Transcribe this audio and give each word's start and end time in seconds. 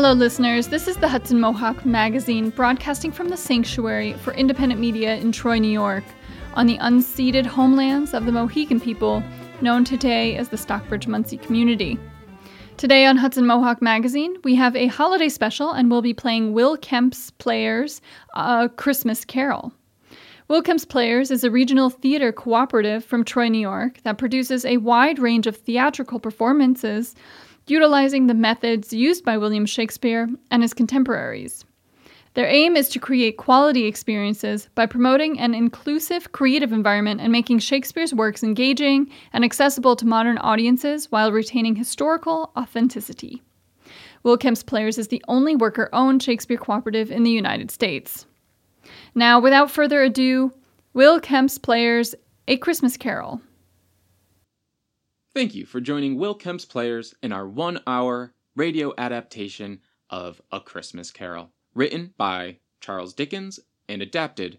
Hello, 0.00 0.12
listeners. 0.12 0.68
This 0.68 0.86
is 0.86 0.96
the 0.96 1.08
Hudson 1.08 1.40
Mohawk 1.40 1.84
Magazine, 1.84 2.50
broadcasting 2.50 3.10
from 3.10 3.30
the 3.30 3.36
Sanctuary 3.36 4.12
for 4.12 4.32
Independent 4.32 4.80
Media 4.80 5.16
in 5.16 5.32
Troy, 5.32 5.58
New 5.58 5.72
York, 5.72 6.04
on 6.54 6.68
the 6.68 6.78
unceded 6.78 7.44
homelands 7.44 8.14
of 8.14 8.24
the 8.24 8.30
Mohican 8.30 8.78
people, 8.78 9.24
known 9.60 9.82
today 9.82 10.36
as 10.36 10.50
the 10.50 10.56
Stockbridge 10.56 11.08
Munsee 11.08 11.42
community. 11.42 11.98
Today 12.76 13.06
on 13.06 13.16
Hudson 13.16 13.44
Mohawk 13.44 13.82
Magazine, 13.82 14.36
we 14.44 14.54
have 14.54 14.76
a 14.76 14.86
holiday 14.86 15.28
special 15.28 15.72
and 15.72 15.90
we'll 15.90 16.00
be 16.00 16.14
playing 16.14 16.52
Will 16.52 16.76
Kemp's 16.76 17.32
Players' 17.32 18.00
A 18.36 18.68
Christmas 18.68 19.24
Carol. 19.24 19.72
Will 20.46 20.62
Kemp's 20.62 20.84
Players 20.84 21.32
is 21.32 21.42
a 21.42 21.50
regional 21.50 21.90
theater 21.90 22.30
cooperative 22.30 23.04
from 23.04 23.24
Troy, 23.24 23.48
New 23.48 23.58
York 23.58 24.00
that 24.04 24.16
produces 24.16 24.64
a 24.64 24.76
wide 24.76 25.18
range 25.18 25.48
of 25.48 25.56
theatrical 25.56 26.20
performances 26.20 27.16
utilizing 27.70 28.26
the 28.26 28.34
methods 28.34 28.92
used 28.92 29.24
by 29.24 29.36
William 29.36 29.66
Shakespeare 29.66 30.28
and 30.50 30.62
his 30.62 30.74
contemporaries. 30.74 31.64
Their 32.34 32.46
aim 32.46 32.76
is 32.76 32.88
to 32.90 33.00
create 33.00 33.36
quality 33.36 33.86
experiences 33.86 34.68
by 34.74 34.86
promoting 34.86 35.40
an 35.40 35.54
inclusive 35.54 36.30
creative 36.32 36.72
environment 36.72 37.20
and 37.20 37.32
making 37.32 37.58
Shakespeare's 37.58 38.14
works 38.14 38.42
engaging 38.42 39.10
and 39.32 39.44
accessible 39.44 39.96
to 39.96 40.06
modern 40.06 40.38
audiences 40.38 41.10
while 41.10 41.32
retaining 41.32 41.74
historical 41.74 42.52
authenticity. 42.56 43.42
Will 44.22 44.36
Kemp's 44.36 44.62
Players 44.62 44.98
is 44.98 45.08
the 45.08 45.24
only 45.26 45.56
worker 45.56 45.88
owned 45.92 46.22
Shakespeare 46.22 46.58
cooperative 46.58 47.10
in 47.10 47.22
the 47.22 47.30
United 47.30 47.70
States. 47.70 48.26
Now, 49.14 49.40
without 49.40 49.70
further 49.70 50.02
ado, 50.02 50.52
Will 50.92 51.20
Kemp's 51.20 51.58
Players 51.58 52.14
A 52.46 52.56
Christmas 52.56 52.96
Carol. 52.96 53.40
Thank 55.38 55.54
you 55.54 55.66
for 55.66 55.80
joining 55.80 56.16
Will 56.16 56.34
Kemp's 56.34 56.64
Players 56.64 57.14
in 57.22 57.30
our 57.30 57.46
one 57.46 57.78
hour 57.86 58.34
radio 58.56 58.92
adaptation 58.98 59.78
of 60.10 60.42
A 60.50 60.58
Christmas 60.58 61.12
Carol, 61.12 61.52
written 61.74 62.12
by 62.18 62.58
Charles 62.80 63.14
Dickens 63.14 63.60
and 63.88 64.02
adapted 64.02 64.58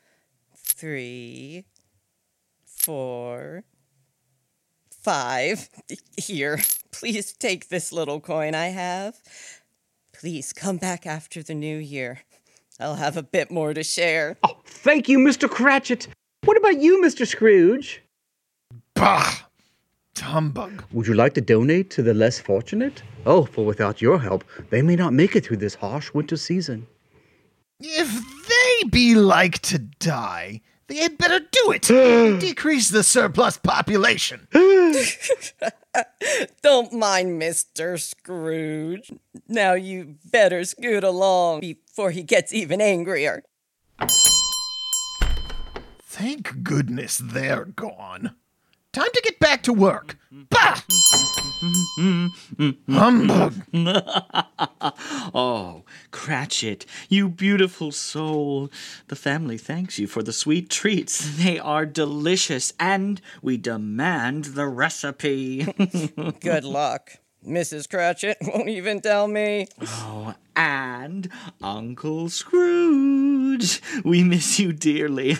three, 0.55 1.65
four, 2.65 3.63
five. 4.89 5.69
Here, 6.17 6.59
please 6.91 7.33
take 7.33 7.69
this 7.69 7.91
little 7.91 8.19
coin 8.19 8.55
I 8.55 8.67
have. 8.67 9.15
Please 10.13 10.53
come 10.53 10.77
back 10.77 11.05
after 11.05 11.41
the 11.41 11.55
new 11.55 11.77
year. 11.77 12.21
I'll 12.79 12.95
have 12.95 13.17
a 13.17 13.23
bit 13.23 13.51
more 13.51 13.73
to 13.73 13.83
share. 13.83 14.37
Oh, 14.43 14.57
thank 14.65 15.07
you, 15.07 15.19
Mr. 15.19 15.49
Cratchit. 15.49 16.07
What 16.45 16.57
about 16.57 16.81
you, 16.81 17.01
Mr. 17.01 17.27
Scrooge? 17.27 18.01
Bah! 18.95 19.41
Humbug. 20.19 20.83
Would 20.91 21.07
you 21.07 21.13
like 21.15 21.33
to 21.33 21.41
donate 21.41 21.89
to 21.91 22.03
the 22.03 22.13
less 22.13 22.39
fortunate? 22.39 23.01
Oh, 23.25 23.45
for 23.45 23.65
without 23.65 24.01
your 24.01 24.19
help, 24.19 24.43
they 24.69 24.81
may 24.81 24.95
not 24.95 25.13
make 25.13 25.35
it 25.35 25.45
through 25.45 25.57
this 25.57 25.75
harsh 25.75 26.13
winter 26.13 26.37
season. 26.37 26.87
If 27.79 28.07
they 28.09 28.40
be 28.83 29.15
like 29.15 29.59
to 29.59 29.79
die, 29.79 30.61
they 30.87 30.97
had 30.97 31.17
better 31.17 31.39
do 31.39 31.71
it. 31.71 31.83
Decrease 32.41 32.89
the 32.89 33.03
surplus 33.03 33.57
population. 33.57 34.47
Don't 36.61 36.93
mind 36.93 37.41
Mr. 37.41 37.99
Scrooge. 37.99 39.11
Now 39.47 39.73
you 39.73 40.15
better 40.29 40.63
scoot 40.65 41.03
along 41.03 41.61
before 41.61 42.11
he 42.11 42.23
gets 42.23 42.53
even 42.53 42.81
angrier. 42.81 43.43
Thank 46.03 46.63
goodness 46.63 47.17
they're 47.17 47.65
gone. 47.65 48.35
Time 48.91 49.09
to 49.13 49.21
get 49.23 49.39
back 49.39 49.63
to 49.63 49.73
work. 49.73 50.17
Bah! 50.29 50.81
Humbug. 52.89 53.53
oh, 55.33 55.83
Cratchit, 56.11 56.85
you 57.09 57.29
beautiful 57.29 57.91
soul. 57.91 58.71
The 59.07 59.15
family 59.15 59.57
thanks 59.57 59.99
you 59.99 60.07
for 60.07 60.23
the 60.23 60.33
sweet 60.33 60.69
treats. 60.69 61.37
They 61.37 61.59
are 61.59 61.85
delicious, 61.85 62.73
and 62.79 63.21
we 63.41 63.57
demand 63.57 64.45
the 64.45 64.67
recipe. 64.67 65.63
Good 66.39 66.63
luck. 66.63 67.17
Mrs. 67.45 67.89
Cratchit 67.89 68.37
won't 68.41 68.69
even 68.69 69.01
tell 69.01 69.27
me. 69.27 69.67
Oh, 69.81 70.35
and 70.55 71.29
Uncle 71.61 72.29
Scrooge. 72.29 73.81
We 74.03 74.23
miss 74.23 74.59
you 74.59 74.73
dearly. 74.73 75.37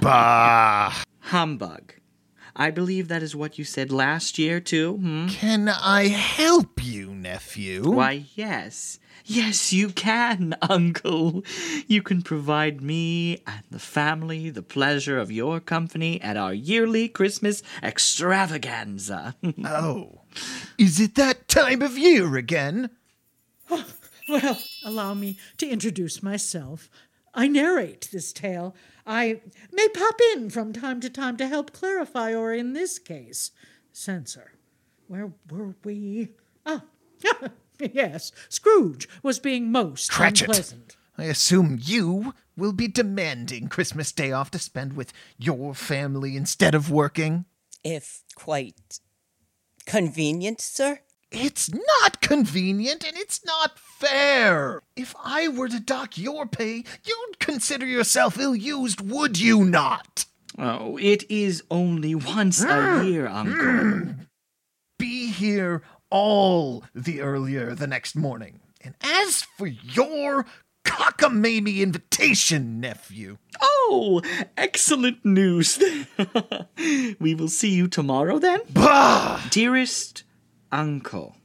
bah! 0.00 1.02
Humbug. 1.20 1.97
I 2.58 2.72
believe 2.72 3.06
that 3.06 3.22
is 3.22 3.36
what 3.36 3.56
you 3.56 3.64
said 3.64 3.92
last 3.92 4.36
year, 4.36 4.58
too. 4.58 4.96
Hmm? 4.96 5.28
Can 5.28 5.68
I 5.68 6.08
help 6.08 6.84
you, 6.84 7.14
nephew? 7.14 7.88
Why, 7.88 8.24
yes. 8.34 8.98
Yes, 9.24 9.72
you 9.72 9.90
can, 9.90 10.56
Uncle. 10.62 11.44
You 11.86 12.02
can 12.02 12.22
provide 12.22 12.80
me 12.80 13.42
and 13.46 13.62
the 13.70 13.78
family 13.78 14.50
the 14.50 14.62
pleasure 14.62 15.18
of 15.18 15.30
your 15.30 15.60
company 15.60 16.20
at 16.20 16.36
our 16.36 16.52
yearly 16.52 17.08
Christmas 17.08 17.62
extravaganza. 17.80 19.36
oh, 19.64 20.22
is 20.78 20.98
it 20.98 21.14
that 21.14 21.46
time 21.46 21.80
of 21.80 21.96
year 21.96 22.36
again? 22.36 22.90
Well, 24.28 24.58
allow 24.84 25.14
me 25.14 25.38
to 25.58 25.68
introduce 25.68 26.22
myself. 26.22 26.90
I 27.34 27.46
narrate 27.48 28.08
this 28.12 28.32
tale. 28.32 28.74
I 29.08 29.40
may 29.72 29.88
pop 29.88 30.20
in 30.34 30.50
from 30.50 30.74
time 30.74 31.00
to 31.00 31.08
time 31.08 31.38
to 31.38 31.48
help 31.48 31.72
clarify, 31.72 32.34
or 32.34 32.52
in 32.52 32.74
this 32.74 32.98
case, 32.98 33.52
censor. 33.90 34.52
Where 35.06 35.32
were 35.50 35.74
we? 35.82 36.28
Ah, 36.66 36.84
yes, 37.80 38.32
Scrooge 38.50 39.08
was 39.22 39.38
being 39.38 39.72
most 39.72 40.10
Cratchit. 40.10 40.48
unpleasant. 40.48 40.96
I 41.16 41.24
assume 41.24 41.78
you 41.80 42.34
will 42.54 42.74
be 42.74 42.86
demanding 42.86 43.68
Christmas 43.68 44.12
Day 44.12 44.30
off 44.30 44.50
to 44.50 44.58
spend 44.58 44.92
with 44.92 45.14
your 45.38 45.74
family 45.74 46.36
instead 46.36 46.74
of 46.74 46.90
working. 46.90 47.46
If 47.82 48.22
quite 48.34 49.00
convenient, 49.86 50.60
sir. 50.60 51.00
It's 51.30 51.70
not 51.72 52.20
convenient 52.22 53.06
and 53.06 53.16
it's 53.16 53.44
not 53.44 53.78
fair. 53.78 54.82
If 54.96 55.14
I 55.22 55.48
were 55.48 55.68
to 55.68 55.80
dock 55.80 56.16
your 56.16 56.46
pay, 56.46 56.84
you'd 57.04 57.38
consider 57.38 57.86
yourself 57.86 58.38
ill 58.38 58.56
used, 58.56 59.00
would 59.00 59.38
you 59.38 59.64
not? 59.64 60.24
Oh, 60.58 60.96
it 60.96 61.30
is 61.30 61.62
only 61.70 62.14
once 62.14 62.62
a 62.62 62.66
mm. 62.66 63.10
year, 63.10 63.26
Uncle. 63.26 63.54
Mm. 63.54 64.26
Be 64.98 65.30
here 65.30 65.82
all 66.10 66.84
the 66.94 67.20
earlier 67.20 67.74
the 67.74 67.86
next 67.86 68.16
morning. 68.16 68.60
And 68.80 68.94
as 69.02 69.42
for 69.42 69.66
your 69.66 70.46
cockamamie 70.84 71.80
invitation, 71.80 72.80
nephew. 72.80 73.36
Oh, 73.60 74.22
excellent 74.56 75.24
news. 75.24 75.78
we 77.20 77.34
will 77.34 77.48
see 77.48 77.70
you 77.70 77.86
tomorrow 77.86 78.38
then. 78.38 78.60
Bah! 78.70 79.40
Dearest 79.50 80.24
Uncle, 80.70 81.36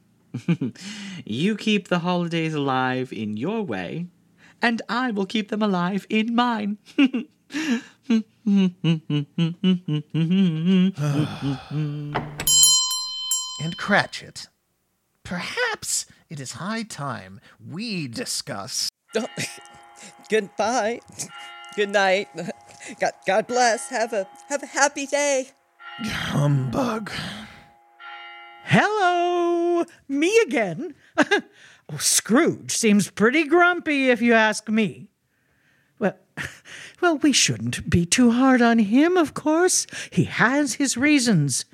you 1.24 1.56
keep 1.56 1.88
the 1.88 2.00
holidays 2.00 2.54
alive 2.54 3.12
in 3.12 3.36
your 3.36 3.62
way, 3.62 4.06
and 4.60 4.82
I 4.88 5.10
will 5.10 5.26
keep 5.26 5.48
them 5.48 5.62
alive 5.62 6.06
in 6.10 6.34
mine. 6.34 6.78
and 13.60 13.76
Cratchit, 13.78 14.48
perhaps 15.22 16.06
it 16.28 16.40
is 16.40 16.52
high 16.52 16.82
time 16.82 17.40
we 17.64 18.08
discuss. 18.08 18.90
Goodbye. 20.30 21.00
Good 21.76 21.90
night. 21.90 22.28
God, 23.00 23.12
God 23.26 23.46
bless. 23.46 23.88
Have 23.88 24.12
a 24.12 24.26
have 24.48 24.62
a 24.62 24.66
happy 24.66 25.06
day. 25.06 25.50
Humbug. 26.02 27.10
Hello, 28.66 29.84
me 30.08 30.40
again. 30.40 30.94
oh, 31.18 31.98
Scrooge 31.98 32.70
seems 32.70 33.10
pretty 33.10 33.44
grumpy, 33.44 34.08
if 34.08 34.22
you 34.22 34.32
ask 34.32 34.70
me. 34.70 35.10
Well, 35.98 36.16
well, 37.02 37.18
we 37.18 37.30
shouldn't 37.30 37.90
be 37.90 38.06
too 38.06 38.30
hard 38.30 38.62
on 38.62 38.78
him, 38.78 39.18
of 39.18 39.34
course. 39.34 39.86
He 40.10 40.24
has 40.24 40.74
his 40.74 40.96
reasons. 40.96 41.66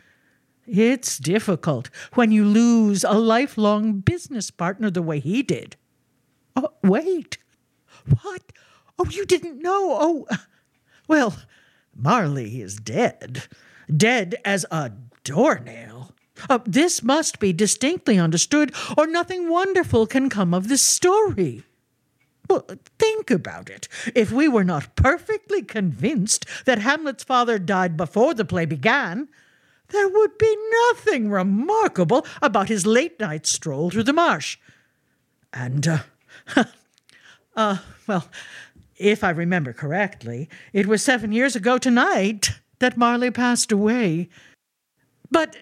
It's 0.66 1.16
difficult 1.16 1.90
when 2.14 2.32
you 2.32 2.44
lose 2.44 3.04
a 3.04 3.12
lifelong 3.12 4.00
business 4.00 4.50
partner 4.50 4.90
the 4.90 5.00
way 5.00 5.20
he 5.20 5.44
did. 5.44 5.76
Oh, 6.56 6.72
wait. 6.82 7.38
What? 8.20 8.50
Oh, 8.98 9.06
you 9.08 9.24
didn't 9.26 9.62
know? 9.62 9.96
Oh, 10.00 10.26
well, 11.08 11.36
Marley 11.94 12.60
is 12.60 12.76
dead. 12.76 13.44
Dead 13.96 14.34
as 14.44 14.66
a 14.72 14.90
doornail. 15.22 15.99
Uh, 16.48 16.58
this 16.64 17.02
must 17.02 17.38
be 17.38 17.52
distinctly 17.52 18.18
understood, 18.18 18.72
or 18.96 19.06
nothing 19.06 19.48
wonderful 19.48 20.06
can 20.06 20.28
come 20.28 20.54
of 20.54 20.68
this 20.68 20.82
story. 20.82 21.64
Well, 22.48 22.66
think 22.98 23.30
about 23.30 23.70
it. 23.70 23.86
If 24.14 24.32
we 24.32 24.48
were 24.48 24.64
not 24.64 24.96
perfectly 24.96 25.62
convinced 25.62 26.46
that 26.64 26.80
Hamlet's 26.80 27.22
father 27.22 27.58
died 27.58 27.96
before 27.96 28.34
the 28.34 28.44
play 28.44 28.66
began, 28.66 29.28
there 29.90 30.08
would 30.08 30.36
be 30.38 30.56
nothing 30.90 31.30
remarkable 31.30 32.26
about 32.42 32.68
his 32.68 32.86
late 32.86 33.20
night 33.20 33.46
stroll 33.46 33.90
through 33.90 34.04
the 34.04 34.12
marsh. 34.12 34.58
And, 35.52 35.86
uh, 35.86 35.98
uh, 37.56 37.78
well, 38.06 38.28
if 38.96 39.24
I 39.24 39.30
remember 39.30 39.72
correctly, 39.72 40.48
it 40.72 40.86
was 40.86 41.02
seven 41.02 41.32
years 41.32 41.56
ago 41.56 41.78
tonight 41.78 42.50
that 42.80 42.96
Marley 42.96 43.30
passed 43.30 43.72
away. 43.72 44.28
But 45.30 45.56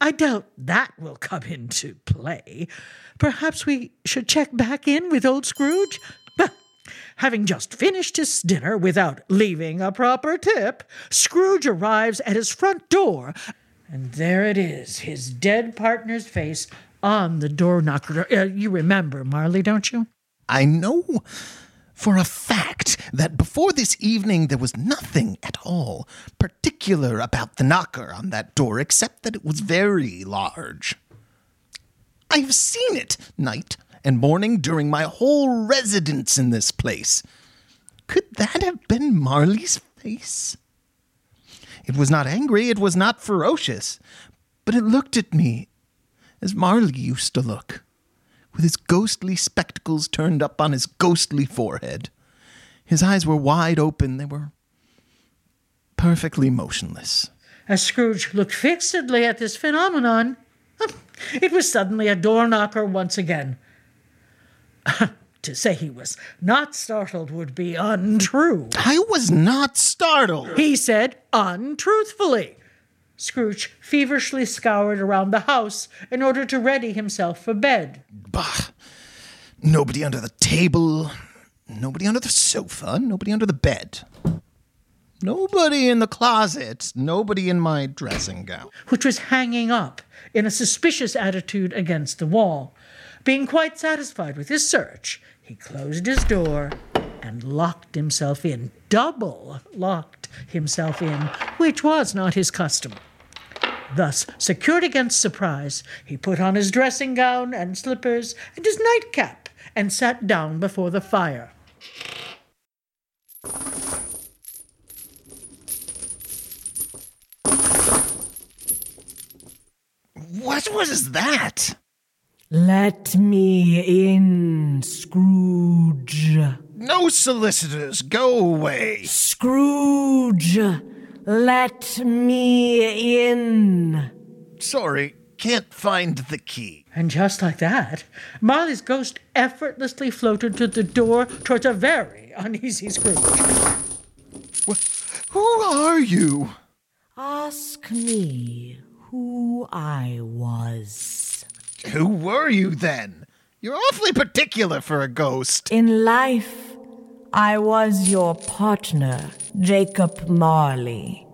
I 0.00 0.12
doubt 0.12 0.46
that 0.56 0.92
will 0.98 1.16
come 1.16 1.42
into 1.42 1.96
play. 2.06 2.68
Perhaps 3.18 3.66
we 3.66 3.92
should 4.06 4.28
check 4.28 4.48
back 4.52 4.88
in 4.88 5.10
with 5.10 5.26
old 5.26 5.44
Scrooge? 5.44 6.00
Well, 6.38 6.48
having 7.16 7.44
just 7.44 7.74
finished 7.74 8.16
his 8.16 8.40
dinner 8.40 8.78
without 8.78 9.20
leaving 9.28 9.80
a 9.82 9.92
proper 9.92 10.38
tip, 10.38 10.84
Scrooge 11.10 11.66
arrives 11.66 12.20
at 12.20 12.36
his 12.36 12.50
front 12.50 12.88
door, 12.88 13.34
and 13.92 14.12
there 14.12 14.44
it 14.44 14.56
is, 14.56 15.00
his 15.00 15.30
dead 15.30 15.76
partner's 15.76 16.26
face 16.26 16.66
on 17.02 17.40
the 17.40 17.48
door 17.48 17.82
knocker. 17.82 18.26
Uh, 18.32 18.44
you 18.44 18.70
remember 18.70 19.24
Marley, 19.24 19.62
don't 19.62 19.92
you? 19.92 20.06
I 20.48 20.64
know 20.64 21.04
for 22.00 22.16
a 22.16 22.24
fact 22.24 22.96
that 23.12 23.36
before 23.36 23.72
this 23.72 23.94
evening 24.00 24.46
there 24.46 24.56
was 24.56 24.74
nothing 24.74 25.36
at 25.42 25.58
all 25.64 26.08
particular 26.38 27.20
about 27.20 27.56
the 27.56 27.64
knocker 27.64 28.10
on 28.10 28.30
that 28.30 28.54
door 28.54 28.80
except 28.80 29.22
that 29.22 29.36
it 29.36 29.44
was 29.44 29.60
very 29.60 30.24
large. 30.24 30.96
I 32.30 32.38
have 32.38 32.54
seen 32.54 32.96
it 32.96 33.18
night 33.36 33.76
and 34.02 34.18
morning 34.18 34.60
during 34.60 34.88
my 34.88 35.02
whole 35.02 35.66
residence 35.66 36.38
in 36.38 36.48
this 36.48 36.70
place. 36.70 37.22
Could 38.06 38.34
that 38.38 38.62
have 38.62 38.88
been 38.88 39.20
Marley's 39.20 39.78
face? 39.98 40.56
It 41.84 41.98
was 41.98 42.10
not 42.10 42.26
angry, 42.26 42.70
it 42.70 42.78
was 42.78 42.96
not 42.96 43.22
ferocious, 43.22 44.00
but 44.64 44.74
it 44.74 44.84
looked 44.84 45.18
at 45.18 45.34
me 45.34 45.68
as 46.40 46.54
Marley 46.54 46.98
used 46.98 47.34
to 47.34 47.42
look 47.42 47.84
with 48.52 48.62
his 48.62 48.76
ghostly 48.76 49.36
spectacles 49.36 50.08
turned 50.08 50.42
up 50.42 50.60
on 50.60 50.72
his 50.72 50.86
ghostly 50.86 51.44
forehead. 51.44 52.10
His 52.84 53.02
eyes 53.02 53.26
were 53.26 53.36
wide 53.36 53.78
open, 53.78 54.16
they 54.16 54.24
were 54.24 54.52
perfectly 55.96 56.50
motionless. 56.50 57.30
As 57.68 57.82
Scrooge 57.82 58.34
looked 58.34 58.54
fixedly 58.54 59.24
at 59.24 59.38
this 59.38 59.56
phenomenon, 59.56 60.36
it 61.34 61.52
was 61.52 61.70
suddenly 61.70 62.08
a 62.08 62.16
door 62.16 62.48
knocker 62.48 62.84
once 62.84 63.18
again. 63.18 63.58
to 65.42 65.54
say 65.54 65.74
he 65.74 65.90
was 65.90 66.16
not 66.40 66.74
startled 66.74 67.30
would 67.30 67.54
be 67.54 67.74
untrue. 67.74 68.68
I 68.76 68.98
was 69.08 69.30
not 69.30 69.76
startled. 69.76 70.56
He 70.56 70.76
said 70.76 71.16
untruthfully. 71.32 72.56
Scrooge 73.20 73.66
feverishly 73.82 74.46
scoured 74.46 74.98
around 74.98 75.30
the 75.30 75.40
house 75.40 75.88
in 76.10 76.22
order 76.22 76.46
to 76.46 76.58
ready 76.58 76.94
himself 76.94 77.44
for 77.44 77.52
bed. 77.52 78.02
Bah! 78.10 78.70
Nobody 79.62 80.02
under 80.02 80.20
the 80.20 80.30
table, 80.40 81.10
nobody 81.68 82.06
under 82.06 82.18
the 82.18 82.30
sofa, 82.30 82.98
nobody 82.98 83.30
under 83.30 83.44
the 83.44 83.52
bed. 83.52 84.00
Nobody 85.22 85.90
in 85.90 85.98
the 85.98 86.06
closet, 86.06 86.92
nobody 86.94 87.50
in 87.50 87.60
my 87.60 87.84
dressing 87.84 88.46
gown. 88.46 88.70
which 88.88 89.04
was 89.04 89.18
hanging 89.18 89.70
up 89.70 90.00
in 90.32 90.46
a 90.46 90.50
suspicious 90.50 91.14
attitude 91.14 91.74
against 91.74 92.20
the 92.20 92.26
wall. 92.26 92.74
Being 93.22 93.46
quite 93.46 93.78
satisfied 93.78 94.38
with 94.38 94.48
his 94.48 94.66
search, 94.66 95.20
he 95.42 95.56
closed 95.56 96.06
his 96.06 96.24
door 96.24 96.70
and 97.20 97.44
locked 97.44 97.96
himself 97.96 98.46
in, 98.46 98.70
double 98.88 99.60
locked 99.74 100.28
himself 100.48 101.02
in, 101.02 101.28
which 101.58 101.84
was 101.84 102.14
not 102.14 102.32
his 102.32 102.50
custom. 102.50 102.94
Thus, 103.96 104.26
secured 104.38 104.84
against 104.84 105.20
surprise, 105.20 105.82
he 106.04 106.16
put 106.16 106.40
on 106.40 106.54
his 106.54 106.70
dressing 106.70 107.14
gown 107.14 107.52
and 107.52 107.76
slippers 107.76 108.34
and 108.56 108.64
his 108.64 108.78
nightcap 108.78 109.48
and 109.74 109.92
sat 109.92 110.26
down 110.26 110.60
before 110.60 110.90
the 110.90 111.00
fire. 111.00 111.52
What 120.14 120.72
was 120.72 121.10
that? 121.10 121.76
Let 122.50 123.16
me 123.16 124.14
in, 124.14 124.82
Scrooge. 124.82 126.38
No 126.76 127.08
solicitors, 127.08 128.02
go 128.02 128.38
away. 128.38 129.02
Scrooge, 129.04 130.58
let 131.24 131.98
me 131.98 133.30
in. 133.30 134.10
Sorry, 134.58 135.14
can't 135.38 135.72
find 135.72 136.18
the 136.18 136.38
key. 136.38 136.84
And 136.94 137.10
just 137.10 137.42
like 137.42 137.58
that, 137.58 138.04
Marley's 138.40 138.80
ghost 138.80 139.20
effortlessly 139.34 140.10
floated 140.10 140.56
to 140.56 140.66
the 140.66 140.82
door 140.82 141.26
towards 141.26 141.66
a 141.66 141.72
very 141.72 142.32
uneasy 142.36 142.90
Scrooge. 142.90 143.16
Who 145.30 145.40
are 145.40 146.00
you? 146.00 146.50
Ask 147.16 147.90
me 147.90 148.80
who 149.10 149.68
I 149.72 150.18
was. 150.20 151.44
Who 151.92 152.06
were 152.08 152.48
you 152.48 152.74
then? 152.74 153.26
You're 153.60 153.76
awfully 153.76 154.12
particular 154.12 154.80
for 154.80 155.02
a 155.02 155.08
ghost. 155.08 155.70
In 155.70 156.04
life, 156.04 156.69
I 157.32 157.58
was 157.58 158.08
your 158.08 158.34
partner, 158.34 159.30
Jacob 159.60 160.28
Marley. 160.28 161.24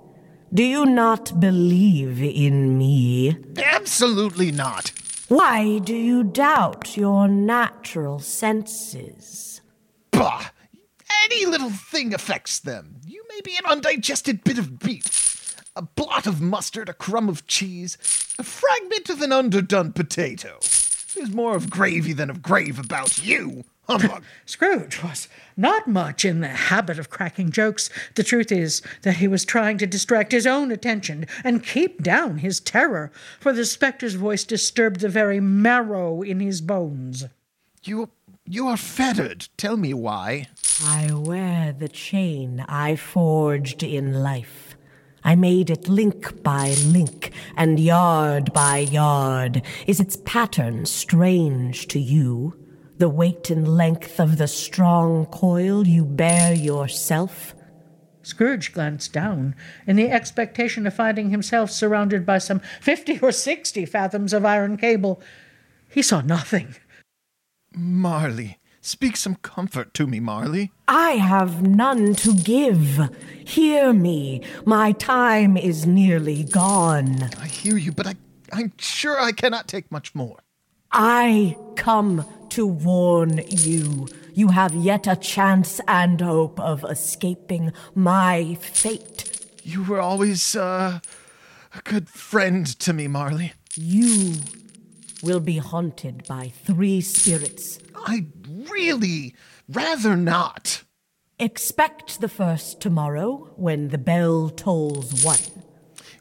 Do 0.53 0.63
you 0.63 0.85
not 0.85 1.41
believe 1.41 2.23
in 2.23 2.77
me? 2.77 3.37
Absolutely 3.57 4.53
not. 4.53 4.93
Why 5.29 5.79
do 5.79 5.95
you 5.97 6.23
doubt 6.23 6.99
your 6.99 7.29
natural 7.29 8.19
senses? 8.19 9.63
Bah! 10.11 10.51
Any 11.25 11.47
little 11.47 11.71
thing 11.71 12.13
affects 12.13 12.59
them. 12.59 13.01
You 13.07 13.25
may 13.31 13.41
be 13.41 13.57
an 13.57 13.65
undigested 13.65 14.45
bit 14.45 14.59
of 14.59 14.79
beef, 14.79 15.57
a 15.75 15.83
blot 15.83 16.27
of 16.27 16.43
mustard, 16.43 16.91
a 16.91 16.95
crumb 16.95 17.31
of 17.31 17.47
cheese, 17.47 17.97
a 18.39 18.43
fragment 18.43 19.09
of 19.09 19.23
an 19.23 19.33
underdone 19.33 19.93
potato. 19.93 20.59
There's 21.15 21.33
more 21.33 21.57
of 21.57 21.71
gravy 21.71 22.13
than 22.13 22.29
of 22.29 22.43
grave 22.43 22.79
about 22.79 23.25
you, 23.25 23.65
humbug. 23.89 24.23
Scrooge 24.47 25.03
was 25.03 25.29
not 25.57 25.87
much 25.89 26.25
in 26.25 26.41
the 26.41 26.49
habit 26.49 26.99
of 26.99 27.11
cracking 27.11 27.51
jokes. 27.51 27.91
The 28.15 28.23
truth 28.23 28.53
is 28.53 28.83
that 29.03 29.17
he 29.17 29.29
was 29.29 29.45
trying 29.45 29.79
to 29.79 29.87
distract 29.87 30.33
his 30.33 30.47
own 30.47 30.71
attention 30.71 31.27
and 31.45 31.65
keep 31.65 32.03
down 32.03 32.39
his 32.39 32.61
terror, 32.61 33.11
for 33.41 33.53
the 33.53 33.65
spectre's 33.65 34.15
voice 34.15 34.45
disturbed 34.45 35.01
the 35.01 35.09
very 35.09 35.41
marrow 35.41 36.23
in 36.23 36.41
his 36.41 36.61
bones. 36.61 37.25
you, 37.85 38.11
you 38.45 38.69
are 38.69 38.77
fettered. 38.77 39.49
Tell 39.57 39.77
me 39.77 39.95
why. 39.95 40.49
I 40.85 41.13
wear 41.13 41.73
the 41.73 41.89
chain 41.89 42.65
I 42.69 42.97
forged 42.97 43.83
in 43.83 44.23
life. 44.23 44.77
I 45.25 45.35
made 45.35 45.71
it 45.71 45.89
link 45.89 46.43
by 46.45 46.75
link 46.87 47.33
and 47.57 47.81
yard 47.81 48.53
by 48.53 48.79
yard. 48.79 49.63
Is 49.87 49.99
its 49.99 50.17
pattern 50.25 50.87
strange 50.87 51.89
to 51.89 51.99
you? 51.99 52.55
The 52.99 53.09
weight 53.11 53.51
and 53.51 53.69
length 53.69 54.19
of 54.19 54.39
the 54.39 54.49
strong 54.49 55.27
coil 55.27 55.87
you 55.87 56.05
bear 56.05 56.55
yourself? 56.55 57.55
Scrooge 58.23 58.73
glanced 58.73 59.13
down 59.13 59.55
in 59.87 59.97
the 59.97 60.11
expectation 60.11 60.87
of 60.87 60.95
finding 60.95 61.31
himself 61.31 61.71
surrounded 61.71 62.25
by 62.25 62.39
some 62.39 62.61
fifty 62.81 63.21
or 63.21 63.33
sixty 63.33 63.85
fathoms 63.85 64.33
of 64.33 64.45
iron 64.45 64.77
cable. 64.79 65.21
He 65.91 66.03
saw 66.03 66.23
nothing. 66.23 66.75
Marley, 67.73 68.59
speak 68.81 69.17
some 69.17 69.37
comfort 69.37 69.93
to 69.95 70.07
me, 70.07 70.19
Marley. 70.19 70.73
I 70.89 71.13
have 71.13 71.63
none 71.63 72.15
to 72.17 72.35
give. 72.35 73.11
Hear 73.47 73.93
me. 73.93 74.43
My 74.65 74.93
time 74.93 75.57
is 75.57 75.87
nearly 75.87 76.45
gone. 76.45 77.31
I 77.39 77.47
hear 77.47 77.77
you, 77.77 77.93
but 77.93 78.07
I, 78.07 78.15
I'm 78.53 78.73
sure 78.79 79.21
I 79.21 79.33
cannot 79.33 79.69
take 79.69 79.93
much 79.93 80.15
more. 80.15 80.39
I 80.91 81.57
come 81.77 82.25
to 82.57 82.67
warn 82.67 83.39
you. 83.49 84.09
You 84.33 84.49
have 84.49 84.75
yet 84.75 85.07
a 85.07 85.15
chance 85.15 85.79
and 85.87 86.19
hope 86.19 86.59
of 86.59 86.85
escaping 86.85 87.71
my 87.95 88.55
fate. 88.63 89.47
You 89.63 89.85
were 89.85 90.01
always, 90.01 90.57
uh, 90.57 91.01
a 91.75 91.81
good 91.85 92.09
friend 92.09 92.67
to 92.79 92.95
me, 92.95 93.09
Marley. 93.09 93.53
You 93.75 94.37
will 95.23 95.41
be 95.41 95.59
haunted 95.59 96.27
by 96.27 96.51
three 96.65 97.03
spirits. 97.03 97.79
I 97.95 98.25
really 98.47 99.35
rather 99.69 100.17
not. 100.17 100.83
Expect 101.39 102.23
the 102.23 102.29
first 102.31 102.81
tomorrow 102.81 103.53
when 103.57 103.89
the 103.89 103.99
bell 103.99 104.49
tolls 104.49 105.23
one. 105.23 105.63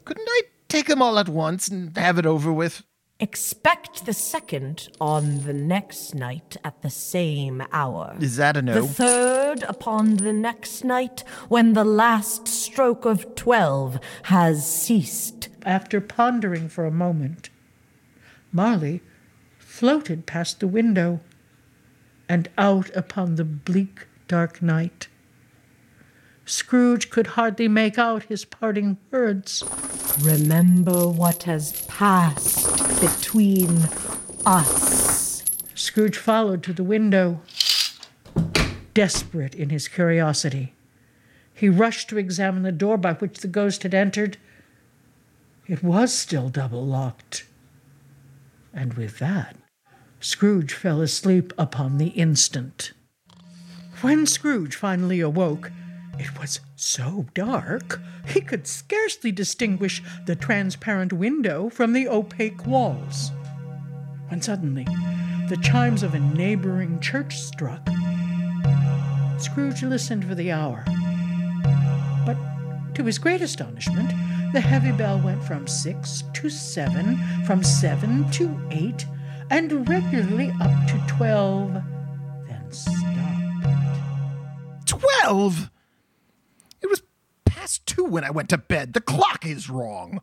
Couldn't 0.04 0.28
I 0.28 0.42
take 0.68 0.88
them 0.88 1.00
all 1.00 1.18
at 1.18 1.30
once 1.30 1.68
and 1.68 1.96
have 1.96 2.18
it 2.18 2.26
over 2.26 2.52
with? 2.52 2.82
Expect 3.18 4.04
the 4.04 4.12
second 4.12 4.90
on 5.00 5.44
the 5.44 5.54
next 5.54 6.14
night 6.14 6.58
at 6.62 6.82
the 6.82 6.90
same 6.90 7.62
hour. 7.72 8.14
Is 8.20 8.36
that 8.36 8.58
a 8.58 8.62
no? 8.62 8.82
The 8.82 8.88
third 8.88 9.62
upon 9.62 10.18
the 10.18 10.34
next 10.34 10.84
night 10.84 11.24
when 11.48 11.72
the 11.72 11.84
last 11.84 12.46
stroke 12.46 13.06
of 13.06 13.34
twelve 13.34 13.98
has 14.24 14.70
ceased. 14.70 15.48
After 15.62 15.98
pondering 16.02 16.68
for 16.68 16.84
a 16.84 16.90
moment, 16.90 17.48
Marley 18.52 19.00
floated 19.58 20.26
past 20.26 20.60
the 20.60 20.68
window 20.68 21.20
and 22.28 22.50
out 22.58 22.94
upon 22.94 23.36
the 23.36 23.44
bleak, 23.44 24.08
dark 24.28 24.60
night. 24.60 25.08
Scrooge 26.44 27.08
could 27.08 27.28
hardly 27.28 27.66
make 27.66 27.98
out 27.98 28.24
his 28.24 28.44
parting 28.44 28.98
words. 29.10 29.64
Remember 30.22 31.08
what 31.08 31.44
has 31.44 31.80
passed 31.86 32.85
between 33.00 33.88
us. 34.44 35.42
Scrooge 35.74 36.16
followed 36.16 36.62
to 36.62 36.72
the 36.72 36.84
window, 36.84 37.40
desperate 38.94 39.54
in 39.54 39.70
his 39.70 39.88
curiosity. 39.88 40.74
He 41.52 41.68
rushed 41.68 42.08
to 42.10 42.18
examine 42.18 42.62
the 42.62 42.72
door 42.72 42.96
by 42.96 43.14
which 43.14 43.38
the 43.38 43.48
ghost 43.48 43.82
had 43.82 43.94
entered. 43.94 44.36
It 45.66 45.82
was 45.82 46.12
still 46.12 46.48
double 46.48 46.84
locked. 46.84 47.44
And 48.72 48.94
with 48.94 49.18
that, 49.18 49.56
Scrooge 50.20 50.72
fell 50.72 51.00
asleep 51.00 51.52
upon 51.56 51.98
the 51.98 52.08
instant. 52.08 52.92
When 54.00 54.26
Scrooge 54.26 54.76
finally 54.76 55.20
awoke, 55.20 55.70
it 56.18 56.38
was 56.38 56.60
so 56.76 57.26
dark 57.34 58.00
he 58.26 58.40
could 58.40 58.66
scarcely 58.66 59.32
distinguish 59.32 60.02
the 60.26 60.36
transparent 60.36 61.12
window 61.12 61.68
from 61.68 61.92
the 61.92 62.08
opaque 62.08 62.66
walls. 62.66 63.30
When 64.28 64.42
suddenly 64.42 64.84
the 65.48 65.58
chimes 65.62 66.02
of 66.02 66.14
a 66.14 66.18
neighboring 66.18 67.00
church 67.00 67.38
struck, 67.38 67.88
Scrooge 69.38 69.82
listened 69.82 70.24
for 70.24 70.34
the 70.34 70.50
hour. 70.50 70.84
But 72.24 72.36
to 72.94 73.04
his 73.04 73.18
great 73.18 73.42
astonishment, 73.42 74.10
the 74.52 74.60
heavy 74.60 74.92
bell 74.92 75.20
went 75.20 75.44
from 75.44 75.66
six 75.66 76.24
to 76.32 76.48
seven, 76.48 77.18
from 77.44 77.62
seven 77.62 78.30
to 78.32 78.58
eight, 78.70 79.06
and 79.50 79.88
regularly 79.88 80.52
up 80.60 80.86
to 80.88 81.00
twelve, 81.06 81.74
then 82.48 82.72
stopped. 82.72 83.66
Twelve? 84.86 85.70
It 87.66 87.70
was 87.70 87.78
past 87.78 87.86
two 87.86 88.04
when 88.04 88.22
I 88.22 88.30
went 88.30 88.48
to 88.50 88.58
bed. 88.58 88.92
The 88.92 89.00
clock 89.00 89.44
is 89.44 89.68
wrong. 89.68 90.20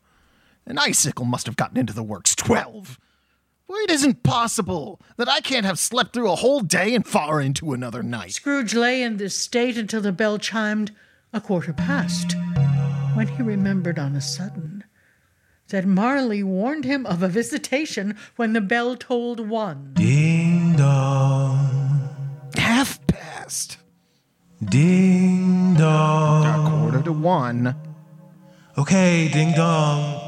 An 0.66 0.78
icicle 0.78 1.26
must 1.26 1.46
have 1.46 1.58
gotten 1.58 1.76
into 1.78 1.92
the 1.92 2.02
works. 2.02 2.36
Twelve? 2.36 2.98
Well, 3.68 3.84
it 3.84 3.92
isn't 3.92 4.24
possible 4.24 5.02
that 5.18 5.28
I 5.28 5.42
can't 5.42 5.66
have 5.66 5.78
slept 5.78 6.14
through 6.14 6.32
a 6.32 6.38
whole 6.38 6.62
day 6.62 6.96
and 6.96 7.06
far 7.06 7.42
into 7.42 7.74
another 7.74 8.02
night. 8.02 8.32
Scrooge 8.32 8.74
lay 8.74 9.04
in 9.04 9.18
this 9.18 9.38
state 9.38 9.78
until 9.78 10.00
the 10.00 10.14
bell 10.14 10.38
chimed 10.38 10.92
a 11.34 11.42
quarter 11.42 11.74
past, 11.74 12.34
when 13.14 13.28
he 13.28 13.44
remembered 13.44 14.00
on 14.00 14.16
a 14.16 14.22
sudden 14.22 14.86
that 15.68 15.86
Marley 15.86 16.44
warned 16.44 16.86
him 16.86 17.06
of 17.06 17.22
a 17.22 17.28
visitation 17.28 18.16
when 18.38 18.54
the 18.54 18.62
bell 18.62 18.96
tolled 18.96 19.42
one. 19.50 19.92
Ding 19.96 20.78
dong, 20.78 22.08
Half 22.56 23.06
past. 23.08 23.80
ding 24.64 25.76
A 25.76 25.80
dong. 25.80 26.83
Quarter 26.94 27.06
to 27.06 27.12
one. 27.14 27.76
Okay, 28.78 29.28
ding 29.30 29.54
dong. 29.54 30.20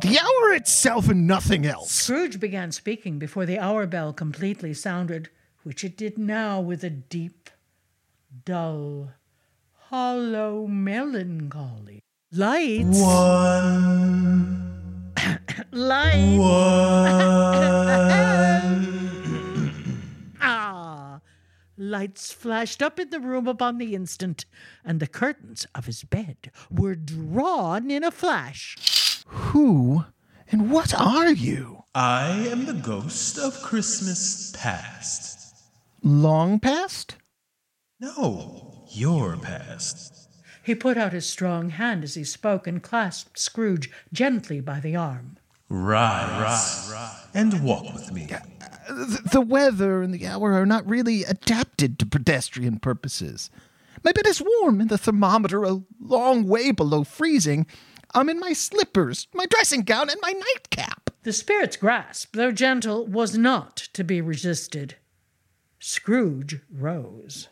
The 0.00 0.18
hour 0.18 0.52
itself 0.54 1.08
and 1.08 1.26
nothing 1.26 1.66
else. 1.66 1.90
Scrooge 1.92 2.38
began 2.40 2.70
speaking 2.72 3.18
before 3.18 3.44
the 3.46 3.58
hour 3.58 3.86
bell 3.86 4.12
completely 4.12 4.72
sounded, 4.74 5.28
which 5.62 5.84
it 5.84 5.96
did 5.96 6.16
now 6.18 6.60
with 6.60 6.82
a 6.84 6.90
deep, 6.90 7.50
dull, 8.44 9.10
hollow 9.90 10.66
melancholy. 10.66 12.00
Lights, 12.32 12.98
One, 13.00 14.72
lights. 15.70 16.38
one. 18.78 18.93
Lights 21.76 22.32
flashed 22.32 22.82
up 22.82 23.00
in 23.00 23.10
the 23.10 23.20
room 23.20 23.48
upon 23.48 23.78
the 23.78 23.94
instant, 23.94 24.44
and 24.84 25.00
the 25.00 25.06
curtains 25.06 25.66
of 25.74 25.86
his 25.86 26.04
bed 26.04 26.50
were 26.70 26.94
drawn 26.94 27.90
in 27.90 28.04
a 28.04 28.10
flash. 28.10 28.76
Who 29.26 30.04
and 30.50 30.70
what 30.70 30.94
are 30.94 31.32
you? 31.32 31.84
I 31.94 32.28
am 32.48 32.66
the 32.66 32.74
ghost 32.74 33.38
of 33.38 33.60
Christmas 33.62 34.52
past. 34.56 35.54
Long 36.02 36.60
past? 36.60 37.16
No, 37.98 38.84
your 38.90 39.36
past. 39.36 40.28
He 40.62 40.74
put 40.74 40.96
out 40.96 41.12
his 41.12 41.26
strong 41.26 41.70
hand 41.70 42.04
as 42.04 42.14
he 42.14 42.24
spoke 42.24 42.66
and 42.66 42.82
clasped 42.82 43.38
Scrooge 43.38 43.90
gently 44.12 44.60
by 44.60 44.80
the 44.80 44.96
arm. 44.96 45.38
Rise, 45.74 46.92
and 47.34 47.64
walk 47.64 47.92
with 47.92 48.12
me. 48.12 48.26
Th- 48.26 48.40
The 49.32 49.40
weather 49.40 50.02
and 50.02 50.14
the 50.14 50.26
hour 50.26 50.52
are 50.52 50.66
not 50.66 50.88
really 50.88 51.24
adapted 51.24 51.98
to 51.98 52.06
pedestrian 52.06 52.78
purposes. 52.78 53.50
My 54.04 54.12
bed 54.12 54.26
is 54.26 54.42
warm 54.60 54.80
and 54.80 54.90
the 54.90 54.98
thermometer 54.98 55.64
a 55.64 55.82
long 56.00 56.46
way 56.46 56.70
below 56.70 57.02
freezing. 57.04 57.66
I'm 58.14 58.28
in 58.28 58.38
my 58.38 58.52
slippers, 58.52 59.26
my 59.34 59.46
dressing 59.46 59.82
gown, 59.82 60.08
and 60.10 60.20
my 60.22 60.32
nightcap. 60.32 61.10
The 61.24 61.32
spirit's 61.32 61.76
grasp, 61.76 62.34
though 62.36 62.52
gentle, 62.52 63.06
was 63.06 63.36
not 63.36 63.76
to 63.94 64.04
be 64.04 64.20
resisted. 64.20 64.96
Scrooge 65.80 66.60
rose. 66.70 67.48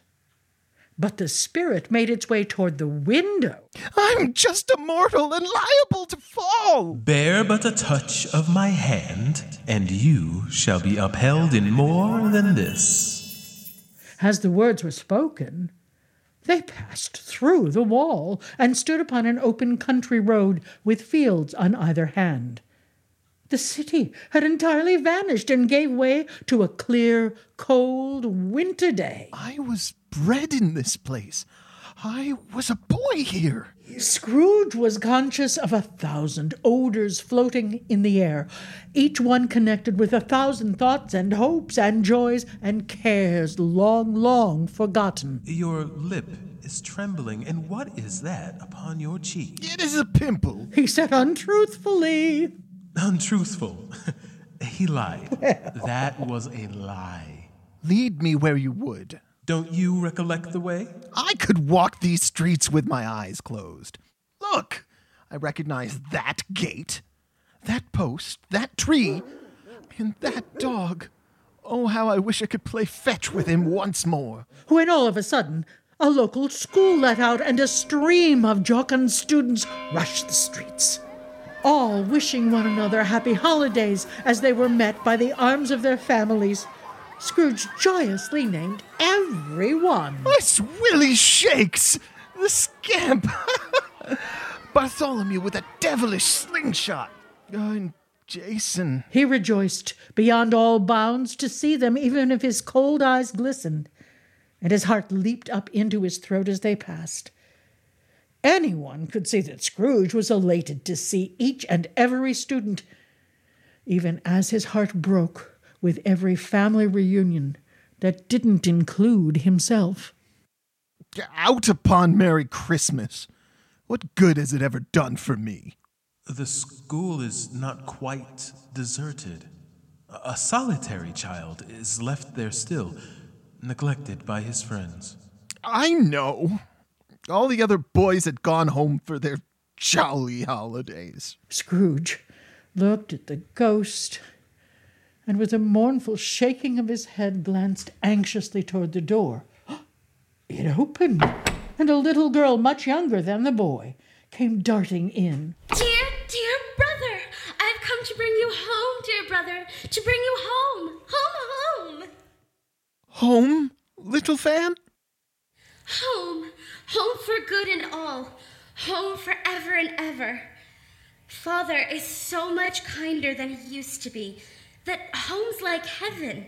But 0.99 1.17
the 1.17 1.29
spirit 1.29 1.91
made 1.91 2.11
its 2.11 2.29
way 2.29 2.45
toward 2.45 2.79
the 2.79 2.87
window. 2.87 3.65
I'm 3.97 4.35
just 4.35 4.71
a 4.71 4.77
mortal 4.77 5.33
and 5.33 5.47
liable 5.47 6.07
to 6.07 6.17
fall. 6.17 6.95
Bear 6.95 7.43
but 7.45 7.65
a 7.65 7.73
touch 7.73 8.27
of 8.35 8.53
my 8.53 8.69
hand, 8.69 9.59
and 9.67 9.91
you 9.91 10.49
shall 10.51 10.81
be 10.81 10.99
upheld 10.99 11.55
in 11.55 11.71
more 11.71 12.29
than 12.29 12.55
this. 12.55 13.81
As 14.21 14.41
the 14.41 14.51
words 14.51 14.85
were 14.85 14.91
spoken, 14.91 15.73
they 16.45 16.63
passed 16.63 17.17
through 17.17 17.71
the 17.71 17.83
wall 17.83 18.41
and 18.59 18.77
stood 18.77 19.01
upon 19.01 19.27
an 19.27 19.39
open 19.39 19.79
country 19.79 20.21
road 20.21 20.63
with 20.85 21.03
fields 21.03 21.55
on 21.55 21.75
either 21.75 22.07
hand. 22.07 22.61
The 23.49 23.59
city 23.59 24.13
had 24.31 24.45
entirely 24.45 24.97
vanished 24.97 25.51
and 25.51 25.69
gave 25.69 25.91
way 25.91 26.27
to 26.47 26.63
a 26.63 26.69
clear, 26.69 27.35
cold 27.57 28.25
winter 28.25 28.93
day. 28.93 29.29
I 29.33 29.59
was 29.59 29.95
bred 30.13 30.53
in 30.53 30.75
this 30.75 30.97
place. 30.97 31.45
I 32.05 32.35
was 32.55 32.71
a 32.71 32.77
boy 32.77 33.25
here. 33.25 33.75
Scrooge 33.99 34.75
was 34.75 34.97
conscious 34.99 35.57
of 35.57 35.73
a 35.73 35.83
thousand 35.83 36.55
odors 36.65 37.21
floating 37.21 37.85
in 37.89 38.03
the 38.03 38.23
air, 38.23 38.49
each 38.95 39.21
one 39.21 39.49
connected 39.49 39.99
with 39.99 40.13
a 40.13 40.21
thousand 40.21 40.79
thoughts 40.79 41.13
and 41.15 41.35
hopes 41.35 41.77
and 41.77 42.05
joys 42.05 42.47
and 42.63 42.89
cares 42.89 43.59
long, 43.59 44.15
long 44.15 44.67
forgotten. 44.67 45.41
Your 45.45 45.85
lip 45.85 46.27
is 46.63 46.81
trembling, 46.81 47.47
and 47.47 47.69
what 47.69 47.99
is 47.99 48.23
that 48.23 48.57
upon 48.61 49.01
your 49.01 49.19
cheek? 49.19 49.59
It 49.61 49.83
is 49.83 49.97
a 49.97 50.05
pimple. 50.05 50.69
He 50.75 50.87
said 50.87 51.13
untruthfully. 51.13 52.53
Untruthful. 52.97 53.91
he 54.63 54.87
lied. 54.87 55.31
That 55.85 56.19
was 56.21 56.47
a 56.47 56.69
lie. 56.69 57.51
Lead 57.85 58.23
me 58.23 58.37
where 58.37 58.57
you 58.57 58.73
would. 58.73 59.21
Don't 59.45 59.73
you 59.73 59.99
recollect 59.99 60.53
the 60.53 60.61
way? 60.61 60.87
I 61.15 61.35
could 61.35 61.69
walk 61.69 62.01
these 62.01 62.23
streets 62.23 62.71
with 62.71 62.87
my 62.87 63.07
eyes 63.09 63.41
closed. 63.41 63.99
Look, 64.41 64.87
I 65.33 65.37
recognize 65.37 65.99
that 66.13 66.43
gate, 66.53 67.03
that 67.65 67.91
post, 67.91 68.39
that 68.51 68.77
tree, 68.77 69.21
and 69.99 70.15
that 70.21 70.61
dog. 70.61 71.09
Oh, 71.65 71.89
how 71.89 72.09
I 72.09 72.19
wish 72.19 72.41
I 72.41 72.47
could 72.47 72.63
play 72.65 72.85
fetch 72.85 73.33
with 73.33 73.47
him 73.47 73.65
once 73.65 74.07
more. 74.07 74.47
when 74.69 74.89
all 74.89 75.07
of 75.09 75.17
a 75.17 75.23
sudden 75.23 75.65
a 75.99 76.09
local 76.11 76.49
school 76.49 76.99
let 76.99 77.19
out 77.19 77.41
and 77.41 77.59
a 77.59 77.67
stream 77.69 78.45
of 78.45 78.61
jocund 78.61 79.11
students 79.11 79.67
rushed 79.93 80.29
the 80.29 80.33
streets, 80.33 81.01
all 81.65 82.03
wishing 82.05 82.51
one 82.51 82.67
another 82.67 83.03
happy 83.05 83.35
holidays 83.35 84.07
as 84.25 84.41
they 84.41 84.53
were 84.53 84.69
met 84.69 85.03
by 85.05 85.17
the 85.17 85.33
arms 85.33 85.71
of 85.71 85.83
their 85.83 85.97
families. 85.97 86.67
Scrooge 87.23 87.69
joyously 87.79 88.45
named 88.45 88.83
every 88.99 89.77
one. 89.77 90.19
It's 90.27 90.61
Willie 90.61 91.15
Shakes, 91.15 91.97
the 92.37 92.49
scamp. 92.49 93.29
Bartholomew 94.75 95.39
with 95.39 95.55
a 95.55 95.65
devilish 95.79 96.25
slingshot. 96.25 97.13
Uh, 97.55 97.59
and 97.59 97.93
Jason. 98.27 99.05
He 99.09 99.25
rejoiced 99.25 99.95
beyond 100.17 100.53
all 100.53 100.81
bounds 100.81 101.37
to 101.37 101.49
see 101.49 101.77
them, 101.77 101.97
even 101.97 102.33
if 102.33 102.43
his 102.43 102.61
cold 102.61 103.01
eyes 103.03 103.31
glistened, 103.31 103.89
and 104.61 104.73
his 104.73 104.85
heart 104.85 105.13
leaped 105.13 105.49
up 105.49 105.71
into 105.73 106.03
his 106.03 106.19
throat 106.19 106.49
as 106.49 106.59
they 106.61 106.75
passed. 106.75 107.31
Anyone 108.43 109.07
could 109.07 109.29
see 109.29 109.43
that 109.43 109.63
Scrooge 109.63 110.13
was 110.13 110.29
elated 110.29 110.85
to 110.87 110.97
see 110.97 111.37
each 111.39 111.65
and 111.69 111.87
every 111.97 112.35
student, 112.35 112.83
even 113.87 114.21
as 114.25 114.51
his 114.51 114.65
heart 114.67 114.93
broke 114.95 115.52
with 115.83 115.99
every 116.07 116.37
family 116.37 116.87
reunion 116.87 117.57
that 118.01 118.29
didn't 118.29 118.67
include 118.67 119.39
himself. 119.39 120.15
Out 121.37 121.69
upon 121.69 122.17
Merry 122.17 122.47
Christmas. 122.47 123.29
What 123.87 124.15
good 124.15 124.39
has 124.39 124.55
it 124.55 124.63
ever 124.63 124.81
done 124.81 125.17
for 125.17 125.37
me? 125.37 125.75
The 126.27 126.47
school 126.47 127.21
is 127.21 127.53
not 127.53 127.85
quite 127.85 128.53
deserted. 128.73 129.49
A 130.09 130.31
a 130.31 130.37
solitary 130.37 131.13
child 131.13 131.65
is 131.69 132.01
left 132.01 132.35
there 132.35 132.53
still, 132.53 132.95
neglected 133.61 134.25
by 134.25 134.41
his 134.41 134.63
friends. 134.63 135.17
I 135.65 135.91
know. 135.91 136.61
All 137.29 137.49
the 137.49 137.63
other 137.63 137.79
boys 137.79 138.25
had 138.25 138.43
gone 138.43 138.69
home 138.69 139.01
for 139.05 139.19
their 139.19 139.39
jolly 139.77 140.43
holidays. 140.43 141.37
Scrooge 141.49 142.25
looked 142.75 143.13
at 143.13 143.27
the 143.27 143.43
ghost 143.55 144.21
and, 145.27 145.39
with 145.39 145.53
a 145.53 145.59
mournful 145.59 146.17
shaking 146.17 146.79
of 146.79 146.89
his 146.89 147.05
head, 147.17 147.45
glanced 147.45 147.91
anxiously 148.03 148.63
toward 148.63 148.93
the 148.93 149.01
door. 149.01 149.45
It 150.49 150.79
opened, 150.79 151.23
and 151.79 151.89
a 151.89 151.97
little 151.97 152.29
girl, 152.29 152.59
much 152.59 152.87
younger 152.87 153.23
than 153.23 153.43
the 153.45 153.53
boy, 153.53 153.97
came 154.31 154.59
darting 154.61 155.09
in. 155.11 155.55
Dear, 155.75 156.05
dear 156.29 156.57
brother, 156.77 157.21
I've 157.59 157.81
come 157.81 158.05
to 158.05 158.15
bring 158.17 158.33
you 158.33 158.51
home, 158.53 159.03
dear 159.07 159.29
brother, 159.29 159.67
to 159.91 160.01
bring 160.03 160.21
you 160.21 160.37
home, 160.41 161.01
home, 161.09 162.01
home, 162.03 162.09
Home, 163.09 163.71
little 163.97 164.37
fan? 164.37 164.75
home, 165.87 166.51
home 166.89 167.19
for 167.25 167.45
good 167.47 167.69
and 167.69 167.93
all, 167.93 168.29
home 168.87 169.17
forever 169.19 169.73
and 169.75 169.93
ever. 169.99 170.41
Father 171.27 171.79
is 171.79 172.03
so 172.03 172.55
much 172.55 172.85
kinder 172.85 173.35
than 173.35 173.51
he 173.51 173.75
used 173.77 174.03
to 174.03 174.11
be, 174.11 174.39
that 174.85 175.15
home's 175.15 175.63
like 175.63 175.87
heaven. 175.87 176.47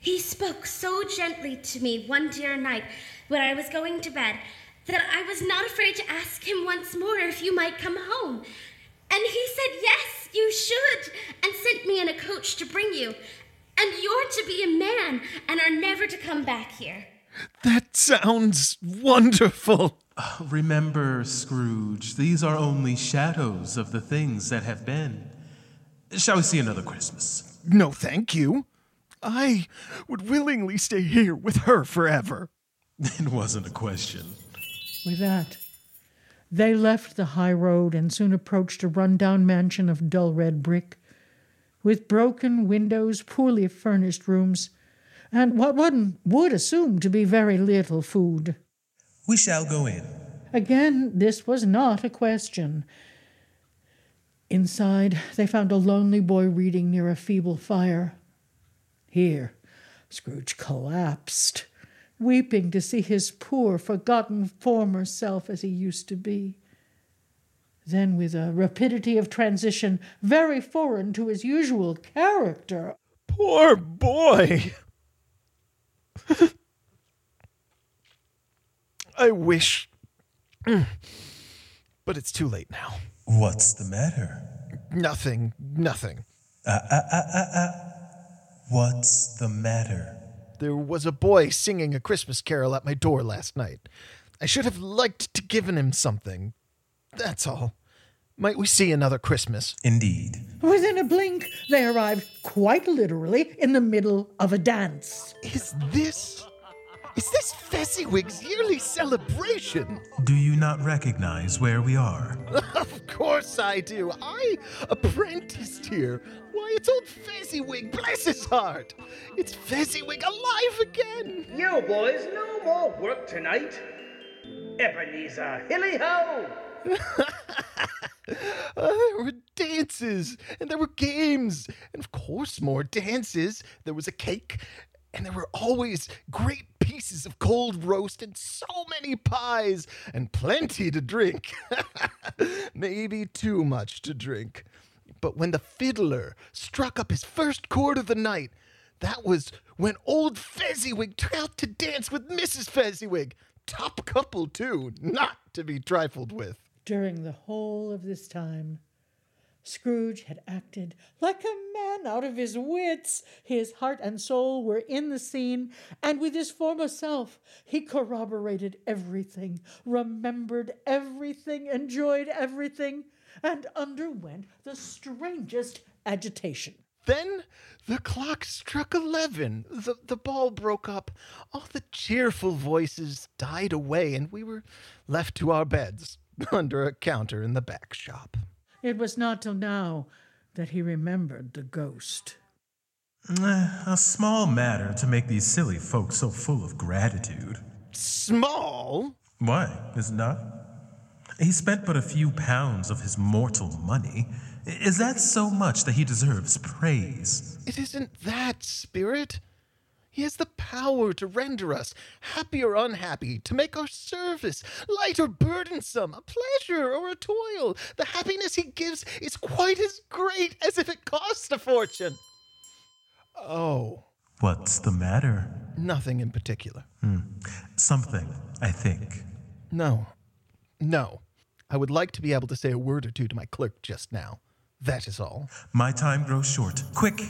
He 0.00 0.18
spoke 0.18 0.66
so 0.66 1.02
gently 1.04 1.56
to 1.56 1.80
me 1.80 2.06
one 2.06 2.28
dear 2.28 2.56
night 2.56 2.84
when 3.28 3.40
I 3.40 3.54
was 3.54 3.68
going 3.68 4.00
to 4.02 4.10
bed 4.10 4.36
that 4.86 5.02
I 5.12 5.22
was 5.22 5.40
not 5.40 5.64
afraid 5.64 5.96
to 5.96 6.10
ask 6.10 6.46
him 6.46 6.64
once 6.64 6.94
more 6.94 7.16
if 7.16 7.42
you 7.42 7.54
might 7.54 7.78
come 7.78 7.96
home. 7.98 8.42
And 9.10 9.22
he 9.22 9.46
said, 9.54 9.80
Yes, 9.82 10.28
you 10.34 10.52
should, 10.52 11.12
and 11.42 11.54
sent 11.54 11.86
me 11.86 12.00
in 12.00 12.08
a 12.08 12.18
coach 12.18 12.56
to 12.56 12.66
bring 12.66 12.92
you. 12.92 13.14
And 13.78 14.02
you're 14.02 14.28
to 14.30 14.44
be 14.46 14.62
a 14.62 14.78
man 14.78 15.20
and 15.48 15.60
are 15.60 15.70
never 15.70 16.06
to 16.06 16.16
come 16.16 16.44
back 16.44 16.72
here. 16.72 17.06
That 17.62 17.96
sounds 17.96 18.78
wonderful. 18.82 19.98
Uh, 20.16 20.38
remember, 20.48 21.24
Scrooge, 21.24 22.14
these 22.14 22.44
are 22.44 22.56
only 22.56 22.94
shadows 22.94 23.76
of 23.76 23.90
the 23.90 24.00
things 24.00 24.50
that 24.50 24.62
have 24.62 24.86
been. 24.86 25.30
Shall 26.16 26.36
we 26.36 26.42
see 26.42 26.60
another 26.60 26.82
Christmas? 26.82 27.53
No, 27.66 27.90
thank 27.90 28.34
you. 28.34 28.66
I 29.22 29.68
would 30.06 30.28
willingly 30.28 30.76
stay 30.76 31.02
here 31.02 31.34
with 31.34 31.56
her 31.58 31.84
forever. 31.84 32.50
It 32.98 33.28
wasn't 33.28 33.66
a 33.66 33.70
question. 33.70 34.34
With 35.06 35.18
that, 35.18 35.56
they 36.50 36.74
left 36.74 37.16
the 37.16 37.24
high 37.24 37.52
road 37.52 37.94
and 37.94 38.12
soon 38.12 38.32
approached 38.32 38.82
a 38.82 38.88
run-down 38.88 39.44
mansion 39.46 39.88
of 39.88 40.08
dull 40.10 40.32
red 40.32 40.62
brick, 40.62 40.98
with 41.82 42.08
broken 42.08 42.68
windows, 42.68 43.22
poorly 43.22 43.66
furnished 43.68 44.28
rooms, 44.28 44.70
and 45.32 45.58
what 45.58 45.74
one 45.74 46.18
would 46.24 46.52
assume 46.52 46.98
to 47.00 47.10
be 47.10 47.24
very 47.24 47.58
little 47.58 48.02
food. 48.02 48.56
We 49.26 49.36
shall 49.36 49.64
go 49.64 49.86
in. 49.86 50.04
Again, 50.52 51.12
this 51.14 51.46
was 51.46 51.66
not 51.66 52.04
a 52.04 52.10
question. 52.10 52.84
Inside, 54.50 55.18
they 55.36 55.46
found 55.46 55.72
a 55.72 55.76
lonely 55.76 56.20
boy 56.20 56.48
reading 56.48 56.90
near 56.90 57.08
a 57.08 57.16
feeble 57.16 57.56
fire. 57.56 58.14
Here, 59.10 59.54
Scrooge 60.10 60.56
collapsed, 60.56 61.66
weeping 62.18 62.70
to 62.70 62.80
see 62.80 63.00
his 63.00 63.30
poor, 63.30 63.78
forgotten 63.78 64.46
former 64.46 65.04
self 65.04 65.48
as 65.48 65.62
he 65.62 65.68
used 65.68 66.08
to 66.08 66.16
be. 66.16 66.56
Then, 67.86 68.16
with 68.16 68.34
a 68.34 68.52
rapidity 68.52 69.18
of 69.18 69.28
transition 69.28 70.00
very 70.22 70.60
foreign 70.60 71.12
to 71.14 71.28
his 71.28 71.44
usual 71.44 71.96
character, 71.96 72.96
Poor 73.36 73.74
boy. 73.74 74.72
I 79.18 79.30
wish. 79.30 79.88
But 82.06 82.18
it's 82.18 82.32
too 82.32 82.46
late 82.46 82.70
now. 82.70 82.96
What's 83.24 83.74
the 83.74 83.84
matter? 83.84 84.42
Nothing, 84.92 85.54
nothing. 85.58 86.24
Uh, 86.66 86.78
uh, 86.90 87.00
uh, 87.12 87.22
uh, 87.34 87.58
uh. 87.58 87.68
What's 88.70 89.38
the 89.38 89.48
matter? 89.48 90.16
There 90.60 90.76
was 90.76 91.04
a 91.04 91.12
boy 91.12 91.48
singing 91.50 91.94
a 91.94 92.00
Christmas 92.00 92.40
carol 92.40 92.74
at 92.74 92.84
my 92.84 92.94
door 92.94 93.22
last 93.22 93.56
night. 93.56 93.88
I 94.40 94.46
should 94.46 94.64
have 94.64 94.78
liked 94.78 95.32
to 95.34 95.42
given 95.42 95.76
him 95.76 95.92
something. 95.92 96.54
That's 97.16 97.46
all. 97.46 97.74
Might 98.36 98.58
we 98.58 98.66
see 98.66 98.90
another 98.90 99.18
Christmas? 99.18 99.76
Indeed. 99.84 100.36
within 100.60 100.98
a 100.98 101.04
blink, 101.04 101.48
they 101.70 101.84
arrived 101.84 102.26
quite 102.42 102.86
literally 102.88 103.54
in 103.58 103.72
the 103.72 103.80
middle 103.80 104.28
of 104.40 104.52
a 104.52 104.58
dance. 104.58 105.34
Is 105.42 105.74
this. 105.92 106.44
Is 107.16 107.30
this 107.30 107.52
Fezziwig's 107.52 108.42
yearly 108.42 108.78
celebration? 108.80 110.00
Do 110.24 110.34
you 110.34 110.56
not 110.56 110.82
recognize 110.82 111.60
where 111.60 111.80
we 111.80 111.96
are? 111.96 112.36
Of 112.74 113.06
course 113.06 113.58
I 113.60 113.80
do. 113.80 114.10
I 114.20 114.56
apprenticed 114.90 115.86
here. 115.86 116.20
Why, 116.52 116.72
it's 116.76 116.88
old 116.88 117.06
Fezziwig, 117.06 117.92
bless 117.92 118.24
his 118.24 118.44
heart. 118.44 118.94
It's 119.36 119.54
Fezziwig 119.54 120.22
alive 120.24 120.80
again. 120.80 121.46
You 121.56 121.82
boys, 121.86 122.26
no 122.34 122.60
more 122.64 122.90
work 123.00 123.28
tonight. 123.28 123.80
Ebenezer, 124.80 125.64
hilly 125.68 125.96
ho! 125.98 126.46
Uh, 128.76 128.88
there 128.88 129.24
were 129.24 129.32
dances, 129.54 130.36
and 130.58 130.70
there 130.70 130.78
were 130.78 130.88
games, 130.88 131.68
and 131.92 132.02
of 132.02 132.10
course, 132.10 132.60
more 132.60 132.82
dances. 132.82 133.62
There 133.84 133.92
was 133.94 134.08
a 134.08 134.12
cake, 134.12 134.64
and 135.12 135.24
there 135.24 135.32
were 135.32 135.48
always 135.52 136.08
great 136.30 136.64
pieces 136.94 137.26
of 137.26 137.40
cold 137.40 137.82
roast, 137.82 138.22
and 138.22 138.36
so 138.36 138.66
many 138.88 139.16
pies, 139.16 139.88
and 140.12 140.30
plenty 140.30 140.92
to 140.92 141.00
drink. 141.00 141.52
Maybe 142.74 143.26
too 143.26 143.64
much 143.64 144.00
to 144.02 144.14
drink. 144.14 144.62
But 145.20 145.36
when 145.36 145.50
the 145.50 145.58
fiddler 145.58 146.36
struck 146.52 147.00
up 147.00 147.10
his 147.10 147.24
first 147.24 147.68
chord 147.68 147.98
of 147.98 148.06
the 148.06 148.14
night, 148.14 148.52
that 149.00 149.24
was 149.24 149.50
when 149.76 149.96
old 150.06 150.38
Fezziwig 150.38 151.16
took 151.16 151.34
out 151.34 151.56
to 151.58 151.66
dance 151.66 152.12
with 152.12 152.28
Mrs. 152.28 152.70
Fezziwig. 152.70 153.34
Top 153.66 154.06
couple, 154.06 154.46
too, 154.46 154.92
not 155.00 155.38
to 155.54 155.64
be 155.64 155.80
trifled 155.80 156.30
with. 156.30 156.60
During 156.84 157.24
the 157.24 157.32
whole 157.32 157.90
of 157.90 158.04
this 158.04 158.28
time, 158.28 158.78
Scrooge 159.64 160.24
had 160.24 160.42
acted 160.46 160.94
like 161.20 161.42
a 161.42 161.72
man 161.72 162.06
out 162.06 162.22
of 162.22 162.36
his 162.36 162.56
wits. 162.56 163.22
His 163.42 163.72
heart 163.72 163.98
and 164.02 164.20
soul 164.20 164.62
were 164.62 164.84
in 164.88 165.08
the 165.08 165.18
scene, 165.18 165.72
and 166.02 166.20
with 166.20 166.34
his 166.34 166.50
former 166.50 166.86
self, 166.86 167.40
he 167.64 167.80
corroborated 167.80 168.76
everything, 168.86 169.60
remembered 169.86 170.74
everything, 170.86 171.66
enjoyed 171.66 172.28
everything, 172.28 173.04
and 173.42 173.66
underwent 173.74 174.46
the 174.64 174.76
strangest 174.76 175.80
agitation. 176.04 176.74
Then 177.06 177.44
the 177.86 177.98
clock 177.98 178.44
struck 178.44 178.94
eleven. 178.94 179.64
The, 179.70 179.96
the 180.04 180.16
ball 180.16 180.50
broke 180.50 180.88
up. 180.88 181.10
All 181.52 181.64
the 181.72 181.82
cheerful 181.92 182.52
voices 182.52 183.28
died 183.38 183.72
away, 183.72 184.14
and 184.14 184.30
we 184.30 184.42
were 184.42 184.62
left 185.06 185.34
to 185.36 185.50
our 185.52 185.64
beds 185.64 186.18
under 186.52 186.84
a 186.84 186.94
counter 186.94 187.42
in 187.42 187.54
the 187.54 187.62
back 187.62 187.94
shop. 187.94 188.36
It 188.84 188.98
was 188.98 189.16
not 189.16 189.40
till 189.40 189.54
now 189.54 190.08
that 190.56 190.68
he 190.68 190.82
remembered 190.82 191.54
the 191.54 191.62
ghost. 191.62 192.36
Eh, 193.40 193.68
a 193.86 193.96
small 193.96 194.46
matter 194.46 194.92
to 194.98 195.06
make 195.06 195.26
these 195.26 195.46
silly 195.46 195.78
folks 195.78 196.18
so 196.18 196.28
full 196.28 196.62
of 196.62 196.76
gratitude. 196.76 197.56
Small? 197.92 199.14
Why, 199.38 199.74
is 199.96 200.10
it 200.10 200.16
not? 200.16 200.38
He 201.40 201.50
spent 201.50 201.86
but 201.86 201.96
a 201.96 202.02
few 202.02 202.30
pounds 202.30 202.90
of 202.90 203.00
his 203.00 203.16
mortal 203.16 203.70
money. 203.78 204.28
Is 204.66 204.98
that 204.98 205.18
so 205.18 205.48
much 205.48 205.84
that 205.84 205.92
he 205.92 206.04
deserves 206.04 206.58
praise? 206.58 207.58
It 207.66 207.78
isn't 207.78 208.10
that, 208.24 208.62
Spirit. 208.62 209.40
He 210.14 210.22
has 210.22 210.36
the 210.36 210.46
power 210.46 211.12
to 211.12 211.26
render 211.26 211.74
us 211.74 211.92
happy 212.20 212.62
or 212.62 212.76
unhappy, 212.76 213.40
to 213.40 213.52
make 213.52 213.76
our 213.76 213.88
service 213.88 214.62
light 214.88 215.18
or 215.18 215.26
burdensome, 215.26 216.14
a 216.14 216.20
pleasure 216.22 216.94
or 216.94 217.08
a 217.10 217.16
toil. 217.16 217.76
The 217.96 218.04
happiness 218.04 218.54
he 218.54 218.62
gives 218.62 219.04
is 219.20 219.36
quite 219.36 219.80
as 219.80 220.02
great 220.10 220.56
as 220.64 220.78
if 220.78 220.88
it 220.88 221.04
cost 221.04 221.50
a 221.50 221.58
fortune. 221.58 222.14
Oh, 223.36 224.04
What's 224.40 224.78
the 224.78 224.92
matter? 224.92 225.50
nothing 225.76 226.20
in 226.20 226.30
particular. 226.30 226.84
Hmm. 227.00 227.18
Something, 227.74 228.32
I 228.62 228.70
think. 228.70 229.24
No, 229.72 230.06
no. 230.80 231.22
I 231.68 231.76
would 231.76 231.90
like 231.90 232.12
to 232.12 232.22
be 232.22 232.32
able 232.32 232.46
to 232.46 232.54
say 232.54 232.70
a 232.70 232.78
word 232.78 233.04
or 233.04 233.10
two 233.10 233.26
to 233.26 233.34
my 233.34 233.46
clerk 233.46 233.82
just 233.82 234.12
now. 234.12 234.38
That 234.80 235.08
is 235.08 235.18
all. 235.18 235.48
My 235.72 235.90
time 235.90 236.22
grows 236.22 236.46
short. 236.48 236.84
Quick! 236.94 237.20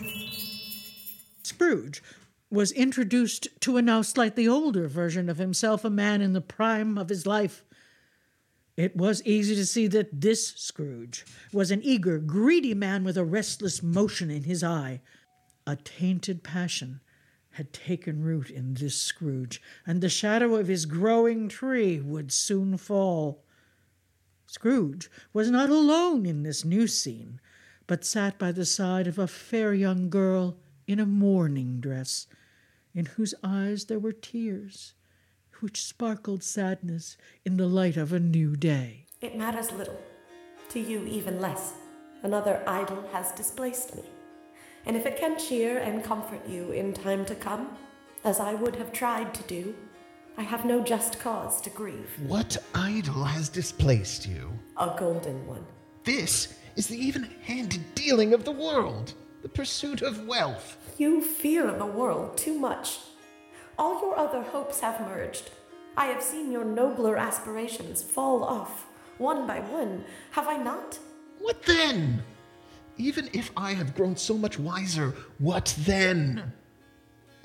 Scrooge 1.42 2.02
was 2.50 2.72
introduced 2.72 3.48
to 3.60 3.76
a 3.76 3.82
now 3.82 4.02
slightly 4.02 4.46
older 4.46 4.86
version 4.86 5.28
of 5.28 5.38
himself, 5.38 5.84
a 5.84 5.90
man 5.90 6.20
in 6.20 6.32
the 6.32 6.40
prime 6.40 6.96
of 6.96 7.08
his 7.08 7.26
life. 7.26 7.64
It 8.76 8.96
was 8.96 9.22
easy 9.24 9.54
to 9.54 9.66
see 9.66 9.86
that 9.88 10.20
this 10.20 10.48
Scrooge 10.48 11.24
was 11.52 11.70
an 11.70 11.82
eager, 11.82 12.18
greedy 12.18 12.74
man 12.74 13.04
with 13.04 13.16
a 13.16 13.24
restless 13.24 13.82
motion 13.82 14.30
in 14.30 14.44
his 14.44 14.64
eye. 14.64 15.00
A 15.66 15.76
tainted 15.76 16.42
passion 16.42 17.00
had 17.52 17.72
taken 17.72 18.22
root 18.22 18.50
in 18.50 18.74
this 18.74 18.96
Scrooge, 18.96 19.62
and 19.86 20.00
the 20.00 20.08
shadow 20.08 20.56
of 20.56 20.66
his 20.66 20.86
growing 20.86 21.48
tree 21.48 22.00
would 22.00 22.32
soon 22.32 22.76
fall. 22.76 23.44
Scrooge 24.46 25.08
was 25.32 25.50
not 25.50 25.70
alone 25.70 26.26
in 26.26 26.42
this 26.42 26.64
new 26.64 26.88
scene, 26.88 27.40
but 27.86 28.04
sat 28.04 28.38
by 28.38 28.50
the 28.50 28.64
side 28.64 29.06
of 29.06 29.18
a 29.18 29.28
fair 29.28 29.72
young 29.72 30.10
girl 30.10 30.56
in 30.86 31.00
a 31.00 31.06
mourning 31.06 31.80
dress, 31.80 32.26
in 32.94 33.06
whose 33.06 33.34
eyes 33.42 33.86
there 33.86 33.98
were 33.98 34.12
tears, 34.12 34.94
which 35.60 35.82
sparkled 35.82 36.42
sadness 36.42 37.16
in 37.44 37.56
the 37.56 37.66
light 37.66 37.96
of 37.96 38.12
a 38.12 38.20
new 38.20 38.56
day. 38.56 39.06
It 39.20 39.36
matters 39.36 39.72
little. 39.72 40.00
To 40.70 40.80
you, 40.80 41.04
even 41.06 41.40
less. 41.40 41.74
Another 42.22 42.62
idol 42.66 43.04
has 43.12 43.32
displaced 43.32 43.94
me. 43.94 44.02
And 44.86 44.96
if 44.96 45.06
it 45.06 45.18
can 45.18 45.38
cheer 45.38 45.78
and 45.78 46.04
comfort 46.04 46.46
you 46.48 46.72
in 46.72 46.92
time 46.92 47.24
to 47.26 47.34
come, 47.34 47.76
as 48.24 48.40
I 48.40 48.54
would 48.54 48.76
have 48.76 48.92
tried 48.92 49.34
to 49.34 49.42
do, 49.44 49.74
I 50.36 50.42
have 50.42 50.64
no 50.64 50.82
just 50.82 51.20
cause 51.20 51.60
to 51.60 51.70
grieve. 51.70 52.10
What 52.26 52.56
idol 52.74 53.24
has 53.24 53.48
displaced 53.48 54.26
you? 54.26 54.50
A 54.76 54.94
golden 54.98 55.46
one. 55.46 55.64
This 56.02 56.58
is 56.76 56.88
the 56.88 56.98
even 56.98 57.22
handed 57.42 57.94
dealing 57.94 58.34
of 58.34 58.44
the 58.44 58.52
world, 58.52 59.14
the 59.44 59.48
pursuit 59.50 60.00
of 60.00 60.26
wealth. 60.26 60.78
You 60.96 61.20
fear 61.20 61.70
the 61.70 61.84
world 61.84 62.38
too 62.38 62.58
much. 62.58 63.00
All 63.78 64.00
your 64.00 64.18
other 64.18 64.42
hopes 64.42 64.80
have 64.80 65.02
merged. 65.02 65.50
I 65.98 66.06
have 66.06 66.22
seen 66.22 66.50
your 66.50 66.64
nobler 66.64 67.18
aspirations 67.18 68.02
fall 68.02 68.42
off, 68.42 68.86
one 69.18 69.46
by 69.46 69.60
one, 69.60 70.06
have 70.30 70.48
I 70.48 70.56
not? 70.56 70.98
What 71.40 71.62
then? 71.64 72.22
Even 72.96 73.28
if 73.34 73.50
I 73.54 73.74
have 73.74 73.94
grown 73.94 74.16
so 74.16 74.38
much 74.38 74.58
wiser, 74.58 75.14
what 75.38 75.74
then? 75.80 76.54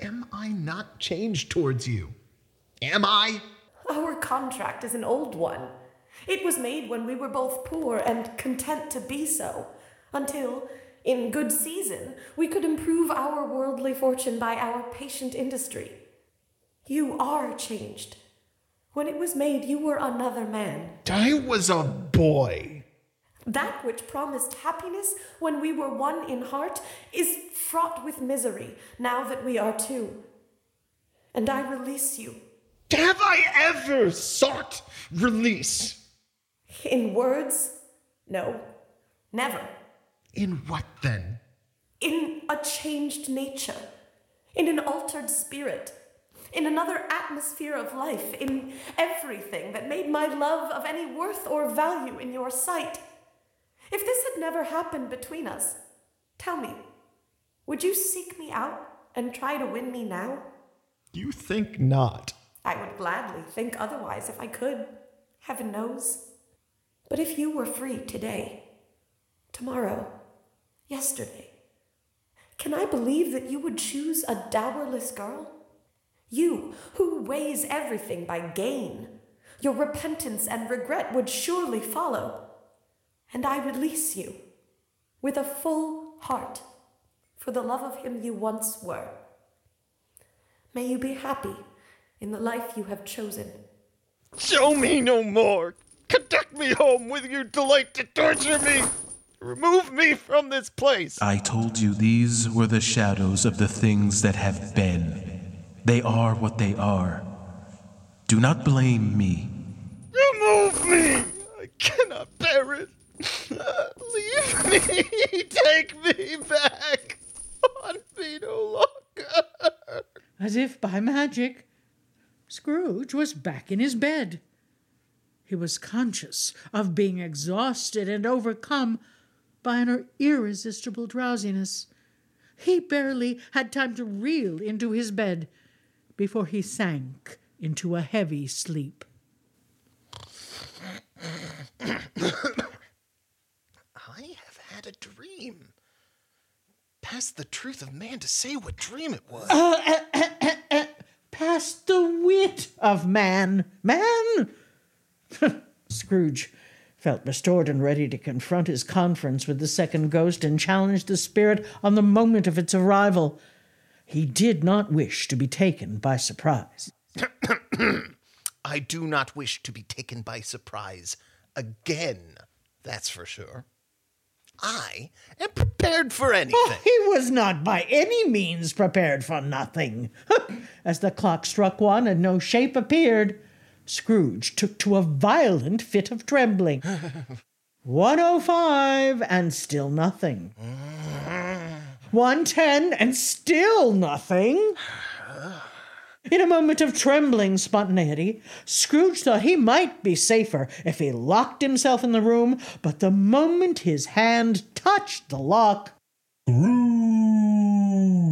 Am 0.00 0.24
I 0.32 0.48
not 0.48 0.98
changed 1.00 1.50
towards 1.50 1.86
you? 1.86 2.14
Am 2.80 3.04
I? 3.04 3.42
Our 3.90 4.14
contract 4.14 4.84
is 4.84 4.94
an 4.94 5.04
old 5.04 5.34
one. 5.34 5.68
It 6.26 6.42
was 6.46 6.56
made 6.56 6.88
when 6.88 7.04
we 7.04 7.14
were 7.14 7.28
both 7.28 7.66
poor 7.66 7.98
and 7.98 8.38
content 8.38 8.90
to 8.92 9.00
be 9.00 9.26
so, 9.26 9.66
until, 10.14 10.66
in 11.04 11.30
good 11.30 11.50
season, 11.50 12.14
we 12.36 12.48
could 12.48 12.64
improve 12.64 13.10
our 13.10 13.46
worldly 13.46 13.94
fortune 13.94 14.38
by 14.38 14.54
our 14.56 14.82
patient 14.92 15.34
industry. 15.34 15.92
You 16.86 17.18
are 17.18 17.56
changed. 17.56 18.16
When 18.92 19.06
it 19.06 19.16
was 19.16 19.36
made, 19.36 19.64
you 19.64 19.78
were 19.78 19.96
another 19.96 20.44
man. 20.44 20.90
I 21.08 21.34
was 21.34 21.70
a 21.70 21.84
boy. 21.84 22.84
That 23.46 23.84
which 23.84 24.06
promised 24.06 24.54
happiness 24.54 25.14
when 25.38 25.60
we 25.60 25.72
were 25.72 25.92
one 25.92 26.28
in 26.28 26.42
heart 26.42 26.80
is 27.12 27.36
fraught 27.54 28.04
with 28.04 28.20
misery 28.20 28.74
now 28.98 29.24
that 29.24 29.44
we 29.44 29.56
are 29.58 29.76
two. 29.76 30.22
And 31.34 31.48
I 31.48 31.70
release 31.70 32.18
you. 32.18 32.34
Have 32.90 33.20
I 33.20 33.44
ever 33.54 34.10
sought 34.10 34.82
release? 35.12 36.08
In 36.84 37.14
words? 37.14 37.70
No. 38.28 38.60
Never. 39.32 39.60
In 40.34 40.62
what 40.66 40.84
then? 41.02 41.40
In 42.00 42.42
a 42.48 42.56
changed 42.56 43.28
nature. 43.28 43.88
In 44.54 44.68
an 44.68 44.78
altered 44.78 45.28
spirit. 45.30 45.92
In 46.52 46.66
another 46.66 47.04
atmosphere 47.10 47.74
of 47.74 47.94
life. 47.94 48.34
In 48.34 48.72
everything 48.96 49.72
that 49.72 49.88
made 49.88 50.08
my 50.08 50.26
love 50.26 50.70
of 50.72 50.84
any 50.84 51.06
worth 51.14 51.46
or 51.46 51.70
value 51.70 52.18
in 52.18 52.32
your 52.32 52.50
sight. 52.50 52.98
If 53.92 54.04
this 54.04 54.24
had 54.24 54.40
never 54.40 54.64
happened 54.64 55.10
between 55.10 55.46
us, 55.46 55.74
tell 56.38 56.56
me, 56.56 56.74
would 57.66 57.82
you 57.82 57.94
seek 57.94 58.38
me 58.38 58.50
out 58.52 58.80
and 59.14 59.34
try 59.34 59.58
to 59.58 59.66
win 59.66 59.90
me 59.90 60.04
now? 60.04 60.42
You 61.12 61.32
think 61.32 61.80
not. 61.80 62.32
I 62.64 62.80
would 62.80 62.96
gladly 62.98 63.42
think 63.42 63.74
otherwise 63.78 64.28
if 64.28 64.38
I 64.40 64.46
could, 64.46 64.86
heaven 65.40 65.72
knows. 65.72 66.26
But 67.08 67.18
if 67.18 67.38
you 67.38 67.56
were 67.56 67.66
free 67.66 67.98
today, 67.98 68.64
tomorrow, 69.52 70.19
yesterday, 70.90 71.50
can 72.58 72.74
I 72.74 72.84
believe 72.84 73.32
that 73.32 73.48
you 73.48 73.58
would 73.60 73.78
choose 73.78 74.24
a 74.24 74.44
dowerless 74.50 75.12
girl? 75.12 75.50
You, 76.28 76.74
who 76.94 77.22
weighs 77.22 77.64
everything 77.64 78.26
by 78.26 78.40
gain, 78.40 79.08
your 79.60 79.72
repentance 79.72 80.46
and 80.46 80.68
regret 80.68 81.14
would 81.14 81.28
surely 81.28 81.80
follow. 81.80 82.48
And 83.32 83.46
I 83.46 83.64
release 83.64 84.16
you 84.16 84.34
with 85.22 85.36
a 85.36 85.44
full 85.44 86.16
heart 86.20 86.60
for 87.36 87.52
the 87.52 87.62
love 87.62 87.82
of 87.82 87.96
him 87.98 88.22
you 88.22 88.34
once 88.34 88.82
were. 88.82 89.08
May 90.74 90.86
you 90.86 90.98
be 90.98 91.14
happy 91.14 91.56
in 92.20 92.30
the 92.30 92.40
life 92.40 92.74
you 92.76 92.84
have 92.84 93.04
chosen. 93.04 93.50
Show 94.36 94.74
me 94.74 95.00
no 95.00 95.22
more. 95.22 95.74
Conduct 96.08 96.56
me 96.56 96.72
home 96.72 97.08
with 97.08 97.24
your 97.24 97.44
delight 97.44 97.94
to 97.94 98.04
torture 98.04 98.58
me. 98.58 98.82
Remove 99.40 99.90
me 99.90 100.14
from 100.14 100.50
this 100.50 100.68
place. 100.68 101.18
I 101.22 101.38
told 101.38 101.78
you 101.78 101.94
these 101.94 102.46
were 102.50 102.66
the 102.66 102.80
shadows 102.80 103.46
of 103.46 103.56
the 103.56 103.68
things 103.68 104.20
that 104.20 104.34
have 104.34 104.74
been. 104.74 105.64
They 105.82 106.02
are 106.02 106.34
what 106.34 106.58
they 106.58 106.74
are. 106.74 107.22
Do 108.28 108.38
not 108.38 108.66
blame 108.66 109.16
me. 109.16 109.48
Remove 110.12 110.84
me. 110.86 111.24
I 111.58 111.70
cannot 111.78 112.28
bear 112.38 112.74
it. 112.74 112.90
Leave 114.14 114.66
me. 114.66 115.02
Take 115.48 115.96
me 116.04 116.36
back. 116.46 117.18
Want 117.62 118.02
me 118.18 118.38
no 118.42 118.62
longer. 118.62 120.04
As 120.38 120.54
if 120.54 120.78
by 120.82 121.00
magic, 121.00 121.66
Scrooge 122.46 123.14
was 123.14 123.32
back 123.32 123.72
in 123.72 123.80
his 123.80 123.94
bed. 123.94 124.42
He 125.44 125.54
was 125.54 125.78
conscious 125.78 126.52
of 126.74 126.94
being 126.94 127.20
exhausted 127.20 128.06
and 128.06 128.26
overcome 128.26 129.00
by 129.62 129.78
an 129.78 130.06
irresistible 130.18 131.06
drowsiness. 131.06 131.86
He 132.56 132.80
barely 132.80 133.38
had 133.52 133.72
time 133.72 133.94
to 133.96 134.04
reel 134.04 134.60
into 134.60 134.90
his 134.90 135.10
bed 135.10 135.48
before 136.16 136.46
he 136.46 136.62
sank 136.62 137.38
into 137.58 137.96
a 137.96 138.00
heavy 138.02 138.46
sleep. 138.46 139.04
I 141.80 141.96
have 143.96 144.58
had 144.68 144.86
a 144.86 144.92
dream. 144.92 145.68
Past 147.00 147.36
the 147.36 147.44
truth 147.44 147.82
of 147.82 147.92
man 147.92 148.18
to 148.20 148.28
say 148.28 148.56
what 148.56 148.76
dream 148.76 149.14
it 149.14 149.22
was. 149.30 149.48
Uh, 150.72 150.84
Past 151.30 151.86
the 151.86 152.20
wit 152.22 152.68
of 152.78 153.06
man, 153.06 153.64
man! 153.82 154.50
Scrooge 155.88 156.52
felt 157.00 157.24
restored 157.24 157.68
and 157.68 157.82
ready 157.82 158.06
to 158.06 158.18
confront 158.18 158.66
his 158.66 158.84
conference 158.84 159.46
with 159.46 159.58
the 159.58 159.66
second 159.66 160.10
ghost 160.10 160.44
and 160.44 160.60
challenge 160.60 161.06
the 161.06 161.16
spirit 161.16 161.66
on 161.82 161.94
the 161.94 162.02
moment 162.02 162.46
of 162.46 162.58
its 162.58 162.74
arrival. 162.74 163.40
He 164.04 164.26
did 164.26 164.62
not 164.62 164.92
wish 164.92 165.26
to 165.28 165.36
be 165.36 165.48
taken 165.48 165.96
by 165.96 166.18
surprise. 166.18 166.92
I 168.64 168.78
do 168.78 169.06
not 169.06 169.34
wish 169.34 169.62
to 169.62 169.72
be 169.72 169.82
taken 169.82 170.20
by 170.20 170.40
surprise 170.40 171.16
again, 171.56 172.36
that's 172.82 173.08
for 173.08 173.24
sure. 173.24 173.64
I 174.62 175.10
am 175.38 175.48
prepared 175.54 176.12
for 176.12 176.34
anything. 176.34 176.54
Oh, 176.54 176.78
he 176.84 177.08
was 177.08 177.30
not 177.30 177.64
by 177.64 177.86
any 177.88 178.28
means 178.28 178.74
prepared 178.74 179.24
for 179.24 179.40
nothing. 179.40 180.10
As 180.84 181.00
the 181.00 181.10
clock 181.10 181.46
struck 181.46 181.80
one 181.80 182.06
and 182.06 182.20
no 182.20 182.38
shape 182.38 182.76
appeared, 182.76 183.40
Scrooge 183.90 184.54
took 184.54 184.78
to 184.78 184.94
a 184.94 185.02
violent 185.02 185.82
fit 185.82 186.12
of 186.12 186.24
trembling. 186.24 186.80
105 187.82 189.22
and 189.28 189.52
still 189.52 189.90
nothing. 189.90 190.54
110 192.12 192.92
and 192.92 193.16
still 193.16 193.92
nothing. 193.92 194.74
In 196.30 196.40
a 196.40 196.46
moment 196.46 196.80
of 196.80 196.96
trembling 196.96 197.58
spontaneity, 197.58 198.42
Scrooge 198.64 199.22
thought 199.22 199.42
he 199.42 199.56
might 199.56 200.04
be 200.04 200.14
safer 200.14 200.68
if 200.84 201.00
he 201.00 201.10
locked 201.10 201.60
himself 201.60 202.04
in 202.04 202.12
the 202.12 202.22
room, 202.22 202.60
but 202.82 203.00
the 203.00 203.10
moment 203.10 203.80
his 203.80 204.06
hand 204.06 204.62
touched 204.76 205.30
the 205.30 205.38
lock, 205.38 205.99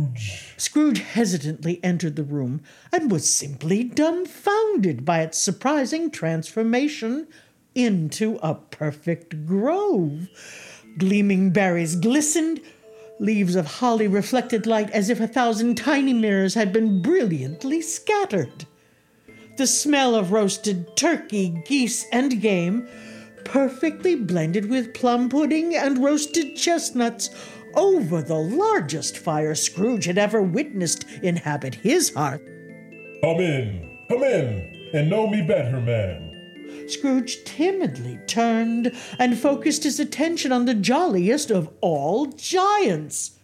Scrooge! 0.09 0.55
Scrooge 0.57 0.99
hesitantly 0.99 1.79
entered 1.85 2.17
the 2.17 2.25
room 2.25 2.63
and 2.93 3.13
was 3.13 3.33
simply 3.33 3.85
dumbfounded 3.85 5.05
by 5.05 5.21
its 5.21 5.39
surprising 5.39 6.11
transformation 6.11 7.29
into 7.77 8.41
a 8.43 8.57
perfect 8.57 9.47
grove. 9.47 10.29
Gleaming 10.99 11.51
berries 11.51 11.95
glistened, 11.95 12.61
leaves 13.21 13.55
of 13.55 13.67
holly 13.67 14.09
reflected 14.09 14.67
light 14.67 14.91
as 14.91 15.11
if 15.11 15.21
a 15.21 15.29
thousand 15.29 15.77
tiny 15.77 16.13
mirrors 16.13 16.55
had 16.55 16.73
been 16.73 17.01
brilliantly 17.01 17.81
scattered. 17.81 18.67
The 19.59 19.67
smell 19.69 20.17
of 20.17 20.33
roasted 20.33 20.97
turkey, 20.97 21.63
geese, 21.67 22.05
and 22.11 22.41
game, 22.41 22.89
perfectly 23.45 24.15
blended 24.15 24.69
with 24.69 24.93
plum 24.95 25.29
pudding 25.29 25.75
and 25.75 26.03
roasted 26.03 26.57
chestnuts, 26.57 27.31
over 27.79 28.21
the 28.21 28.35
largest 28.35 29.17
fire 29.17 29.55
Scrooge 29.55 30.05
had 30.07 30.19
ever 30.19 30.43
witnessed 30.43 31.05
inhabit 31.23 31.77
his 31.77 32.13
hearth. 32.13 32.43
Come 33.23 33.39
in, 33.39 33.99
come 34.09 34.25
in, 34.25 34.91
and 34.93 35.09
know 35.09 35.29
me 35.29 35.43
better, 35.43 35.81
man. 35.81 36.89
Scrooge 36.89 37.45
timidly 37.45 38.19
turned 38.27 38.93
and 39.19 39.39
focused 39.39 39.85
his 39.85 40.01
attention 40.01 40.51
on 40.51 40.65
the 40.65 40.75
jolliest 40.75 41.53
of 41.53 41.71
all 41.81 42.27
giants. 42.27 43.39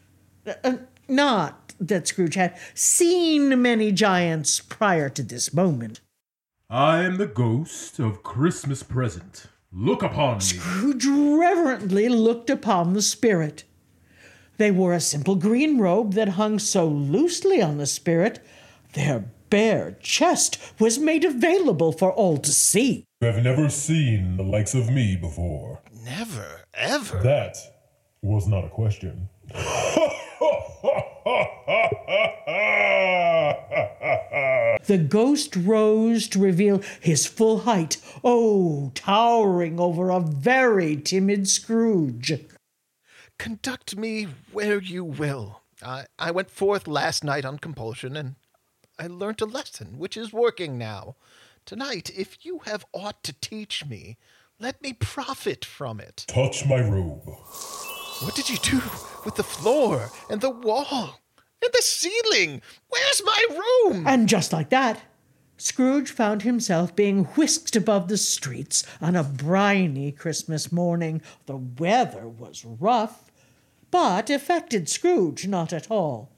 Uh, 0.64 0.78
not 1.06 1.72
that 1.78 2.08
Scrooge 2.08 2.34
had 2.34 2.58
seen 2.74 3.62
many 3.62 3.92
giants 3.92 4.58
prior 4.58 5.08
to 5.10 5.22
this 5.22 5.54
moment. 5.54 6.00
I 6.68 7.04
am 7.04 7.18
the 7.18 7.26
ghost 7.26 8.00
of 8.00 8.24
Christmas 8.24 8.82
present. 8.82 9.46
Look 9.70 10.02
upon 10.02 10.38
me. 10.38 10.40
Scrooge 10.40 11.06
reverently 11.06 12.08
looked 12.08 12.50
upon 12.50 12.94
the 12.94 13.02
spirit. 13.02 13.64
They 14.56 14.70
wore 14.70 14.92
a 14.92 15.00
simple 15.00 15.34
green 15.34 15.78
robe 15.78 16.12
that 16.14 16.30
hung 16.30 16.58
so 16.58 16.86
loosely 16.86 17.60
on 17.60 17.78
the 17.78 17.86
spirit, 17.86 18.44
their 18.92 19.24
bare 19.50 19.96
chest 20.00 20.58
was 20.78 20.98
made 20.98 21.24
available 21.24 21.92
for 21.92 22.12
all 22.12 22.38
to 22.38 22.52
see. 22.52 23.04
You 23.20 23.28
have 23.28 23.42
never 23.42 23.68
seen 23.68 24.36
the 24.36 24.42
likes 24.42 24.74
of 24.74 24.90
me 24.90 25.16
before. 25.16 25.80
Never, 26.04 26.62
ever. 26.74 27.20
That 27.22 27.56
was 28.22 28.46
not 28.46 28.64
a 28.64 28.68
question. 28.68 29.28
The 34.86 34.98
ghost 34.98 35.56
rose 35.56 36.28
to 36.28 36.38
reveal 36.38 36.82
his 37.00 37.26
full 37.26 37.60
height, 37.60 37.96
oh, 38.22 38.92
towering 38.94 39.80
over 39.80 40.10
a 40.10 40.20
very 40.20 40.96
timid 40.96 41.48
Scrooge. 41.48 42.38
Conduct 43.38 43.96
me 43.96 44.28
where 44.52 44.80
you 44.80 45.04
will. 45.04 45.62
I, 45.84 46.06
I 46.18 46.30
went 46.30 46.50
forth 46.50 46.86
last 46.86 47.24
night 47.24 47.44
on 47.44 47.58
compulsion, 47.58 48.16
and 48.16 48.36
I 48.98 49.06
learnt 49.06 49.40
a 49.40 49.46
lesson 49.46 49.98
which 49.98 50.16
is 50.16 50.32
working 50.32 50.78
now. 50.78 51.16
Tonight, 51.66 52.10
if 52.16 52.44
you 52.44 52.60
have 52.66 52.84
aught 52.92 53.22
to 53.24 53.32
teach 53.32 53.84
me, 53.86 54.16
let 54.60 54.80
me 54.82 54.92
profit 54.92 55.64
from 55.64 56.00
it. 56.00 56.24
Touch 56.28 56.64
my 56.66 56.80
robe. 56.80 57.22
What 58.22 58.34
did 58.34 58.48
you 58.48 58.56
do 58.58 58.80
with 59.24 59.34
the 59.34 59.42
floor 59.42 60.10
and 60.30 60.40
the 60.40 60.50
wall 60.50 61.20
and 61.62 61.72
the 61.72 61.82
ceiling? 61.82 62.62
Where's 62.88 63.22
my 63.24 63.46
room? 63.50 64.06
And 64.06 64.28
just 64.28 64.52
like 64.52 64.70
that, 64.70 65.00
Scrooge 65.56 66.10
found 66.10 66.42
himself 66.42 66.96
being 66.96 67.24
whisked 67.24 67.76
above 67.76 68.08
the 68.08 68.16
streets 68.16 68.84
on 69.00 69.14
a 69.14 69.22
briny 69.22 70.10
Christmas 70.10 70.72
morning. 70.72 71.22
The 71.46 71.56
weather 71.56 72.28
was 72.28 72.64
rough, 72.64 73.30
but 73.90 74.30
affected 74.30 74.88
Scrooge 74.88 75.46
not 75.46 75.72
at 75.72 75.90
all. 75.90 76.32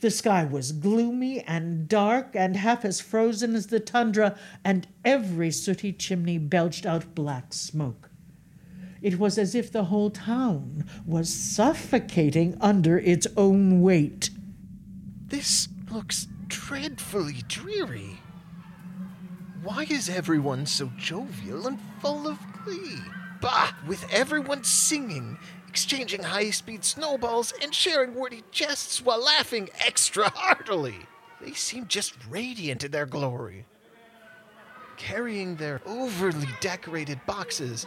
The 0.00 0.10
sky 0.10 0.44
was 0.44 0.72
gloomy 0.72 1.40
and 1.40 1.88
dark 1.88 2.34
and 2.34 2.56
half 2.56 2.84
as 2.84 3.00
frozen 3.00 3.54
as 3.54 3.68
the 3.68 3.80
tundra, 3.80 4.36
and 4.64 4.86
every 5.04 5.50
sooty 5.50 5.92
chimney 5.92 6.38
belched 6.38 6.84
out 6.84 7.14
black 7.14 7.52
smoke. 7.52 8.10
It 9.02 9.18
was 9.18 9.36
as 9.36 9.54
if 9.54 9.70
the 9.70 9.84
whole 9.84 10.10
town 10.10 10.86
was 11.06 11.28
suffocating 11.32 12.56
under 12.60 12.98
its 12.98 13.26
own 13.36 13.82
weight. 13.82 14.30
This 15.26 15.68
looks 15.90 16.28
dreadfully 16.48 17.42
dreary. 17.46 18.20
Why 19.64 19.86
is 19.88 20.10
everyone 20.10 20.66
so 20.66 20.90
jovial 20.98 21.66
and 21.66 21.78
full 22.02 22.28
of 22.28 22.38
glee? 22.64 22.98
Bah! 23.40 23.72
With 23.86 24.04
everyone 24.12 24.62
singing, 24.62 25.38
exchanging 25.66 26.22
high 26.22 26.50
speed 26.50 26.84
snowballs, 26.84 27.54
and 27.62 27.74
sharing 27.74 28.14
wordy 28.14 28.42
jests 28.50 29.00
while 29.00 29.24
laughing 29.24 29.70
extra 29.78 30.28
heartily. 30.28 31.06
They 31.40 31.52
seem 31.52 31.88
just 31.88 32.14
radiant 32.28 32.84
in 32.84 32.90
their 32.90 33.06
glory. 33.06 33.64
Carrying 34.98 35.56
their 35.56 35.80
overly 35.86 36.48
decorated 36.60 37.24
boxes, 37.24 37.86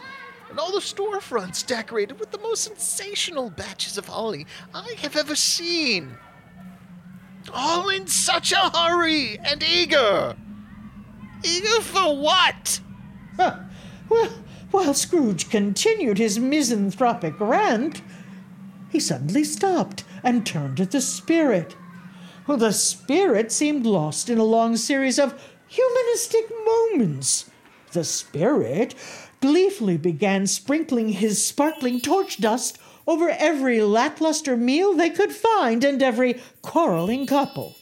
and 0.50 0.58
all 0.58 0.72
the 0.72 0.80
storefronts 0.80 1.64
decorated 1.64 2.18
with 2.18 2.32
the 2.32 2.38
most 2.38 2.64
sensational 2.64 3.50
batches 3.50 3.96
of 3.96 4.08
holly 4.08 4.48
I 4.74 4.96
have 4.98 5.16
ever 5.16 5.36
seen. 5.36 6.16
All 7.54 7.88
in 7.88 8.08
such 8.08 8.50
a 8.50 8.68
hurry 8.68 9.38
and 9.38 9.62
eager. 9.62 10.34
Eager 11.42 11.80
for 11.80 12.16
what? 12.16 12.80
Huh. 13.36 13.56
Well, 14.08 14.30
while 14.70 14.94
Scrooge 14.94 15.48
continued 15.50 16.18
his 16.18 16.38
misanthropic 16.38 17.38
rant, 17.38 18.02
he 18.90 19.00
suddenly 19.00 19.44
stopped 19.44 20.04
and 20.22 20.44
turned 20.44 20.78
to 20.78 20.86
the 20.86 21.00
spirit. 21.00 21.76
Well, 22.46 22.58
the 22.58 22.72
spirit 22.72 23.52
seemed 23.52 23.86
lost 23.86 24.28
in 24.30 24.38
a 24.38 24.44
long 24.44 24.76
series 24.76 25.18
of 25.18 25.40
humanistic 25.66 26.50
moments. 26.64 27.50
The 27.92 28.04
spirit 28.04 28.94
gleefully 29.40 29.96
began 29.96 30.46
sprinkling 30.46 31.10
his 31.10 31.44
sparkling 31.44 32.00
torch 32.00 32.40
dust 32.40 32.78
over 33.06 33.30
every 33.30 33.80
lackluster 33.80 34.56
meal 34.56 34.94
they 34.94 35.10
could 35.10 35.32
find 35.32 35.84
and 35.84 36.02
every 36.02 36.40
quarreling 36.60 37.26
couple. 37.26 37.77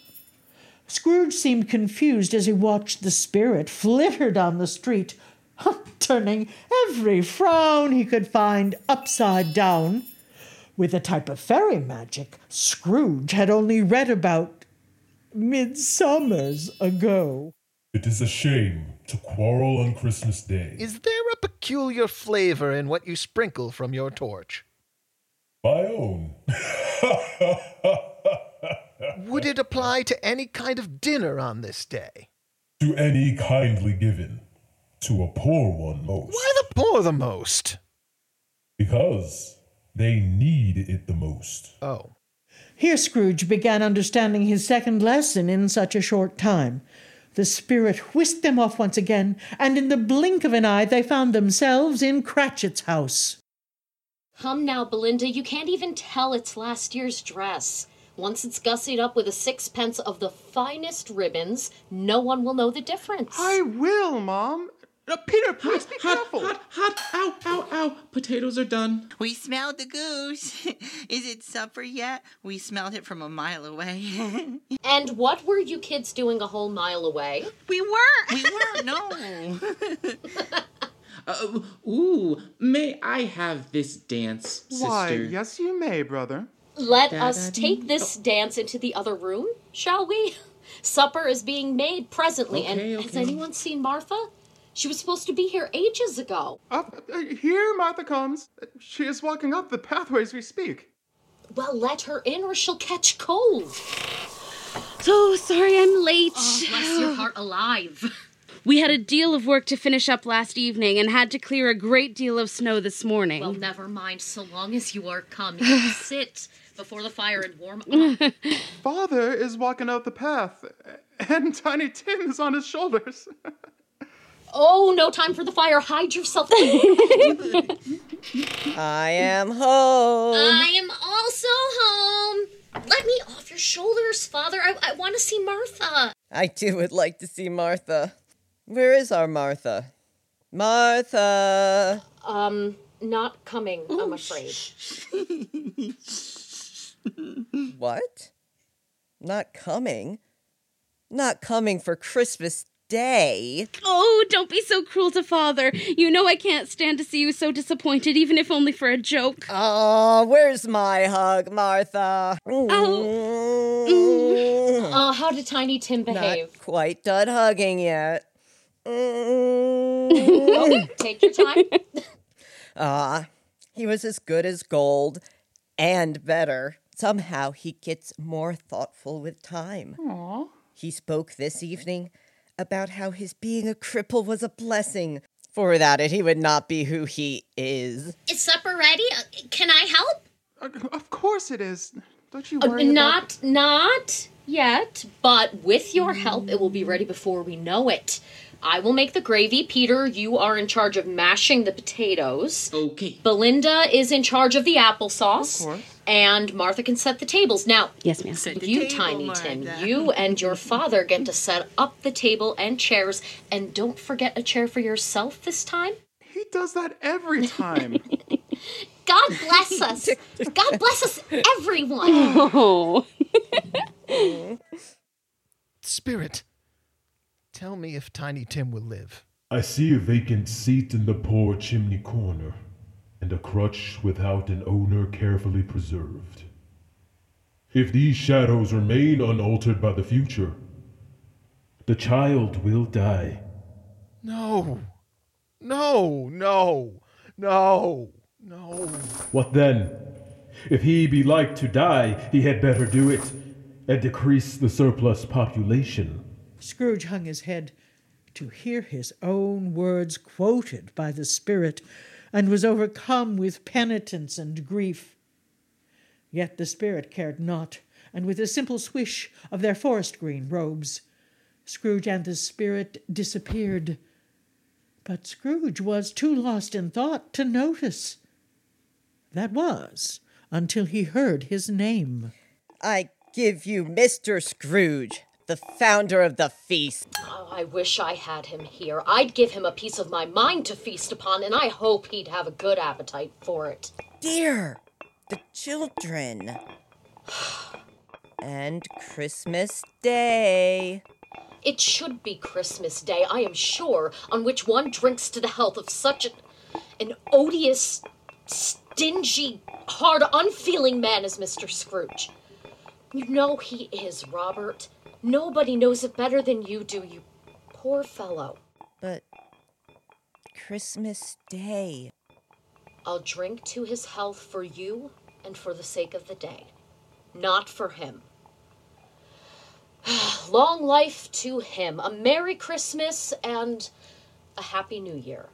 Scrooge 0.86 1.34
seemed 1.34 1.68
confused 1.68 2.32
as 2.34 2.46
he 2.46 2.52
watched 2.52 3.02
the 3.02 3.10
spirit 3.10 3.68
flitter 3.68 4.30
down 4.30 4.58
the 4.58 4.66
street, 4.66 5.16
turning 5.98 6.48
every 6.88 7.22
frown 7.22 7.92
he 7.92 8.04
could 8.04 8.28
find 8.28 8.74
upside 8.88 9.52
down, 9.52 10.04
with 10.76 10.94
a 10.94 11.00
type 11.00 11.28
of 11.28 11.40
fairy 11.40 11.78
magic 11.78 12.38
Scrooge 12.48 13.32
had 13.32 13.50
only 13.50 13.82
read 13.82 14.10
about 14.10 14.64
midsummers 15.34 16.70
ago. 16.80 17.52
It 17.92 18.06
is 18.06 18.20
a 18.20 18.26
shame 18.26 18.94
to 19.08 19.16
quarrel 19.16 19.78
on 19.78 19.94
Christmas 19.94 20.42
Day. 20.42 20.76
Is 20.78 21.00
there 21.00 21.30
a 21.32 21.36
peculiar 21.36 22.08
flavor 22.08 22.72
in 22.72 22.88
what 22.88 23.06
you 23.06 23.16
sprinkle 23.16 23.70
from 23.70 23.94
your 23.94 24.10
torch? 24.10 24.64
My 25.64 25.86
own. 25.86 26.34
Would 29.18 29.44
it 29.44 29.58
apply 29.58 30.02
to 30.04 30.24
any 30.24 30.46
kind 30.46 30.78
of 30.78 31.00
dinner 31.00 31.38
on 31.38 31.60
this 31.60 31.84
day? 31.84 32.28
to 32.80 32.94
any 32.96 33.34
kindly 33.34 33.92
given, 33.94 34.40
to 35.00 35.22
a 35.22 35.28
poor 35.28 35.72
one 35.72 36.04
most. 36.04 36.34
Why 36.34 36.52
the 36.58 36.74
poor 36.74 37.02
the 37.02 37.12
most? 37.12 37.78
Because 38.78 39.56
they 39.94 40.20
need 40.20 40.76
it 40.76 41.06
the 41.06 41.14
most. 41.14 41.74
Oh. 41.80 42.16
Here 42.74 42.98
Scrooge 42.98 43.48
began 43.48 43.82
understanding 43.82 44.42
his 44.42 44.66
second 44.66 45.02
lesson 45.02 45.48
in 45.48 45.68
such 45.68 45.94
a 45.94 46.02
short 46.02 46.36
time. 46.36 46.82
The 47.34 47.46
spirit 47.46 48.14
whisked 48.14 48.42
them 48.42 48.58
off 48.58 48.78
once 48.78 48.98
again, 48.98 49.36
and 49.58 49.78
in 49.78 49.88
the 49.88 49.96
blink 49.96 50.44
of 50.44 50.52
an 50.52 50.64
eye 50.64 50.84
they 50.84 51.02
found 51.02 51.34
themselves 51.34 52.02
in 52.02 52.22
Cratchit's 52.22 52.82
house. 52.82 53.38
Come 54.38 54.66
now, 54.66 54.84
Belinda, 54.84 55.26
you 55.26 55.42
can't 55.42 55.68
even 55.70 55.94
tell 55.94 56.34
it's 56.34 56.58
last 56.58 56.94
year's 56.94 57.22
dress. 57.22 57.86
Once 58.16 58.44
it's 58.44 58.58
gussied 58.58 58.98
up 58.98 59.14
with 59.14 59.28
a 59.28 59.32
sixpence 59.32 59.98
of 59.98 60.20
the 60.20 60.30
finest 60.30 61.10
ribbons, 61.10 61.70
no 61.90 62.20
one 62.20 62.44
will 62.44 62.54
know 62.54 62.70
the 62.70 62.80
difference. 62.80 63.36
I 63.38 63.60
will, 63.60 64.20
Mom. 64.20 64.70
Uh, 65.08 65.16
Peter, 65.28 65.52
please 65.52 65.86
be 65.86 65.96
careful. 65.98 66.40
Hot, 66.40 66.60
hot, 66.70 66.98
ow, 67.14 67.34
ow, 67.46 67.68
ow. 67.70 67.96
Potatoes 68.10 68.58
are 68.58 68.64
done. 68.64 69.08
We 69.20 69.34
smelled 69.34 69.78
the 69.78 69.86
goose. 69.86 70.66
Is 71.08 71.28
it 71.28 71.44
supper 71.44 71.82
yet? 71.82 72.24
We 72.42 72.58
smelled 72.58 72.94
it 72.94 73.04
from 73.04 73.22
a 73.22 73.28
mile 73.28 73.64
away. 73.64 74.02
And 74.82 75.10
what 75.16 75.44
were 75.44 75.58
you 75.58 75.78
kids 75.78 76.12
doing 76.12 76.40
a 76.40 76.46
whole 76.46 76.70
mile 76.70 77.04
away? 77.04 77.44
we 77.68 77.80
weren't. 77.80 78.32
We 78.32 78.44
weren't. 78.44 78.84
No. 78.84 80.58
Uh, 81.28 81.58
ooh, 81.88 82.40
may 82.60 83.00
I 83.02 83.22
have 83.22 83.72
this 83.72 83.96
dance, 83.96 84.64
sister? 84.68 84.86
Why, 84.86 85.10
yes, 85.10 85.58
you 85.58 85.76
may, 85.76 86.02
brother. 86.02 86.46
Let 86.76 87.12
us 87.12 87.50
take 87.50 87.88
this 87.88 88.16
dance 88.16 88.58
into 88.58 88.78
the 88.78 88.94
other 88.94 89.14
room, 89.14 89.46
shall 89.72 90.06
we? 90.06 90.36
Supper 90.82 91.26
is 91.26 91.42
being 91.42 91.76
made 91.76 92.10
presently, 92.10 92.60
Okay, 92.62 92.94
and 92.94 93.02
has 93.02 93.16
anyone 93.16 93.52
seen 93.52 93.80
Martha? 93.80 94.16
She 94.74 94.88
was 94.88 94.98
supposed 94.98 95.26
to 95.26 95.32
be 95.32 95.48
here 95.48 95.70
ages 95.72 96.18
ago. 96.18 96.60
Up, 96.70 97.02
uh, 97.12 97.18
here 97.20 97.74
Martha 97.78 98.04
comes. 98.04 98.50
She 98.78 99.06
is 99.06 99.22
walking 99.22 99.54
up 99.54 99.70
the 99.70 99.78
pathway 99.78 100.22
as 100.22 100.34
we 100.34 100.42
speak. 100.42 100.90
Well, 101.54 101.74
let 101.76 102.02
her 102.02 102.20
in 102.24 102.44
or 102.44 102.54
she'll 102.54 102.76
catch 102.76 103.16
cold. 103.16 103.72
So 105.00 105.36
sorry 105.36 105.78
I'm 105.78 106.04
late. 106.04 106.32
Oh, 106.36 106.64
bless 106.68 107.00
your 107.00 107.14
heart 107.14 107.32
alive. 107.36 108.04
We 108.66 108.80
had 108.80 108.90
a 108.90 108.98
deal 108.98 109.34
of 109.34 109.46
work 109.46 109.64
to 109.66 109.76
finish 109.76 110.08
up 110.08 110.26
last 110.26 110.58
evening 110.58 110.98
and 110.98 111.08
had 111.08 111.30
to 111.30 111.38
clear 111.38 111.70
a 111.70 111.74
great 111.74 112.16
deal 112.16 112.36
of 112.38 112.50
snow 112.50 112.80
this 112.80 113.04
morning. 113.04 113.40
Well, 113.40 113.52
never 113.52 113.86
mind. 113.86 114.20
So 114.20 114.42
long 114.42 114.74
as 114.74 114.94
you 114.94 115.08
are 115.08 115.22
come, 115.22 115.56
you 115.60 115.64
can 115.64 115.92
sit 115.92 116.48
before 116.76 117.02
the 117.02 117.10
fire 117.10 117.40
and 117.40 117.58
warm 117.58 117.82
up. 117.90 118.32
Father 118.82 119.32
is 119.32 119.56
walking 119.56 119.88
out 119.88 120.04
the 120.04 120.10
path, 120.10 120.64
and 121.28 121.54
Tiny 121.54 121.88
Tim 121.88 122.20
is 122.22 122.40
on 122.40 122.54
his 122.54 122.66
shoulders. 122.66 123.28
Oh, 124.58 124.94
no 124.96 125.10
time 125.10 125.34
for 125.34 125.44
the 125.44 125.52
fire. 125.52 125.80
Hide 125.80 126.14
yourself. 126.14 126.48
I 126.54 127.76
am 129.10 129.50
home. 129.50 130.34
I 130.36 130.72
am 130.76 130.88
also 130.90 131.48
home. 131.50 132.46
Let 132.74 133.04
me 133.04 133.20
off 133.28 133.50
your 133.50 133.58
shoulders, 133.58 134.26
Father. 134.26 134.58
I, 134.62 134.76
I 134.82 134.94
want 134.94 135.14
to 135.14 135.20
see 135.20 135.38
Martha. 135.44 136.12
I 136.30 136.46
too 136.46 136.76
would 136.76 136.92
like 136.92 137.18
to 137.18 137.26
see 137.26 137.50
Martha. 137.50 138.14
Where 138.64 138.94
is 138.94 139.12
our 139.12 139.28
Martha? 139.28 139.92
Martha. 140.52 142.02
Um, 142.24 142.76
not 143.00 143.44
coming, 143.44 143.82
I'm 143.90 144.12
afraid. 144.12 144.54
What? 147.78 148.30
Not 149.20 149.52
coming? 149.52 150.18
Not 151.10 151.40
coming 151.40 151.80
for 151.80 151.96
Christmas 151.96 152.64
Day? 152.88 153.66
Oh, 153.84 154.24
don't 154.30 154.48
be 154.48 154.60
so 154.60 154.82
cruel 154.82 155.10
to 155.12 155.22
father. 155.24 155.70
You 155.74 156.10
know 156.10 156.26
I 156.26 156.36
can't 156.36 156.68
stand 156.68 156.98
to 156.98 157.04
see 157.04 157.18
you 157.20 157.32
so 157.32 157.50
disappointed, 157.50 158.16
even 158.16 158.38
if 158.38 158.50
only 158.50 158.70
for 158.72 158.88
a 158.88 158.96
joke. 158.96 159.44
Oh, 159.50 160.24
where's 160.26 160.68
my 160.68 161.06
hug, 161.06 161.50
Martha? 161.50 162.38
Oh, 162.46 163.82
how 165.12 165.32
did 165.32 165.46
Tiny 165.46 165.78
Tim 165.80 166.04
behave? 166.04 166.52
Not 166.52 166.58
quite 166.60 167.02
done 167.02 167.26
hugging 167.28 167.80
yet. 167.80 168.24
Okay, 170.06 170.88
take 170.98 171.22
your 171.22 171.32
time. 171.32 171.64
Ah, 172.78 173.28
he 173.74 173.86
was 173.86 174.04
as 174.04 174.18
good 174.18 174.44
as 174.44 174.62
gold 174.62 175.18
and 175.78 176.22
better. 176.22 176.76
Somehow 177.06 177.50
he 177.52 177.72
gets 177.72 178.14
more 178.18 178.54
thoughtful 178.54 179.20
with 179.20 179.42
time. 179.42 179.96
Aww. 179.98 180.48
He 180.72 180.90
spoke 180.90 181.34
this 181.34 181.62
evening 181.62 182.10
about 182.58 182.88
how 182.88 183.10
his 183.10 183.34
being 183.34 183.68
a 183.68 183.74
cripple 183.74 184.24
was 184.24 184.42
a 184.42 184.48
blessing, 184.48 185.20
for 185.52 185.68
without 185.68 186.00
it 186.00 186.10
he 186.10 186.22
would 186.22 186.38
not 186.38 186.70
be 186.70 186.84
who 186.84 187.04
he 187.04 187.44
is. 187.54 188.16
Is 188.30 188.40
supper 188.40 188.74
ready? 188.78 189.04
Uh, 189.14 189.22
Can 189.50 189.70
I 189.70 189.84
help? 189.94 190.90
Of 190.94 191.10
course 191.10 191.50
it 191.50 191.60
is. 191.60 191.92
Don't 192.32 192.50
you 192.50 192.60
Uh, 192.62 192.68
worry 192.68 192.88
about 192.88 192.94
not, 192.94 193.38
not 193.42 194.28
yet, 194.46 195.04
but 195.20 195.62
with 195.62 195.94
your 195.94 196.14
help, 196.14 196.48
it 196.48 196.58
will 196.58 196.70
be 196.70 196.82
ready 196.82 197.04
before 197.04 197.42
we 197.42 197.56
know 197.56 197.90
it. 197.90 198.20
I 198.62 198.80
will 198.80 198.94
make 198.94 199.12
the 199.12 199.20
gravy. 199.20 199.64
Peter, 199.64 200.06
you 200.06 200.38
are 200.38 200.56
in 200.56 200.66
charge 200.66 200.96
of 200.96 201.06
mashing 201.06 201.64
the 201.64 201.72
potatoes. 201.72 202.70
Okay. 202.72 203.18
Belinda 203.22 203.84
is 203.94 204.10
in 204.10 204.22
charge 204.22 204.56
of 204.56 204.64
the 204.64 204.76
applesauce. 204.76 205.60
Of 205.60 205.66
course. 205.66 205.82
And 206.06 206.54
Martha 206.54 206.82
can 206.82 206.96
set 206.96 207.18
the 207.18 207.26
tables. 207.26 207.66
Now, 207.66 207.90
Yes, 208.02 208.24
ma'am. 208.24 208.36
you, 208.62 208.88
Tiny 208.88 209.30
Tim, 209.30 209.68
you 209.80 210.12
and 210.12 210.40
your 210.40 210.54
father 210.54 211.02
get 211.04 211.24
to 211.26 211.32
set 211.32 211.68
up 211.76 212.00
the 212.02 212.12
table 212.12 212.54
and 212.58 212.78
chairs. 212.78 213.22
And 213.50 213.74
don't 213.74 213.98
forget 213.98 214.38
a 214.38 214.42
chair 214.42 214.68
for 214.68 214.80
yourself 214.80 215.42
this 215.42 215.64
time. 215.64 215.94
He 216.20 216.44
does 216.52 216.74
that 216.74 216.96
every 217.02 217.46
time. 217.46 217.98
God 219.06 219.28
bless 219.28 219.80
us. 219.80 220.08
God 220.38 220.78
bless 220.78 221.02
us, 221.02 221.22
everyone. 221.58 222.08
Oh. 222.08 223.06
Spirit, 225.80 226.42
tell 227.52 227.76
me 227.76 227.96
if 227.96 228.12
Tiny 228.12 228.44
Tim 228.44 228.70
will 228.70 228.82
live. 228.82 229.24
I 229.50 229.60
see 229.60 229.94
a 229.94 229.98
vacant 229.98 230.48
seat 230.48 230.92
in 230.94 231.06
the 231.06 231.14
poor 231.14 231.54
chimney 231.56 231.98
corner, 231.98 232.52
and 233.26 233.32
a 233.32 233.38
crutch 233.38 233.98
without 234.04 234.48
an 234.50 234.62
owner 234.68 235.04
carefully 235.06 235.60
preserved. 235.60 236.44
If 237.72 237.90
these 237.90 238.14
shadows 238.14 238.72
remain 238.72 239.20
unaltered 239.20 239.80
by 239.80 239.94
the 239.94 240.04
future, 240.04 240.52
the 241.86 241.96
child 241.96 242.62
will 242.62 242.84
die. 242.84 243.40
No. 244.22 244.78
No, 245.60 246.28
no, 246.28 247.00
no, 247.36 248.12
no. 248.40 248.86
What 249.32 249.52
then? 249.52 249.90
If 250.70 250.84
he 250.84 251.08
be 251.08 251.24
like 251.24 251.56
to 251.56 251.66
die, 251.66 252.28
he 252.30 252.42
had 252.42 252.60
better 252.60 252.86
do 252.86 253.10
it, 253.10 253.32
and 253.88 254.00
decrease 254.00 254.56
the 254.56 254.68
surplus 254.68 255.24
population. 255.24 256.24
Scrooge 256.60 257.06
hung 257.06 257.24
his 257.24 257.40
head 257.40 257.72
to 258.34 258.50
hear 258.50 258.82
his 258.82 259.12
own 259.20 259.74
words 259.74 260.16
quoted 260.16 260.94
by 260.94 261.10
the 261.10 261.24
Spirit, 261.24 261.80
and 262.32 262.48
was 262.48 262.64
overcome 262.64 263.36
with 263.36 263.64
penitence 263.64 264.38
and 264.38 264.66
grief. 264.66 265.16
Yet 266.30 266.58
the 266.58 266.66
Spirit 266.66 267.10
cared 267.10 267.40
not, 267.40 267.80
and 268.12 268.26
with 268.26 268.40
a 268.40 268.46
simple 268.46 268.78
swish 268.78 269.30
of 269.50 269.62
their 269.62 269.74
forest 269.74 270.18
green 270.18 270.48
robes, 270.48 271.02
Scrooge 271.64 272.06
and 272.06 272.24
the 272.24 272.36
Spirit 272.36 273.04
disappeared. 273.12 273.98
But 275.04 275.26
Scrooge 275.26 275.80
was 275.80 276.12
too 276.12 276.34
lost 276.34 276.74
in 276.74 276.90
thought 276.90 277.32
to 277.34 277.44
notice. 277.44 278.18
That 279.32 279.52
was 279.52 280.20
until 280.50 280.86
he 280.86 281.02
heard 281.02 281.44
his 281.44 281.68
name. 281.68 282.32
I 282.82 283.10
give 283.34 283.66
you 283.66 283.84
Mr. 283.84 284.42
Scrooge, 284.42 285.25
the 285.46 285.56
founder 285.56 286.22
of 286.22 286.36
the 286.36 286.50
feast. 286.50 287.08
Oh, 287.20 287.48
I 287.50 287.64
wish 287.64 288.00
I 288.00 288.14
had 288.14 288.46
him 288.46 288.60
here. 288.60 289.02
I'd 289.06 289.34
give 289.34 289.52
him 289.52 289.64
a 289.64 289.72
piece 289.72 289.98
of 289.98 290.10
my 290.10 290.26
mind 290.26 290.66
to 290.66 290.76
feast 290.76 291.12
upon, 291.12 291.42
and 291.42 291.54
I 291.54 291.68
hope 291.68 292.08
he'd 292.08 292.28
have 292.28 292.46
a 292.46 292.52
good 292.52 292.78
appetite 292.78 293.32
for 293.42 293.68
it. 293.68 293.92
Dear, 294.20 294.78
the 295.30 295.40
children. 295.52 296.58
and 298.42 298.84
Christmas 298.98 299.82
Day. 300.02 301.02
It 301.62 301.80
should 301.80 302.22
be 302.22 302.36
Christmas 302.36 303.00
Day, 303.00 303.24
I 303.28 303.40
am 303.40 303.54
sure, 303.54 304.12
on 304.30 304.44
which 304.44 304.66
one 304.66 304.90
drinks 304.90 305.28
to 305.30 305.40
the 305.40 305.48
health 305.48 305.76
of 305.76 305.90
such 305.90 306.26
an, 306.26 306.32
an 307.00 307.14
odious, 307.32 308.02
stingy, 308.46 309.62
hard, 309.88 310.22
unfeeling 310.32 311.00
man 311.00 311.24
as 311.24 311.38
Mr. 311.38 311.68
Scrooge. 311.68 312.30
You 313.12 313.26
know 313.28 313.56
he 313.56 313.84
is, 313.92 314.26
Robert. 314.28 314.88
Nobody 315.22 315.76
knows 315.76 316.04
it 316.04 316.16
better 316.16 316.42
than 316.42 316.62
you 316.62 316.84
do, 316.84 317.04
you 317.04 317.22
poor 317.68 318.02
fellow. 318.02 318.58
But 319.00 319.22
Christmas 320.66 321.36
Day. 321.48 322.10
I'll 323.04 323.20
drink 323.20 323.62
to 323.64 323.84
his 323.84 324.06
health 324.06 324.38
for 324.38 324.62
you 324.62 325.10
and 325.44 325.56
for 325.56 325.72
the 325.72 325.82
sake 325.82 326.12
of 326.14 326.26
the 326.26 326.34
day, 326.34 326.66
not 327.34 327.68
for 327.68 327.90
him. 327.90 328.22
Long 330.50 330.82
life 330.82 331.30
to 331.32 331.60
him, 331.60 332.00
a 332.00 332.10
Merry 332.10 332.54
Christmas 332.54 333.32
and 333.44 333.88
a 334.58 334.62
Happy 334.62 335.00
New 335.00 335.16
Year. 335.16 335.48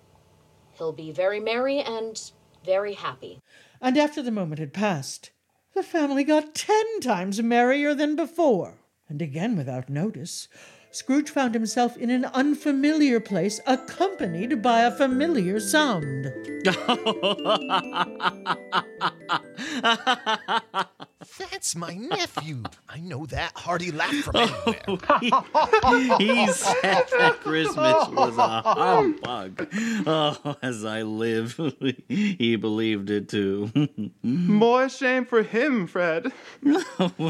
He'll 0.78 0.92
be 0.92 1.12
very 1.12 1.40
merry 1.40 1.80
and 1.80 2.18
very 2.64 2.94
happy. 2.94 3.40
And 3.80 3.98
after 3.98 4.22
the 4.22 4.30
moment 4.30 4.58
had 4.58 4.72
passed, 4.72 5.30
the 5.74 5.82
family 5.82 6.24
got 6.24 6.54
ten 6.54 7.00
times 7.00 7.42
merrier 7.42 7.94
than 7.94 8.16
before. 8.16 8.78
And 9.08 9.20
again, 9.20 9.56
without 9.56 9.88
notice, 9.88 10.48
Scrooge 10.90 11.30
found 11.30 11.54
himself 11.54 11.96
in 11.96 12.10
an 12.10 12.26
unfamiliar 12.26 13.18
place, 13.18 13.60
accompanied 13.66 14.62
by 14.62 14.82
a 14.82 14.90
familiar 14.90 15.58
sound. 15.58 16.30
That's 21.38 21.76
my 21.76 21.94
nephew. 21.94 22.62
I 22.88 22.98
know 22.98 23.26
that 23.26 23.52
hearty 23.54 23.92
laugh 23.92 24.14
from 24.14 24.36
anywhere. 24.36 24.98
he 26.18 26.46
said 26.48 27.04
that 27.18 27.38
Christmas 27.40 28.08
was 28.08 28.36
a 28.36 28.62
humbug. 28.62 29.68
Oh, 30.06 30.56
as 30.62 30.84
I 30.84 31.02
live, 31.02 31.58
he 32.08 32.56
believed 32.56 33.10
it 33.10 33.28
too. 33.28 33.70
More 34.22 34.88
shame 34.88 35.24
for 35.24 35.42
him, 35.42 35.86
Fred. 35.86 36.32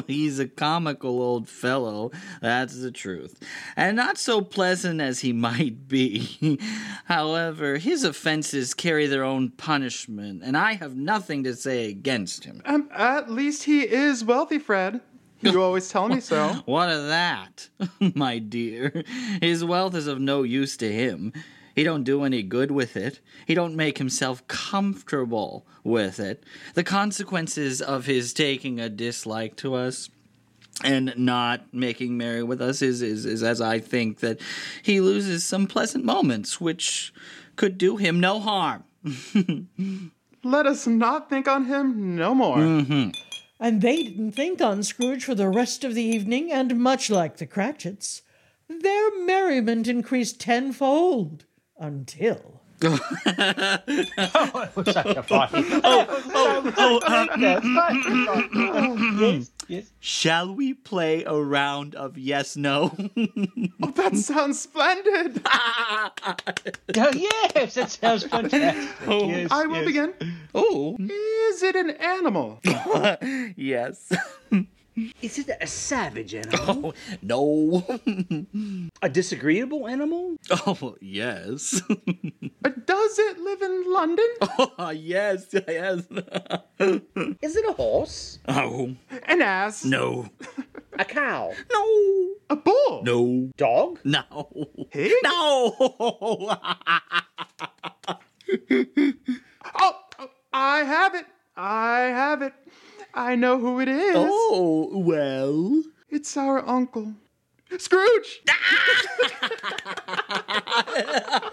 He's 0.07 0.39
a 0.39 0.49
comical 0.49 1.21
old 1.21 1.49
fellow, 1.49 2.11
that's 2.41 2.81
the 2.81 2.91
truth. 2.91 3.39
And 3.77 3.97
not 3.97 4.19
so 4.19 4.41
pleasant 4.41 5.01
as 5.01 5.21
he 5.21 5.33
might 5.33 5.89
be. 5.89 6.59
However, 7.05 7.77
his 7.79 8.05
offenses 8.05 8.75
carry 8.75 9.07
their 9.07 9.25
own 9.25 9.51
punishment, 9.51 10.43
and 10.45 10.57
I 10.57 10.75
have 10.75 10.97
nothing 10.97 11.45
to 11.45 11.55
say 11.55 11.91
against 11.91 12.45
him. 12.45 12.63
Um, 12.65 12.89
at 12.93 13.31
least 13.31 13.65
he 13.65 13.82
is 13.83 14.25
wealthy, 14.25 14.59
Fred. 14.59 15.01
You 15.41 15.63
always 15.63 15.89
tell 15.89 16.09
me 16.09 16.21
so. 16.21 16.63
What 16.65 16.89
of 16.89 17.07
that, 17.09 17.69
my 18.15 18.39
dear? 18.39 19.05
His 19.41 19.65
wealth 19.65 19.95
is 19.95 20.07
of 20.07 20.21
no 20.21 20.43
use 20.43 20.77
to 20.79 20.93
him. 20.93 21.33
He 21.75 21.85
don't 21.85 22.05
do 22.05 22.25
any 22.25 22.43
good 22.43 22.71
with 22.71 22.97
it. 22.97 23.21
He 23.47 23.55
don't 23.55 23.77
make 23.77 23.99
himself 23.99 24.47
comfortable 24.47 25.67
with 25.83 26.21
it. 26.21 26.45
The 26.75 26.85
consequences 26.85 27.81
of 27.81 28.05
his 28.05 28.33
taking 28.35 28.79
a 28.79 28.89
dislike 28.89 29.57
to 29.57 29.75
us 29.75 30.11
and 30.85 31.15
not 31.17 31.73
making 31.73 32.17
merry 32.17 32.43
with 32.43 32.61
us 32.61 32.83
is, 32.83 33.03
is, 33.03 33.25
is 33.25 33.43
as 33.43 33.61
I 33.61 33.79
think 33.79 34.21
that 34.21 34.41
he 34.83 35.01
loses 35.01 35.45
some 35.45 35.67
pleasant 35.67 36.05
moments 36.05 36.61
which 36.61 37.13
could 37.57 37.79
do 37.79 37.97
him 37.97 38.21
no 38.21 38.41
harm. 38.41 38.85
Let 40.45 40.67
us 40.67 40.87
not 40.87 41.31
think 41.31 41.47
on 41.47 41.67
him 41.67 42.17
no 42.17 42.35
more. 42.35 42.57
Mm-hmm. 42.57 43.11
And 43.63 43.81
they 43.81 44.03
didn't 44.03 44.33
think 44.33 44.61
on 44.61 44.83
Scrooge 44.83 45.25
for 45.25 45.37
the 45.37 45.49
rest 45.49 45.85
of 45.85 45.95
the 45.95 46.03
evening, 46.03 46.51
and 46.51 46.81
much 46.81 47.09
like 47.09 47.37
the 47.37 47.47
Cratchits, 47.47 48.23
their 48.69 49.25
merriment 49.25 49.87
increased 49.87 50.41
tenfold 50.41 51.45
until. 51.79 52.61
oh, 52.83 52.99
it 53.87 54.75
was 54.75 54.93
such 54.93 55.17
a 55.17 55.23
funny. 55.23 55.65
Oh, 55.85 56.73
oh, 56.77 57.01
uh, 57.07 57.29
yes, 59.21 59.53
yes. 59.73 59.93
Shall 60.01 60.55
we 60.55 60.75
play 60.75 61.25
a 61.25 61.35
round 61.35 61.95
of 61.95 62.19
yes 62.19 62.57
no? 62.57 62.95
oh, 63.17 63.91
that 63.97 64.17
sounds 64.17 64.61
splendid. 64.61 65.41
oh, 65.47 66.11
yes, 66.95 67.75
that 67.75 67.91
sounds 67.91 68.25
fantastic. 68.25 68.89
Oh, 69.07 69.29
yes, 69.29 69.51
I 69.51 69.67
will 69.67 69.77
yes. 69.77 69.87
begin. 69.87 70.15
Oh. 70.55 70.97
Is 70.99 71.63
it 71.63 71.77
an 71.77 71.91
animal? 71.91 72.61
yes. 73.57 74.13
Is 75.23 75.39
it 75.39 75.49
a 75.61 75.67
savage 75.67 76.35
animal? 76.35 76.93
Oh, 76.95 76.95
no. 77.23 77.85
a 79.03 79.09
disagreeable 79.09 79.89
animal? 79.89 80.37
Oh, 80.67 80.97
yes. 81.01 81.81
Uh, 82.65 82.71
Does 82.87 83.19
it 83.19 83.39
live 83.41 83.61
in 83.61 83.93
London? 83.93 84.29
Oh, 84.79 84.91
yes, 84.91 85.47
yes. 85.53 85.99
Is 87.43 87.57
it 87.57 87.65
a 87.69 87.73
horse? 87.73 88.39
Oh, 88.47 88.95
An 89.27 89.43
ass? 89.43 89.85
no. 89.85 90.29
A 90.99 91.05
cow? 91.05 91.51
No. 91.73 92.35
A 92.51 92.55
bull? 92.57 93.03
No. 93.03 93.51
Dog? 93.57 93.99
No. 94.05 94.23
Pig? 94.93 95.11
No. 95.25 95.75
Oh, 99.75 99.95
oh, 100.19 100.29
I 100.53 100.79
have 100.85 101.15
it. 101.15 101.27
I 101.57 102.01
have 102.01 102.43
it. 102.43 102.53
I 103.15 103.35
know 103.37 103.59
who 103.59 103.81
it 103.81 103.89
is. 103.89 104.15
oh, 104.17 104.91
well. 104.95 105.83
It's 106.09 106.37
our 106.37 106.67
uncle. 106.69 107.15
Scrooge! 107.79 108.43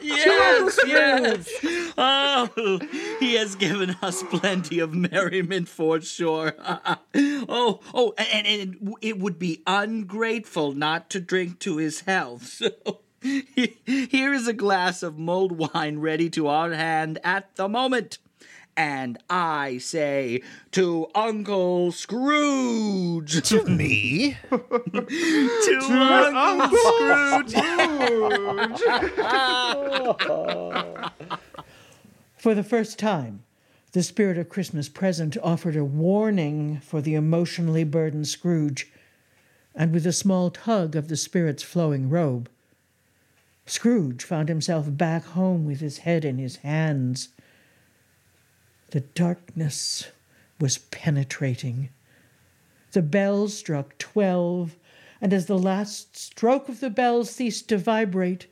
Yes, 0.02 0.80
yes. 0.88 1.50
Oh, 1.98 2.80
he 3.20 3.36
has 3.36 3.56
given 3.56 3.92
us 4.02 4.24
plenty 4.24 4.80
of 4.80 4.94
merriment 4.94 5.68
for 5.68 6.00
sure. 6.02 6.54
oh, 6.64 7.80
oh, 7.94 8.14
and, 8.18 8.48
and 8.48 8.96
it 9.02 9.20
would 9.20 9.38
be 9.40 9.62
ungrateful 9.68 10.72
not 10.74 11.10
to 11.12 11.20
drink 11.20 11.60
to 11.60 11.78
his 11.78 12.02
health. 12.02 12.62
So 13.22 13.32
here 13.86 14.34
is 14.34 14.48
a 14.48 14.54
glass 14.54 15.04
of 15.04 15.18
mulled 15.20 15.52
wine 15.74 16.00
ready 16.00 16.30
to 16.30 16.48
our 16.48 16.72
hand 16.72 17.20
at 17.22 17.54
the 17.58 17.68
moment. 17.68 18.18
And 18.80 19.20
I 19.30 19.78
say 19.80 20.42
to 20.72 21.08
Uncle 21.14 21.92
Scrooge. 21.92 23.46
To 23.50 23.66
me? 23.66 24.38
to 24.50 24.58
Uncle 26.34 27.50
Scrooge. 27.50 27.54
For 32.38 32.56
the 32.56 32.64
first 32.64 32.98
time, 32.98 33.44
the 33.92 34.02
spirit 34.02 34.38
of 34.38 34.48
Christmas 34.48 34.88
present 34.88 35.36
offered 35.44 35.76
a 35.76 35.84
warning 35.84 36.80
for 36.80 37.02
the 37.02 37.16
emotionally 37.16 37.84
burdened 37.84 38.30
Scrooge, 38.30 38.90
and 39.76 39.92
with 39.92 40.08
a 40.08 40.14
small 40.14 40.50
tug 40.50 40.96
of 40.96 41.10
the 41.10 41.18
spirit's 41.18 41.64
flowing 41.64 42.10
robe, 42.10 42.48
Scrooge 43.66 44.24
found 44.24 44.48
himself 44.48 44.86
back 44.90 45.26
home 45.26 45.66
with 45.66 45.82
his 45.82 45.98
head 45.98 46.24
in 46.24 46.38
his 46.38 46.56
hands. 46.58 47.28
The 48.92 49.02
darkness 49.02 50.08
was 50.60 50.80
penetrating. 50.80 51.90
The 52.92 53.02
bells 53.04 53.56
struck 53.56 53.98
twelve, 54.00 54.78
and 55.22 55.32
as 55.32 55.46
the 55.46 55.60
last 55.60 56.18
stroke 56.18 56.70
of 56.70 56.80
the 56.80 56.90
bell 56.90 57.24
ceased 57.24 57.70
to 57.70 57.78
vibrate, 57.78 58.48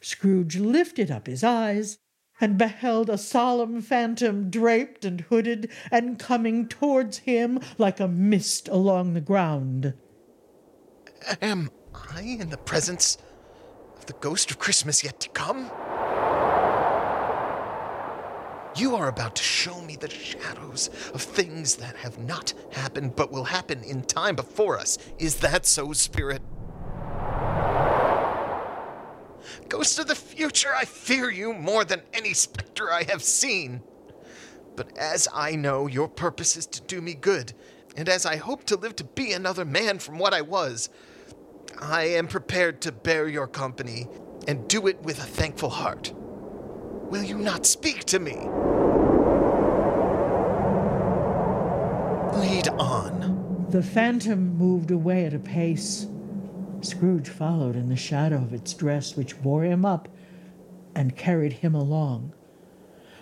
Scrooge 0.00 0.56
lifted 0.56 1.10
up 1.10 1.26
his 1.26 1.44
eyes 1.44 1.98
and 2.40 2.58
beheld 2.58 3.10
a 3.10 3.18
solemn 3.18 3.82
phantom 3.82 4.50
draped 4.50 5.04
and 5.04 5.20
hooded 5.22 5.70
and 5.90 6.18
coming 6.18 6.66
towards 6.66 7.18
him 7.18 7.60
like 7.76 8.00
a 8.00 8.08
mist 8.08 8.66
along 8.68 9.12
the 9.12 9.20
ground. 9.20 9.92
Am 11.42 11.70
I 11.92 12.22
in 12.22 12.48
the 12.48 12.56
presence 12.56 13.18
of 13.96 14.06
the 14.06 14.14
ghost 14.14 14.50
of 14.50 14.58
Christmas 14.58 15.04
yet 15.04 15.20
to 15.20 15.28
come? 15.28 15.70
You 18.76 18.94
are 18.94 19.08
about 19.08 19.36
to 19.36 19.42
show 19.42 19.80
me 19.80 19.96
the 19.96 20.08
shadows 20.08 20.90
of 21.12 21.22
things 21.22 21.76
that 21.76 21.96
have 21.96 22.18
not 22.18 22.54
happened 22.70 23.16
but 23.16 23.32
will 23.32 23.44
happen 23.44 23.82
in 23.82 24.02
time 24.02 24.36
before 24.36 24.78
us. 24.78 24.96
Is 25.18 25.36
that 25.36 25.66
so, 25.66 25.92
Spirit? 25.92 26.40
Ghost 29.68 29.98
of 29.98 30.06
the 30.06 30.14
future, 30.14 30.70
I 30.76 30.84
fear 30.84 31.30
you 31.30 31.52
more 31.52 31.84
than 31.84 32.02
any 32.12 32.32
specter 32.32 32.92
I 32.92 33.04
have 33.04 33.22
seen. 33.22 33.82
But 34.76 34.96
as 34.96 35.26
I 35.34 35.56
know 35.56 35.86
your 35.86 36.08
purpose 36.08 36.56
is 36.56 36.66
to 36.66 36.80
do 36.82 37.00
me 37.00 37.14
good, 37.14 37.52
and 37.96 38.08
as 38.08 38.24
I 38.24 38.36
hope 38.36 38.64
to 38.64 38.76
live 38.76 38.94
to 38.96 39.04
be 39.04 39.32
another 39.32 39.64
man 39.64 39.98
from 39.98 40.18
what 40.18 40.32
I 40.32 40.42
was, 40.42 40.90
I 41.78 42.04
am 42.04 42.28
prepared 42.28 42.80
to 42.82 42.92
bear 42.92 43.28
your 43.28 43.46
company 43.46 44.06
and 44.46 44.68
do 44.68 44.86
it 44.86 45.02
with 45.02 45.18
a 45.18 45.26
thankful 45.26 45.70
heart. 45.70 46.12
Will 47.10 47.24
you 47.24 47.38
not 47.38 47.66
speak 47.66 48.04
to 48.04 48.20
me? 48.20 48.36
Lead 52.38 52.68
on. 52.78 53.66
The 53.70 53.82
phantom 53.82 54.56
moved 54.56 54.92
away 54.92 55.24
at 55.24 55.34
a 55.34 55.40
pace. 55.40 56.06
Scrooge 56.82 57.28
followed 57.28 57.74
in 57.74 57.88
the 57.88 57.96
shadow 57.96 58.36
of 58.36 58.54
its 58.54 58.72
dress, 58.74 59.16
which 59.16 59.42
bore 59.42 59.64
him 59.64 59.84
up 59.84 60.08
and 60.94 61.16
carried 61.16 61.54
him 61.54 61.74
along. 61.74 62.32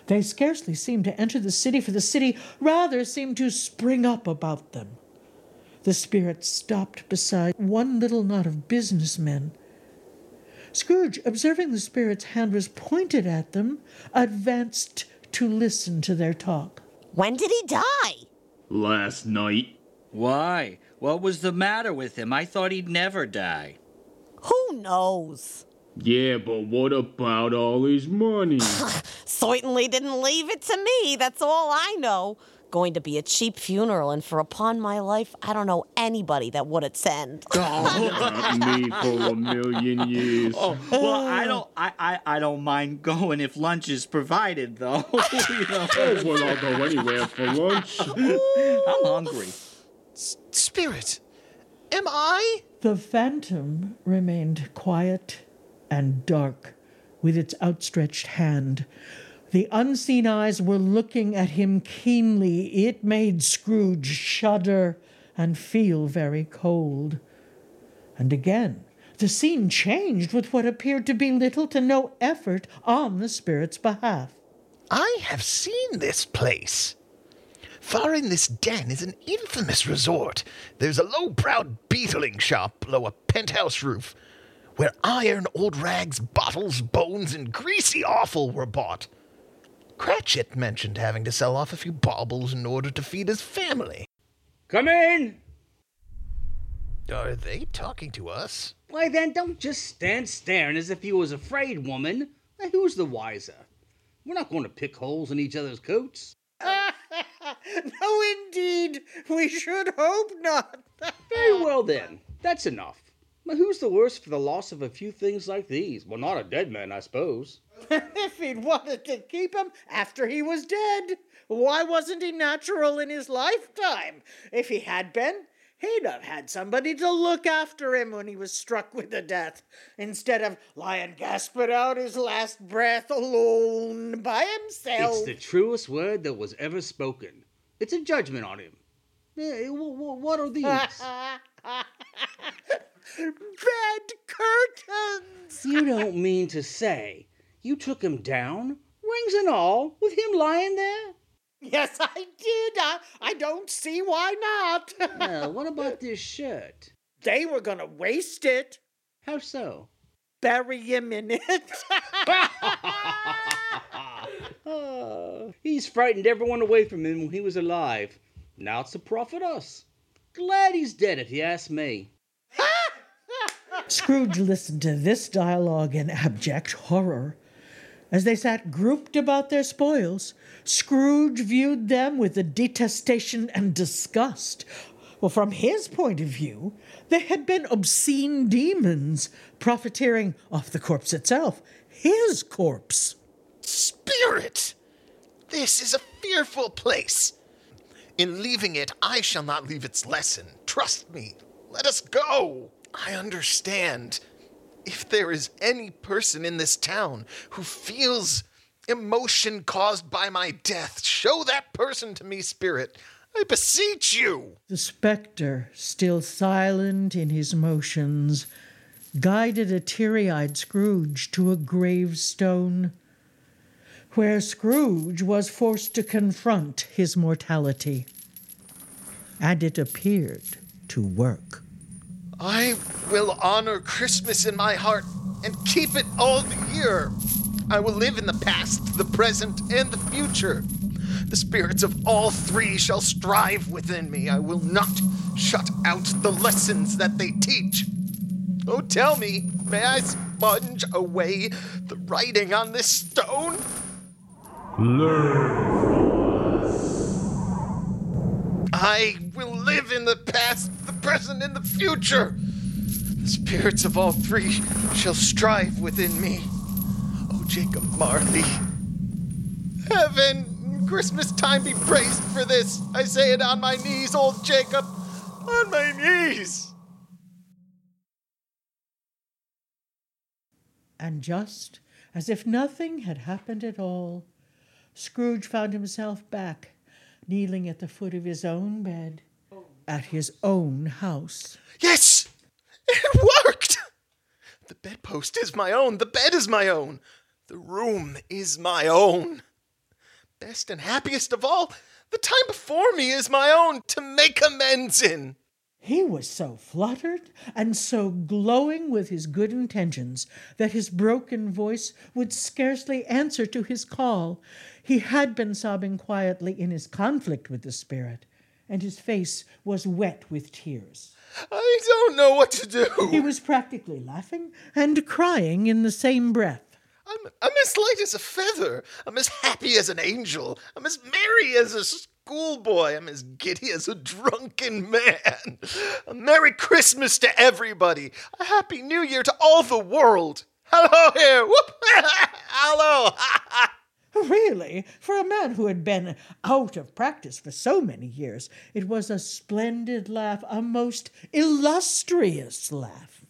They 0.05 0.21
scarcely 0.21 0.75
seemed 0.75 1.05
to 1.05 1.19
enter 1.19 1.39
the 1.39 1.51
city, 1.51 1.81
for 1.81 1.91
the 1.91 1.99
city 1.99 2.37
rather 2.59 3.03
seemed 3.03 3.37
to 3.37 3.49
spring 3.49 4.05
up 4.05 4.27
about 4.27 4.73
them. 4.73 4.97
The 5.81 5.95
spirit 5.95 6.43
stopped 6.45 7.09
beside 7.09 7.55
one 7.57 7.99
little 7.99 8.23
knot 8.23 8.45
of 8.45 8.67
businessmen. 8.67 9.51
Scrooge, 10.71 11.19
observing 11.25 11.71
the 11.71 11.79
spirit's 11.79 12.25
hand 12.25 12.53
was 12.53 12.67
pointed 12.67 13.25
at 13.25 13.53
them, 13.53 13.79
advanced 14.13 15.05
to 15.33 15.47
listen 15.47 16.01
to 16.01 16.15
their 16.15 16.33
talk. 16.33 16.81
When 17.13 17.35
did 17.35 17.51
he 17.51 17.67
die? 17.67 18.27
Last 18.69 19.25
night. 19.25 19.79
Why? 20.11 20.79
What 20.99 21.21
was 21.21 21.41
the 21.41 21.51
matter 21.51 21.93
with 21.93 22.17
him? 22.17 22.33
I 22.33 22.45
thought 22.45 22.71
he'd 22.71 22.89
never 22.89 23.25
die. 23.25 23.77
Who 24.43 24.73
knows? 24.73 25.65
Yeah, 25.97 26.37
but 26.37 26.61
what 26.61 26.93
about 26.93 27.53
all 27.53 27.85
his 27.85 28.07
money? 28.07 28.59
Certainly 29.25 29.87
didn't 29.89 30.21
leave 30.21 30.49
it 30.49 30.61
to 30.63 30.77
me, 30.77 31.15
that's 31.17 31.41
all 31.41 31.71
I 31.71 31.95
know. 31.99 32.37
Going 32.71 32.93
to 32.93 33.01
be 33.01 33.17
a 33.17 33.23
cheap 33.23 33.57
funeral, 33.57 34.11
and 34.11 34.23
for 34.23 34.39
upon 34.39 34.79
my 34.79 34.99
life, 34.99 35.35
I 35.41 35.53
don't 35.53 35.65
know 35.65 35.85
anybody 35.97 36.51
that 36.51 36.67
would 36.67 36.83
attend. 36.83 37.45
Not 37.55 38.59
me 38.59 38.89
for 38.89 39.31
a 39.31 39.35
million 39.35 40.07
years. 40.07 40.53
Oh, 40.55 40.77
well, 40.91 41.25
I 41.27 41.45
don't, 41.45 41.67
I, 41.75 41.91
I, 41.97 42.19
I 42.25 42.39
don't 42.39 42.63
mind 42.63 43.01
going 43.01 43.39
if 43.39 43.57
lunch 43.57 43.89
is 43.89 44.05
provided, 44.05 44.77
though. 44.77 45.03
you 45.31 45.67
know. 45.67 45.87
Oh, 45.97 46.21
well, 46.23 46.43
I'll 46.43 46.61
go 46.61 46.83
anywhere 46.83 47.25
for 47.25 47.45
lunch. 47.47 47.99
I'm 48.15 49.03
hungry. 49.03 49.47
Spirit, 50.13 51.19
am 51.91 52.07
I? 52.07 52.61
The 52.81 52.95
phantom 52.95 53.97
remained 54.05 54.69
quiet 54.75 55.39
and 55.89 56.25
dark 56.25 56.75
with 57.21 57.37
its 57.37 57.55
outstretched 57.61 58.27
hand. 58.27 58.85
The 59.51 59.67
unseen 59.71 60.27
eyes 60.27 60.61
were 60.61 60.77
looking 60.77 61.35
at 61.35 61.51
him 61.51 61.81
keenly. 61.81 62.85
It 62.85 63.03
made 63.03 63.41
Scrooge 63.43 64.05
shudder 64.05 64.97
and 65.37 65.57
feel 65.57 66.07
very 66.07 66.45
cold. 66.45 67.19
And 68.17 68.31
again, 68.31 68.83
the 69.17 69.27
scene 69.27 69.69
changed 69.69 70.33
with 70.33 70.53
what 70.53 70.65
appeared 70.65 71.05
to 71.07 71.13
be 71.13 71.31
little 71.31 71.67
to 71.67 71.81
no 71.81 72.13
effort 72.21 72.67
on 72.83 73.19
the 73.19 73.29
spirit's 73.29 73.77
behalf. 73.77 74.33
I 74.91 75.17
have 75.21 75.43
seen 75.43 75.99
this 75.99 76.25
place. 76.25 76.95
Far 77.79 78.13
in 78.13 78.29
this 78.29 78.47
den 78.47 78.91
is 78.91 79.01
an 79.01 79.15
infamous 79.25 79.87
resort. 79.87 80.43
There's 80.77 80.99
a 80.99 81.03
low-browed 81.03 81.89
beetling 81.89 82.37
shop 82.37 82.79
below 82.81 83.05
a 83.05 83.11
penthouse 83.11 83.81
roof, 83.81 84.15
where 84.75 84.93
iron, 85.03 85.47
old 85.55 85.75
rags, 85.75 86.19
bottles, 86.19 86.81
bones, 86.81 87.33
and 87.33 87.51
greasy 87.51 88.03
offal 88.03 88.51
were 88.51 88.65
bought. 88.65 89.07
Cratchit 89.99 90.55
mentioned 90.55 90.97
having 90.97 91.25
to 91.25 91.31
sell 91.31 91.57
off 91.57 91.73
a 91.73 91.77
few 91.77 91.91
baubles 91.91 92.53
in 92.53 92.65
order 92.65 92.89
to 92.89 93.03
feed 93.03 93.27
his 93.27 93.41
family. 93.41 94.05
Come 94.69 94.87
in! 94.87 95.41
Are 97.13 97.35
they 97.35 97.67
talking 97.73 98.09
to 98.11 98.29
us? 98.29 98.75
Why 98.89 99.09
then, 99.09 99.33
don't 99.33 99.59
just 99.59 99.83
stand 99.83 100.29
staring 100.29 100.77
as 100.77 100.89
if 100.89 101.03
you 101.03 101.17
was 101.17 101.33
afraid, 101.33 101.85
woman. 101.85 102.29
Who's 102.71 102.95
the 102.95 103.03
wiser? 103.03 103.65
We're 104.25 104.35
not 104.35 104.49
going 104.49 104.63
to 104.63 104.69
pick 104.69 104.95
holes 104.95 105.31
in 105.31 105.39
each 105.39 105.57
other's 105.57 105.81
coats. 105.81 106.37
no, 106.63 108.21
indeed. 108.45 109.01
We 109.27 109.49
should 109.49 109.93
hope 109.97 110.31
not. 110.39 110.79
Very 111.29 111.61
well 111.61 111.83
then. 111.83 112.21
That's 112.41 112.65
enough. 112.65 113.08
But 113.45 113.57
who's 113.57 113.79
the 113.79 113.89
worse 113.89 114.17
for 114.17 114.29
the 114.29 114.39
loss 114.39 114.71
of 114.71 114.81
a 114.81 114.89
few 114.89 115.11
things 115.11 115.47
like 115.47 115.67
these? 115.67 116.05
Well, 116.05 116.19
not 116.19 116.37
a 116.37 116.43
dead 116.43 116.71
man, 116.71 116.91
I 116.91 116.99
suppose. 116.99 117.61
if 117.89 118.37
he'd 118.37 118.63
wanted 118.63 119.05
to 119.05 119.19
keep 119.19 119.55
him 119.55 119.71
after 119.89 120.27
he 120.27 120.41
was 120.41 120.65
dead, 120.65 121.17
why 121.47 121.83
wasn't 121.83 122.21
he 122.21 122.31
natural 122.31 122.99
in 122.99 123.09
his 123.09 123.29
lifetime? 123.29 124.21
If 124.51 124.69
he 124.69 124.79
had 124.79 125.13
been, 125.13 125.45
he'd 125.79 126.05
have 126.05 126.23
had 126.23 126.49
somebody 126.49 126.93
to 126.95 127.11
look 127.11 127.47
after 127.47 127.95
him 127.95 128.11
when 128.11 128.27
he 128.27 128.35
was 128.35 128.51
struck 128.51 128.93
with 128.93 129.09
the 129.09 129.21
death, 129.21 129.63
instead 129.97 130.43
of 130.43 130.57
lying 130.75 131.15
gasping 131.17 131.71
out 131.71 131.97
his 131.97 132.15
last 132.17 132.59
breath 132.67 133.09
alone 133.09 134.21
by 134.21 134.45
himself. 134.61 135.15
It's 135.17 135.25
the 135.25 135.33
truest 135.35 135.89
word 135.89 136.23
that 136.23 136.33
was 136.33 136.53
ever 136.59 136.81
spoken. 136.81 137.45
It's 137.79 137.93
a 137.93 138.03
judgment 138.03 138.45
on 138.45 138.59
him. 138.59 138.75
Wh- 139.35 139.71
wh- 139.71 140.21
what 140.21 140.39
are 140.39 140.49
these? 140.51 140.65
Bed 143.17 144.13
curtains! 144.27 145.65
you 145.65 145.85
don't 145.85 146.15
mean 146.15 146.47
to 146.49 146.61
say 146.63 147.27
you 147.61 147.75
took 147.75 148.01
him 148.01 148.17
down, 148.17 148.77
rings 149.03 149.33
and 149.33 149.49
all, 149.49 149.97
with 150.01 150.17
him 150.17 150.31
lying 150.33 150.75
there? 150.75 151.13
Yes, 151.61 151.97
I 151.99 152.13
did. 152.15 152.73
I, 152.79 152.99
I 153.21 153.33
don't 153.33 153.69
see 153.69 154.01
why 154.01 154.35
not. 154.39 154.93
Well, 155.19 155.51
what 155.53 155.67
about 155.67 155.99
this 155.99 156.19
shirt? 156.19 156.93
They 157.23 157.45
were 157.45 157.59
gonna 157.59 157.85
waste 157.85 158.45
it. 158.45 158.79
How 159.21 159.39
so? 159.39 159.89
Bury 160.41 160.81
him 160.81 161.11
in 161.11 161.31
it. 161.31 161.71
Oh, 164.71 165.51
he's 165.63 165.87
frightened 165.87 166.27
everyone 166.27 166.61
away 166.61 166.85
from 166.85 167.03
him 167.03 167.21
when 167.21 167.31
he 167.31 167.41
was 167.41 167.57
alive. 167.57 168.19
Now 168.55 168.81
it's 168.81 168.91
to 168.91 168.99
profit 168.99 169.41
us. 169.41 169.85
Glad 170.33 170.75
he's 170.75 170.93
dead, 170.93 171.17
if 171.17 171.31
you 171.31 171.41
ask 171.41 171.71
me. 171.71 172.11
Scrooge 173.91 174.37
listened 174.37 174.83
to 174.83 174.95
this 174.95 175.29
dialogue 175.29 175.95
in 175.95 176.09
abject 176.09 176.73
horror. 176.73 177.35
As 178.11 178.23
they 178.23 178.35
sat 178.35 178.71
grouped 178.71 179.15
about 179.15 179.49
their 179.49 179.63
spoils, 179.63 180.33
Scrooge 180.63 181.39
viewed 181.39 181.89
them 181.89 182.17
with 182.17 182.37
a 182.37 182.43
detestation 182.43 183.49
and 183.51 183.73
disgust. 183.73 184.65
Well, 185.19 185.29
from 185.29 185.51
his 185.51 185.87
point 185.87 186.21
of 186.21 186.27
view, 186.27 186.73
they 187.09 187.19
had 187.19 187.45
been 187.45 187.65
obscene 187.69 188.47
demons 188.47 189.29
profiteering 189.59 190.35
off 190.51 190.69
the 190.69 190.79
corpse 190.79 191.11
itself, 191.11 191.61
his 191.87 192.43
corpse. 192.43 193.15
Spirit! 193.61 194.75
This 195.49 195.81
is 195.81 195.93
a 195.93 195.99
fearful 196.21 196.69
place. 196.69 197.33
In 198.17 198.43
leaving 198.43 198.75
it, 198.75 198.91
I 199.01 199.21
shall 199.21 199.43
not 199.43 199.67
leave 199.67 199.83
its 199.83 200.05
lesson. 200.05 200.45
Trust 200.65 201.11
me. 201.11 201.35
Let 201.69 201.85
us 201.85 202.01
go. 202.01 202.71
I 202.93 203.13
understand. 203.13 204.19
If 204.85 205.07
there 205.09 205.31
is 205.31 205.49
any 205.61 205.91
person 205.91 206.45
in 206.45 206.57
this 206.57 206.75
town 206.75 207.25
who 207.51 207.63
feels 207.63 208.43
emotion 208.87 209.63
caused 209.63 210.09
by 210.09 210.29
my 210.29 210.51
death, 210.51 211.03
show 211.03 211.43
that 211.45 211.73
person 211.73 212.13
to 212.15 212.23
me, 212.23 212.41
Spirit. 212.41 212.97
I 213.35 213.43
beseech 213.43 214.13
you. 214.19 214.57
The 214.67 214.77
spectre, 214.77 215.69
still 215.73 216.21
silent 216.21 217.15
in 217.15 217.29
his 217.29 217.53
motions, 217.53 218.47
guided 219.19 219.71
a 219.71 219.79
teary 219.79 220.29
eyed 220.29 220.57
Scrooge 220.57 221.29
to 221.31 221.51
a 221.51 221.55
gravestone, 221.55 222.93
where 224.13 224.41
Scrooge 224.41 225.21
was 225.21 225.49
forced 225.49 225.93
to 225.95 226.03
confront 226.03 226.81
his 226.81 227.15
mortality. 227.15 228.07
And 229.39 229.61
it 229.61 229.77
appeared 229.77 230.57
to 230.89 231.05
work. 231.05 231.63
I 232.41 232.75
will 233.11 233.37
honor 233.41 233.79
Christmas 233.81 234.45
in 234.45 234.55
my 234.55 234.75
heart 234.75 235.03
and 235.43 235.55
keep 235.65 235.95
it 235.95 236.05
all 236.17 236.41
the 236.41 236.73
year. 236.73 237.11
I 237.69 237.79
will 237.81 237.93
live 237.93 238.17
in 238.17 238.25
the 238.25 238.33
past, 238.33 238.97
the 238.97 239.03
present, 239.03 239.59
and 239.71 239.91
the 239.91 239.97
future. 240.09 240.63
The 241.27 241.35
spirits 241.35 241.83
of 241.83 242.07
all 242.07 242.31
three 242.31 242.77
shall 242.77 243.01
strive 243.01 243.67
within 243.69 244.09
me. 244.09 244.29
I 244.29 244.39
will 244.39 244.63
not 244.63 245.01
shut 245.37 245.69
out 245.85 246.05
the 246.21 246.31
lessons 246.31 246.97
that 246.97 247.17
they 247.17 247.31
teach. 247.31 247.85
Oh, 248.67 248.81
tell 248.81 249.17
me, 249.17 249.49
may 249.69 249.83
I 249.83 249.99
sponge 249.99 250.85
away 250.93 251.49
the 251.87 251.97
writing 252.05 252.53
on 252.53 252.71
this 252.71 252.87
stone? 252.87 253.57
Learn. 254.79 255.79
I 258.71 259.17
will 259.35 259.51
live 259.55 259.91
in 259.91 260.05
the 260.05 260.15
past, 260.15 260.71
the 260.91 261.01
present, 261.01 261.43
and 261.43 261.55
the 261.55 261.61
future. 261.61 262.35
The 262.35 263.27
spirits 263.27 263.85
of 263.85 263.97
all 263.97 264.11
three 264.11 264.61
shall 264.95 265.13
strive 265.13 265.79
within 265.79 266.19
me. 266.19 266.39
Oh, 267.31 267.43
Jacob 267.47 267.83
Marley. 267.97 268.43
Heaven, 269.87 270.85
Christmas 270.87 271.31
time 271.33 271.63
be 271.63 271.73
praised 271.73 272.23
for 272.23 272.43
this. 272.43 272.81
I 272.95 273.03
say 273.03 273.33
it 273.33 273.41
on 273.41 273.59
my 273.59 273.75
knees, 273.75 274.15
old 274.15 274.43
Jacob. 274.43 274.85
On 275.47 275.69
my 275.69 275.91
knees. 275.91 276.73
And 280.99 281.21
just 281.21 281.79
as 282.15 282.29
if 282.29 282.47
nothing 282.47 282.99
had 282.99 283.19
happened 283.19 283.63
at 283.63 283.77
all, 283.79 284.25
Scrooge 284.95 285.45
found 285.45 285.73
himself 285.73 286.27
back, 286.31 286.71
kneeling 287.27 287.69
at 287.69 287.79
the 287.79 287.87
foot 287.87 288.15
of 288.15 288.25
his 288.25 288.43
own 288.43 288.81
bed, 288.81 289.21
at 289.89 290.05
his 290.05 290.31
own 290.43 290.85
house. 290.85 291.57
Yes! 291.81 292.29
It 292.87 293.21
worked! 293.45 293.79
The 294.67 294.75
bedpost 294.75 295.35
is 295.35 295.55
my 295.55 295.71
own. 295.71 295.97
The 295.97 296.05
bed 296.05 296.35
is 296.35 296.47
my 296.47 296.67
own. 296.67 296.99
The 297.47 297.57
room 297.57 298.17
is 298.29 298.59
my 298.59 298.85
own. 298.85 299.41
Best 300.39 300.69
and 300.69 300.79
happiest 300.79 301.33
of 301.33 301.43
all, 301.43 301.73
the 302.11 302.19
time 302.19 302.47
before 302.47 302.91
me 302.95 303.11
is 303.11 303.29
my 303.29 303.51
own 303.51 303.81
to 303.87 303.99
make 303.99 304.39
amends 304.45 305.01
in. 305.01 305.35
He 305.79 306.03
was 306.03 306.29
so 306.29 306.55
fluttered 306.55 307.31
and 307.55 307.75
so 307.75 308.11
glowing 308.11 308.91
with 308.91 309.09
his 309.09 309.25
good 309.25 309.51
intentions 309.51 310.27
that 310.57 310.73
his 310.73 310.89
broken 310.89 311.51
voice 311.51 311.93
would 312.13 312.31
scarcely 312.31 313.05
answer 313.05 313.47
to 313.47 313.63
his 313.63 313.85
call. 313.85 314.41
He 314.83 314.99
had 314.99 315.33
been 315.33 315.55
sobbing 315.55 315.97
quietly 315.97 316.59
in 316.59 316.69
his 316.69 316.85
conflict 316.85 317.49
with 317.49 317.63
the 317.63 317.71
spirit, 317.71 318.25
and 318.69 318.81
his 318.81 318.99
face 318.99 319.43
was 319.63 319.87
wet 319.87 320.23
with 320.29 320.51
tears. 320.51 321.15
I 321.51 321.79
don't 321.85 322.15
know 322.15 322.35
what 322.35 322.51
to 322.51 322.67
do. 322.67 322.87
He 323.09 323.19
was 323.19 323.39
practically 323.39 323.99
laughing 323.99 324.51
and 324.75 325.05
crying 325.05 325.67
in 325.67 325.83
the 325.83 325.91
same 325.91 326.31
breath. 326.31 326.61
I'm, 327.07 327.31
I'm 327.41 327.51
as 327.63 327.77
light 327.77 328.01
as 328.01 328.13
a 328.13 328.19
feather. 328.19 328.83
I'm 329.07 329.17
as 329.17 329.27
happy 329.27 329.77
as 329.77 329.89
an 329.89 329.99
angel. 329.99 330.59
I'm 330.75 330.85
as 330.85 330.99
merry 331.03 331.57
as 331.57 331.73
a 331.73 331.83
schoolboy. 331.83 332.95
I'm 332.95 333.09
as 333.09 333.23
giddy 333.23 333.71
as 333.71 333.87
a 333.87 333.95
drunken 333.95 334.89
man. 334.91 335.57
A 336.07 336.13
Merry 336.13 336.51
Christmas 336.51 337.17
to 337.19 337.39
everybody. 337.39 338.11
A 338.39 338.43
Happy 338.43 338.83
New 338.83 339.01
Year 339.01 339.23
to 339.23 339.35
all 339.41 339.63
the 339.63 339.79
world. 339.79 340.45
Hello 340.65 341.11
here. 341.15 341.45
Whoop. 341.45 341.71
Hello. 341.83 343.15
Really, 344.15 344.85
for 344.99 345.17
a 345.17 345.27
man 345.27 345.55
who 345.55 345.67
had 345.67 345.83
been 345.83 346.15
out 346.43 346.77
of 346.77 346.95
practice 346.95 347.39
for 347.39 347.51
so 347.51 347.79
many 347.79 348.07
years, 348.07 348.49
it 348.73 348.87
was 348.87 349.09
a 349.09 349.19
splendid 349.19 350.09
laugh, 350.09 350.43
a 350.49 350.61
most 350.61 351.11
illustrious 351.31 352.71
laugh. 352.71 353.25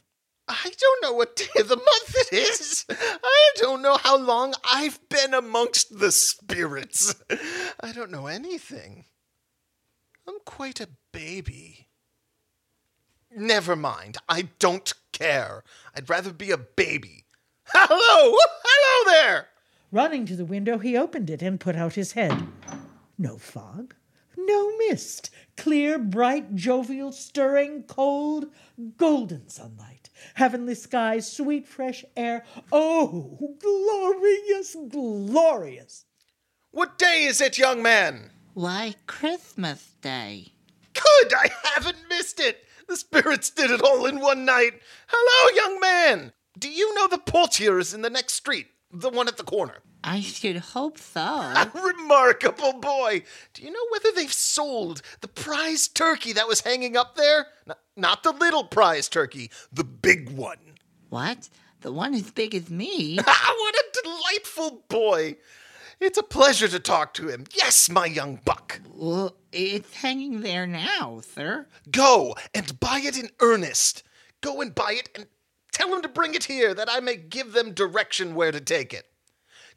I 0.47 0.71
don't 0.79 1.03
know 1.03 1.13
what 1.13 1.35
day 1.35 1.59
of 1.59 1.67
the 1.67 1.75
month 1.75 2.15
it 2.15 2.33
is. 2.33 2.85
I 2.89 3.51
don't 3.57 3.83
know 3.83 3.97
how 3.97 4.17
long 4.17 4.55
I've 4.63 4.99
been 5.09 5.33
amongst 5.33 5.99
the 5.99 6.11
spirits. 6.11 7.13
I 7.79 7.91
don't 7.91 8.09
know 8.09 8.25
anything. 8.25 9.05
I'm 10.27 10.39
quite 10.45 10.79
a 10.79 10.89
baby. 11.11 11.87
Never 13.35 13.75
mind. 13.75 14.17
I 14.27 14.49
don't 14.57 14.91
care. 15.11 15.63
I'd 15.95 16.09
rather 16.09 16.33
be 16.33 16.49
a 16.49 16.57
baby. 16.57 17.25
Hello! 17.65 18.35
Hello 18.63 19.11
there! 19.11 19.49
Running 19.91 20.25
to 20.27 20.35
the 20.35 20.45
window, 20.45 20.77
he 20.77 20.95
opened 20.95 21.29
it 21.29 21.41
and 21.41 21.59
put 21.59 21.75
out 21.75 21.95
his 21.95 22.11
head. 22.11 22.47
No 23.17 23.37
fog, 23.37 23.95
no 24.37 24.77
mist. 24.77 25.31
Clear, 25.57 25.97
bright, 25.97 26.55
jovial, 26.55 27.11
stirring, 27.11 27.83
cold, 27.83 28.45
golden 28.97 29.49
sunlight. 29.49 30.09
Heavenly 30.35 30.75
skies, 30.75 31.31
sweet, 31.31 31.67
fresh 31.67 32.05
air. 32.15 32.45
Oh, 32.71 33.55
glorious, 33.59 34.75
glorious. 34.89 36.05
What 36.71 36.99
day 36.99 37.23
is 37.23 37.41
it, 37.41 37.57
young 37.57 37.81
man? 37.81 38.31
Why, 38.53 38.93
Christmas 39.07 39.95
Day. 40.01 40.53
Good, 40.93 41.33
I 41.33 41.49
haven't 41.73 42.09
missed 42.09 42.39
it. 42.39 42.63
The 42.87 42.95
spirits 42.95 43.49
did 43.49 43.71
it 43.71 43.81
all 43.81 44.05
in 44.05 44.19
one 44.19 44.45
night. 44.45 44.81
Hello, 45.07 45.55
young 45.55 45.79
man. 45.79 46.33
Do 46.57 46.69
you 46.69 46.93
know 46.93 47.07
the 47.07 47.17
Poulterer's 47.17 47.93
in 47.93 48.01
the 48.01 48.09
next 48.09 48.33
street? 48.33 48.67
The 48.91 49.09
one 49.09 49.27
at 49.27 49.37
the 49.37 49.43
corner. 49.43 49.75
I 50.03 50.21
should 50.21 50.57
hope 50.57 50.97
so. 50.97 51.53
Remarkable 51.83 52.73
boy. 52.73 53.23
Do 53.53 53.63
you 53.63 53.71
know 53.71 53.85
whether 53.91 54.11
they've 54.15 54.31
sold 54.33 55.01
the 55.21 55.27
prize 55.27 55.87
turkey 55.87 56.33
that 56.33 56.47
was 56.47 56.61
hanging 56.61 56.95
up 56.97 57.15
there? 57.15 57.47
N- 57.67 57.75
not 57.95 58.23
the 58.23 58.31
little 58.31 58.63
prize 58.63 59.09
turkey, 59.09 59.51
the 59.71 59.83
big 59.83 60.29
one. 60.29 60.57
What? 61.09 61.49
The 61.81 61.91
one 61.91 62.13
as 62.13 62.31
big 62.31 62.55
as 62.55 62.69
me? 62.69 63.19
Ah, 63.27 63.55
what 63.59 63.75
a 63.75 64.01
delightful 64.03 64.83
boy. 64.89 65.35
It's 65.99 66.17
a 66.17 66.23
pleasure 66.23 66.69
to 66.69 66.79
talk 66.79 67.13
to 67.15 67.27
him. 67.27 67.43
Yes, 67.53 67.89
my 67.89 68.05
young 68.05 68.39
buck. 68.45 68.79
Well, 68.93 69.35
it's 69.51 69.93
hanging 69.95 70.41
there 70.41 70.65
now, 70.65 71.21
sir. 71.35 71.67
Go 71.91 72.35
and 72.55 72.79
buy 72.79 73.01
it 73.03 73.17
in 73.17 73.29
earnest. 73.41 74.03
Go 74.41 74.61
and 74.61 74.73
buy 74.73 74.93
it 74.93 75.09
and 75.13 75.27
tell 75.71 75.93
him 75.93 76.01
to 76.01 76.07
bring 76.07 76.33
it 76.33 76.45
here 76.45 76.73
that 76.73 76.89
I 76.89 76.99
may 76.99 77.15
give 77.15 77.53
them 77.53 77.73
direction 77.73 78.35
where 78.35 78.51
to 78.51 78.59
take 78.59 78.93
it. 78.93 79.05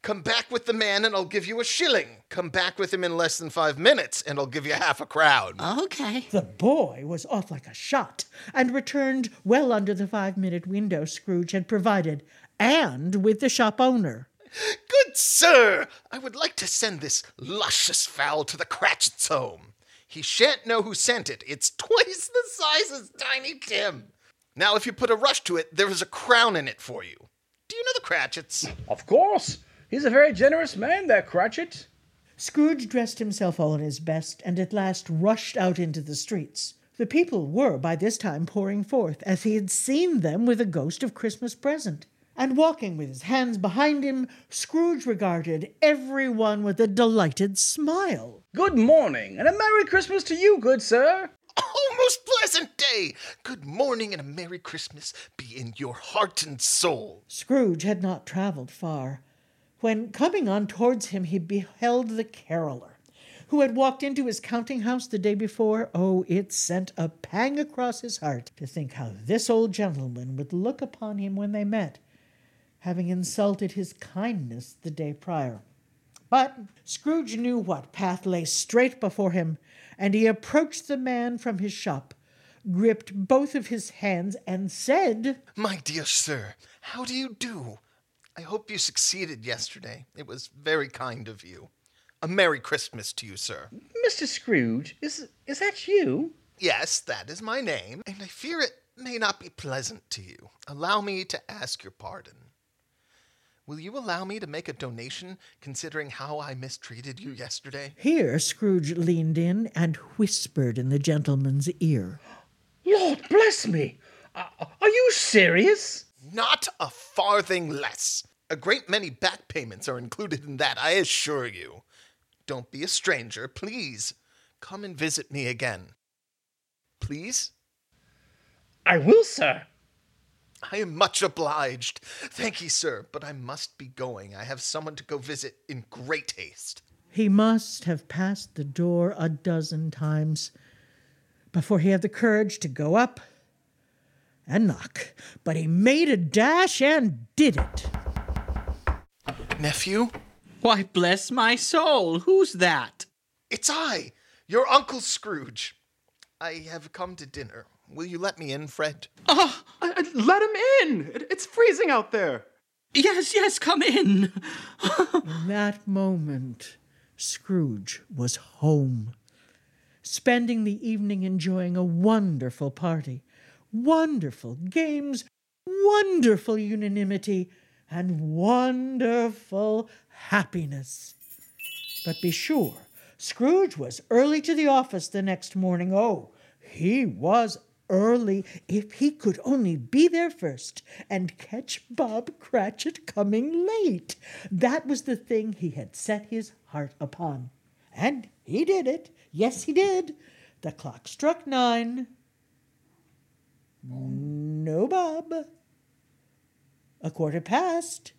Come 0.02 0.22
back 0.22 0.50
with 0.50 0.66
the 0.66 0.72
man 0.72 1.04
and 1.04 1.14
I'll 1.14 1.24
give 1.24 1.46
you 1.46 1.60
a 1.60 1.64
shilling. 1.64 2.24
Come 2.28 2.48
back 2.48 2.76
with 2.76 2.92
him 2.92 3.04
in 3.04 3.16
less 3.16 3.38
than 3.38 3.50
five 3.50 3.78
minutes 3.78 4.20
and 4.22 4.36
I'll 4.36 4.46
give 4.46 4.66
you 4.66 4.72
half 4.72 5.00
a 5.00 5.06
crown. 5.06 5.54
Okay. 5.60 6.26
The 6.30 6.42
boy 6.42 7.02
was 7.04 7.24
off 7.26 7.52
like 7.52 7.68
a 7.68 7.74
shot 7.74 8.24
and 8.52 8.74
returned 8.74 9.30
well 9.44 9.72
under 9.72 9.94
the 9.94 10.08
five 10.08 10.36
minute 10.36 10.66
window 10.66 11.04
Scrooge 11.04 11.52
had 11.52 11.68
provided, 11.68 12.24
and 12.58 13.22
with 13.24 13.38
the 13.38 13.48
shop 13.48 13.80
owner. 13.80 14.28
Good 14.52 15.16
sir, 15.16 15.86
I 16.10 16.18
would 16.18 16.34
like 16.34 16.56
to 16.56 16.66
send 16.66 17.00
this 17.00 17.22
luscious 17.38 18.04
fowl 18.04 18.44
to 18.46 18.56
the 18.56 18.66
Cratchit's 18.66 19.28
home. 19.28 19.72
He 20.06 20.20
shan't 20.20 20.66
know 20.66 20.82
who 20.82 20.94
sent 20.94 21.30
it. 21.30 21.42
It's 21.46 21.70
twice 21.70 22.28
the 22.28 22.42
size 22.50 22.90
as 22.90 23.10
Tiny 23.18 23.58
Tim. 23.58 24.08
Now, 24.54 24.76
if 24.76 24.84
you 24.84 24.92
put 24.92 25.10
a 25.10 25.16
rush 25.16 25.42
to 25.44 25.56
it, 25.56 25.74
there 25.74 25.88
is 25.88 26.02
a 26.02 26.06
crown 26.06 26.56
in 26.56 26.68
it 26.68 26.78
for 26.78 27.02
you. 27.02 27.16
Do 27.68 27.76
you 27.76 27.84
know 27.84 27.92
the 27.94 28.02
Cratchits? 28.02 28.66
Of 28.86 29.06
course. 29.06 29.58
He's 29.88 30.04
a 30.04 30.10
very 30.10 30.34
generous 30.34 30.76
man, 30.76 31.06
that 31.06 31.26
Cratchit. 31.26 31.86
Scrooge 32.36 32.86
dressed 32.88 33.18
himself 33.18 33.58
all 33.58 33.74
in 33.74 33.80
his 33.80 33.98
best 33.98 34.42
and 34.44 34.58
at 34.58 34.74
last 34.74 35.06
rushed 35.08 35.56
out 35.56 35.78
into 35.78 36.02
the 36.02 36.14
streets. 36.14 36.74
The 36.98 37.06
people 37.06 37.46
were 37.46 37.78
by 37.78 37.96
this 37.96 38.18
time 38.18 38.44
pouring 38.44 38.84
forth, 38.84 39.22
as 39.22 39.44
he 39.44 39.54
had 39.54 39.70
seen 39.70 40.20
them 40.20 40.44
with 40.44 40.60
a 40.60 40.66
ghost 40.66 41.02
of 41.02 41.14
Christmas 41.14 41.54
present. 41.54 42.04
And 42.36 42.56
walking 42.56 42.96
with 42.98 43.08
his 43.08 43.22
hands 43.22 43.56
behind 43.56 44.04
him, 44.04 44.28
Scrooge 44.50 45.06
regarded 45.06 45.74
every 45.80 46.28
one 46.28 46.62
with 46.62 46.78
a 46.80 46.86
delighted 46.86 47.56
smile. 47.58 48.42
Good 48.54 48.76
morning, 48.76 49.38
and 49.38 49.48
a 49.48 49.56
Merry 49.56 49.84
Christmas 49.84 50.22
to 50.24 50.34
you, 50.34 50.58
good 50.58 50.82
sir. 50.82 51.30
Oh, 51.56 51.94
most 51.98 52.20
pleasant 52.24 52.76
day! 52.76 53.14
Good 53.42 53.64
morning 53.64 54.12
and 54.12 54.20
a 54.20 54.24
Merry 54.24 54.58
Christmas 54.58 55.12
be 55.36 55.56
in 55.56 55.74
your 55.76 55.94
heart 55.94 56.42
and 56.42 56.60
soul. 56.60 57.24
Scrooge 57.28 57.82
had 57.82 58.02
not 58.02 58.26
travelled 58.26 58.70
far. 58.70 59.22
When 59.80 60.10
coming 60.12 60.48
on 60.48 60.66
towards 60.66 61.06
him, 61.06 61.24
he 61.24 61.38
beheld 61.38 62.10
the 62.10 62.24
caroller, 62.24 62.92
who 63.48 63.60
had 63.60 63.76
walked 63.76 64.02
into 64.02 64.26
his 64.26 64.40
counting 64.40 64.80
house 64.80 65.06
the 65.06 65.18
day 65.18 65.34
before. 65.34 65.90
Oh, 65.94 66.24
it 66.28 66.52
sent 66.52 66.92
a 66.96 67.08
pang 67.08 67.58
across 67.58 68.00
his 68.00 68.18
heart 68.18 68.52
to 68.56 68.66
think 68.66 68.92
how 68.94 69.12
this 69.14 69.50
old 69.50 69.72
gentleman 69.72 70.36
would 70.36 70.52
look 70.52 70.80
upon 70.80 71.18
him 71.18 71.36
when 71.36 71.52
they 71.52 71.64
met, 71.64 71.98
having 72.80 73.08
insulted 73.08 73.72
his 73.72 73.92
kindness 73.92 74.76
the 74.82 74.90
day 74.90 75.12
prior. 75.12 75.60
But 76.30 76.56
Scrooge 76.84 77.36
knew 77.36 77.58
what 77.58 77.92
path 77.92 78.24
lay 78.24 78.46
straight 78.46 79.00
before 79.00 79.32
him, 79.32 79.58
and 80.02 80.14
he 80.14 80.26
approached 80.26 80.88
the 80.88 80.96
man 80.96 81.38
from 81.38 81.58
his 81.58 81.72
shop, 81.72 82.12
gripped 82.72 83.14
both 83.14 83.54
of 83.54 83.68
his 83.68 83.90
hands, 83.90 84.36
and 84.48 84.72
said, 84.72 85.40
My 85.54 85.76
dear 85.76 86.04
sir, 86.04 86.56
how 86.80 87.04
do 87.04 87.14
you 87.14 87.36
do? 87.38 87.78
I 88.36 88.40
hope 88.40 88.68
you 88.68 88.78
succeeded 88.78 89.46
yesterday. 89.46 90.06
It 90.16 90.26
was 90.26 90.50
very 90.60 90.88
kind 90.88 91.28
of 91.28 91.44
you. 91.44 91.68
A 92.20 92.26
Merry 92.26 92.58
Christmas 92.58 93.12
to 93.12 93.26
you, 93.26 93.36
sir. 93.36 93.68
Mr. 94.04 94.26
Scrooge, 94.26 94.96
is 95.00 95.28
is 95.46 95.60
that 95.60 95.86
you? 95.86 96.32
Yes, 96.58 96.98
that 96.98 97.30
is 97.30 97.40
my 97.40 97.60
name, 97.60 98.02
and 98.04 98.16
I 98.20 98.26
fear 98.26 98.60
it 98.60 98.72
may 98.96 99.18
not 99.18 99.38
be 99.38 99.50
pleasant 99.50 100.10
to 100.10 100.22
you. 100.22 100.50
Allow 100.66 101.00
me 101.00 101.24
to 101.26 101.50
ask 101.50 101.84
your 101.84 101.92
pardon. 101.92 102.34
Will 103.64 103.78
you 103.78 103.96
allow 103.96 104.24
me 104.24 104.40
to 104.40 104.46
make 104.48 104.68
a 104.68 104.72
donation 104.72 105.38
considering 105.60 106.10
how 106.10 106.40
I 106.40 106.54
mistreated 106.54 107.20
you 107.20 107.30
yesterday? 107.30 107.94
Here 107.96 108.38
Scrooge 108.40 108.96
leaned 108.96 109.38
in 109.38 109.68
and 109.74 109.96
whispered 110.16 110.78
in 110.78 110.88
the 110.88 110.98
gentleman's 110.98 111.70
ear. 111.78 112.18
Lord 112.84 113.22
bless 113.28 113.66
me! 113.66 113.98
Are 114.34 114.50
are 114.58 114.88
you 114.88 115.10
serious? 115.12 116.06
Not 116.32 116.66
a 116.80 116.90
farthing 116.90 117.68
less. 117.70 118.26
A 118.50 118.56
great 118.56 118.88
many 118.88 119.10
back 119.10 119.46
payments 119.46 119.88
are 119.88 119.98
included 119.98 120.44
in 120.44 120.56
that, 120.56 120.76
I 120.78 120.92
assure 120.92 121.46
you. 121.46 121.82
Don't 122.46 122.70
be 122.70 122.82
a 122.82 122.88
stranger, 122.88 123.46
please. 123.46 124.14
Come 124.60 124.84
and 124.84 124.96
visit 124.96 125.30
me 125.30 125.46
again. 125.46 125.94
Please? 127.00 127.52
I 128.84 128.98
will, 128.98 129.24
sir. 129.24 129.62
I 130.70 130.76
am 130.76 130.96
much 130.96 131.22
obliged. 131.22 132.00
Thank 132.02 132.60
you, 132.60 132.68
sir, 132.68 133.06
but 133.10 133.24
I 133.24 133.32
must 133.32 133.78
be 133.78 133.86
going. 133.86 134.34
I 134.34 134.44
have 134.44 134.60
someone 134.60 134.94
to 134.96 135.04
go 135.04 135.18
visit 135.18 135.56
in 135.68 135.84
great 135.90 136.34
haste. 136.36 136.82
He 137.10 137.28
must 137.28 137.84
have 137.84 138.08
passed 138.08 138.54
the 138.54 138.64
door 138.64 139.14
a 139.18 139.28
dozen 139.28 139.90
times 139.90 140.50
before 141.50 141.80
he 141.80 141.90
had 141.90 142.02
the 142.02 142.08
courage 142.08 142.58
to 142.60 142.68
go 142.68 142.94
up 142.94 143.20
and 144.46 144.66
knock. 144.66 145.14
But 145.44 145.56
he 145.56 145.66
made 145.66 146.08
a 146.08 146.16
dash 146.16 146.80
and 146.80 147.26
did 147.36 147.56
it. 147.56 147.86
Nephew? 149.58 150.10
Why, 150.60 150.84
bless 150.84 151.30
my 151.30 151.56
soul, 151.56 152.20
who's 152.20 152.54
that? 152.54 153.06
It's 153.50 153.68
I, 153.68 154.12
your 154.46 154.66
Uncle 154.68 155.00
Scrooge. 155.00 155.76
I 156.40 156.64
have 156.70 156.92
come 156.92 157.16
to 157.16 157.26
dinner. 157.26 157.66
Will 157.94 158.06
you 158.06 158.18
let 158.18 158.38
me 158.38 158.52
in, 158.52 158.66
Fred? 158.68 159.08
Oh, 159.28 159.62
I, 159.80 159.92
I- 159.96 160.10
let 160.14 160.42
him 160.42 160.50
in. 160.82 161.10
It- 161.14 161.26
it's 161.30 161.46
freezing 161.46 161.90
out 161.90 162.10
there. 162.12 162.46
Yes, 162.94 163.34
yes, 163.34 163.58
come 163.58 163.82
in. 163.82 164.32
In 164.32 164.32
that 165.46 165.86
moment, 165.86 166.76
Scrooge 167.16 168.02
was 168.14 168.36
home, 168.36 169.14
spending 170.02 170.64
the 170.64 170.86
evening 170.86 171.22
enjoying 171.22 171.76
a 171.76 171.82
wonderful 171.84 172.70
party, 172.70 173.22
wonderful 173.72 174.56
games, 174.56 175.24
wonderful 175.66 176.58
unanimity, 176.58 177.50
and 177.90 178.20
wonderful 178.20 179.88
happiness. 180.08 181.14
But 182.04 182.16
be 182.20 182.30
sure, 182.30 182.74
Scrooge 183.16 183.76
was 183.78 184.02
early 184.10 184.40
to 184.42 184.54
the 184.54 184.66
office 184.68 185.08
the 185.08 185.22
next 185.22 185.56
morning. 185.56 185.94
Oh, 185.94 186.30
he 186.60 187.06
was 187.06 187.58
early. 187.92 188.44
If 188.66 188.94
he 188.94 189.12
could 189.12 189.38
only 189.44 189.76
be 189.76 190.08
there 190.08 190.30
first 190.30 190.82
and 191.08 191.38
catch 191.38 191.84
Bob 191.88 192.38
Cratchit 192.40 193.06
coming 193.06 193.66
late. 193.66 194.16
That 194.50 194.86
was 194.86 195.02
the 195.02 195.14
thing 195.14 195.52
he 195.52 195.70
had 195.70 195.94
set 195.94 196.26
his 196.30 196.52
heart 196.66 196.94
upon. 196.98 197.50
And 197.92 198.28
he 198.42 198.64
did 198.64 198.88
it. 198.88 199.14
Yes, 199.30 199.64
he 199.64 199.72
did. 199.72 200.16
The 200.62 200.72
clock 200.72 201.06
struck 201.06 201.46
nine. 201.46 202.08
No 203.84 204.86
Bob. 204.86 205.32
A 207.00 207.10
quarter 207.10 207.40
past. 207.40 208.12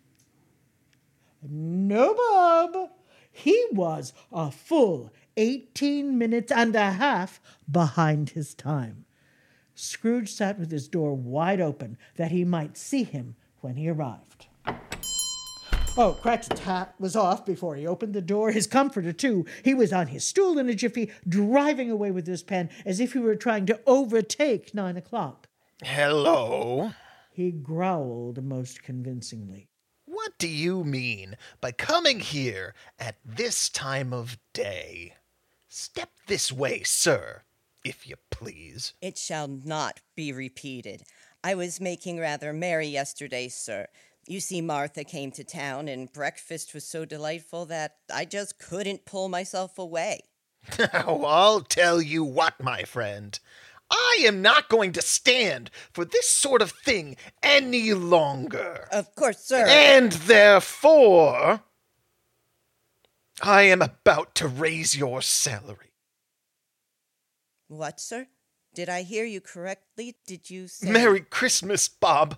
No 1.42 2.14
Bob. 2.14 2.90
He 3.32 3.66
was 3.72 4.12
a 4.30 4.50
full 4.50 5.12
18 5.36 6.16
minutes 6.16 6.52
and 6.52 6.76
a 6.76 6.92
half 6.92 7.40
behind 7.68 8.30
his 8.30 8.54
time. 8.54 9.06
Scrooge 9.74 10.32
sat 10.32 10.58
with 10.58 10.70
his 10.70 10.88
door 10.88 11.14
wide 11.14 11.60
open 11.60 11.98
that 12.16 12.30
he 12.30 12.44
might 12.44 12.76
see 12.76 13.04
him 13.04 13.36
when 13.60 13.76
he 13.76 13.88
arrived. 13.88 14.46
Oh, 15.96 16.18
Cratchit's 16.20 16.60
hat 16.60 16.94
was 16.98 17.14
off 17.14 17.46
before 17.46 17.76
he 17.76 17.86
opened 17.86 18.14
the 18.14 18.20
door, 18.20 18.50
his 18.50 18.66
comforter 18.66 19.12
too. 19.12 19.46
He 19.62 19.74
was 19.74 19.92
on 19.92 20.08
his 20.08 20.24
stool 20.24 20.58
in 20.58 20.68
a 20.68 20.74
jiffy, 20.74 21.12
driving 21.28 21.88
away 21.88 22.10
with 22.10 22.26
his 22.26 22.42
pen 22.42 22.68
as 22.84 22.98
if 22.98 23.12
he 23.12 23.20
were 23.20 23.36
trying 23.36 23.66
to 23.66 23.80
overtake 23.86 24.74
nine 24.74 24.96
o'clock. 24.96 25.48
Hello? 25.84 26.92
He 27.30 27.52
growled 27.52 28.42
most 28.42 28.82
convincingly. 28.82 29.68
What 30.04 30.36
do 30.38 30.48
you 30.48 30.82
mean 30.82 31.36
by 31.60 31.70
coming 31.72 32.20
here 32.20 32.74
at 32.98 33.16
this 33.24 33.68
time 33.68 34.12
of 34.12 34.38
day? 34.52 35.14
Step 35.68 36.10
this 36.26 36.50
way, 36.50 36.82
sir, 36.82 37.42
if 37.84 38.08
you 38.08 38.16
please. 38.30 38.94
It 39.00 39.18
shall 39.18 39.46
not 39.48 40.00
be 40.16 40.32
repeated. 40.32 41.02
I 41.42 41.54
was 41.54 41.80
making 41.80 42.18
rather 42.18 42.52
merry 42.52 42.86
yesterday, 42.86 43.48
sir. 43.48 43.86
You 44.26 44.40
see, 44.40 44.62
Martha 44.62 45.04
came 45.04 45.30
to 45.32 45.44
town, 45.44 45.88
and 45.88 46.10
breakfast 46.10 46.72
was 46.72 46.84
so 46.84 47.04
delightful 47.04 47.66
that 47.66 47.96
I 48.12 48.24
just 48.24 48.58
couldn't 48.58 49.04
pull 49.04 49.28
myself 49.28 49.78
away. 49.78 50.20
Now, 50.78 50.88
oh, 51.06 51.24
I'll 51.24 51.60
tell 51.60 52.00
you 52.00 52.24
what, 52.24 52.62
my 52.62 52.84
friend. 52.84 53.38
I 53.90 54.22
am 54.22 54.40
not 54.40 54.70
going 54.70 54.92
to 54.92 55.02
stand 55.02 55.70
for 55.92 56.06
this 56.06 56.28
sort 56.28 56.62
of 56.62 56.70
thing 56.70 57.16
any 57.42 57.92
longer. 57.92 58.88
Of 58.90 59.14
course, 59.14 59.40
sir. 59.40 59.66
And 59.68 60.12
therefore, 60.12 61.60
I 63.42 63.62
am 63.62 63.82
about 63.82 64.34
to 64.36 64.48
raise 64.48 64.96
your 64.96 65.20
salary. 65.20 65.93
What, 67.68 68.00
sir? 68.00 68.26
Did 68.74 68.88
I 68.88 69.02
hear 69.02 69.24
you 69.24 69.40
correctly? 69.40 70.16
Did 70.26 70.50
you 70.50 70.68
say. 70.68 70.90
Merry 70.90 71.20
Christmas, 71.20 71.88
Bob. 71.88 72.36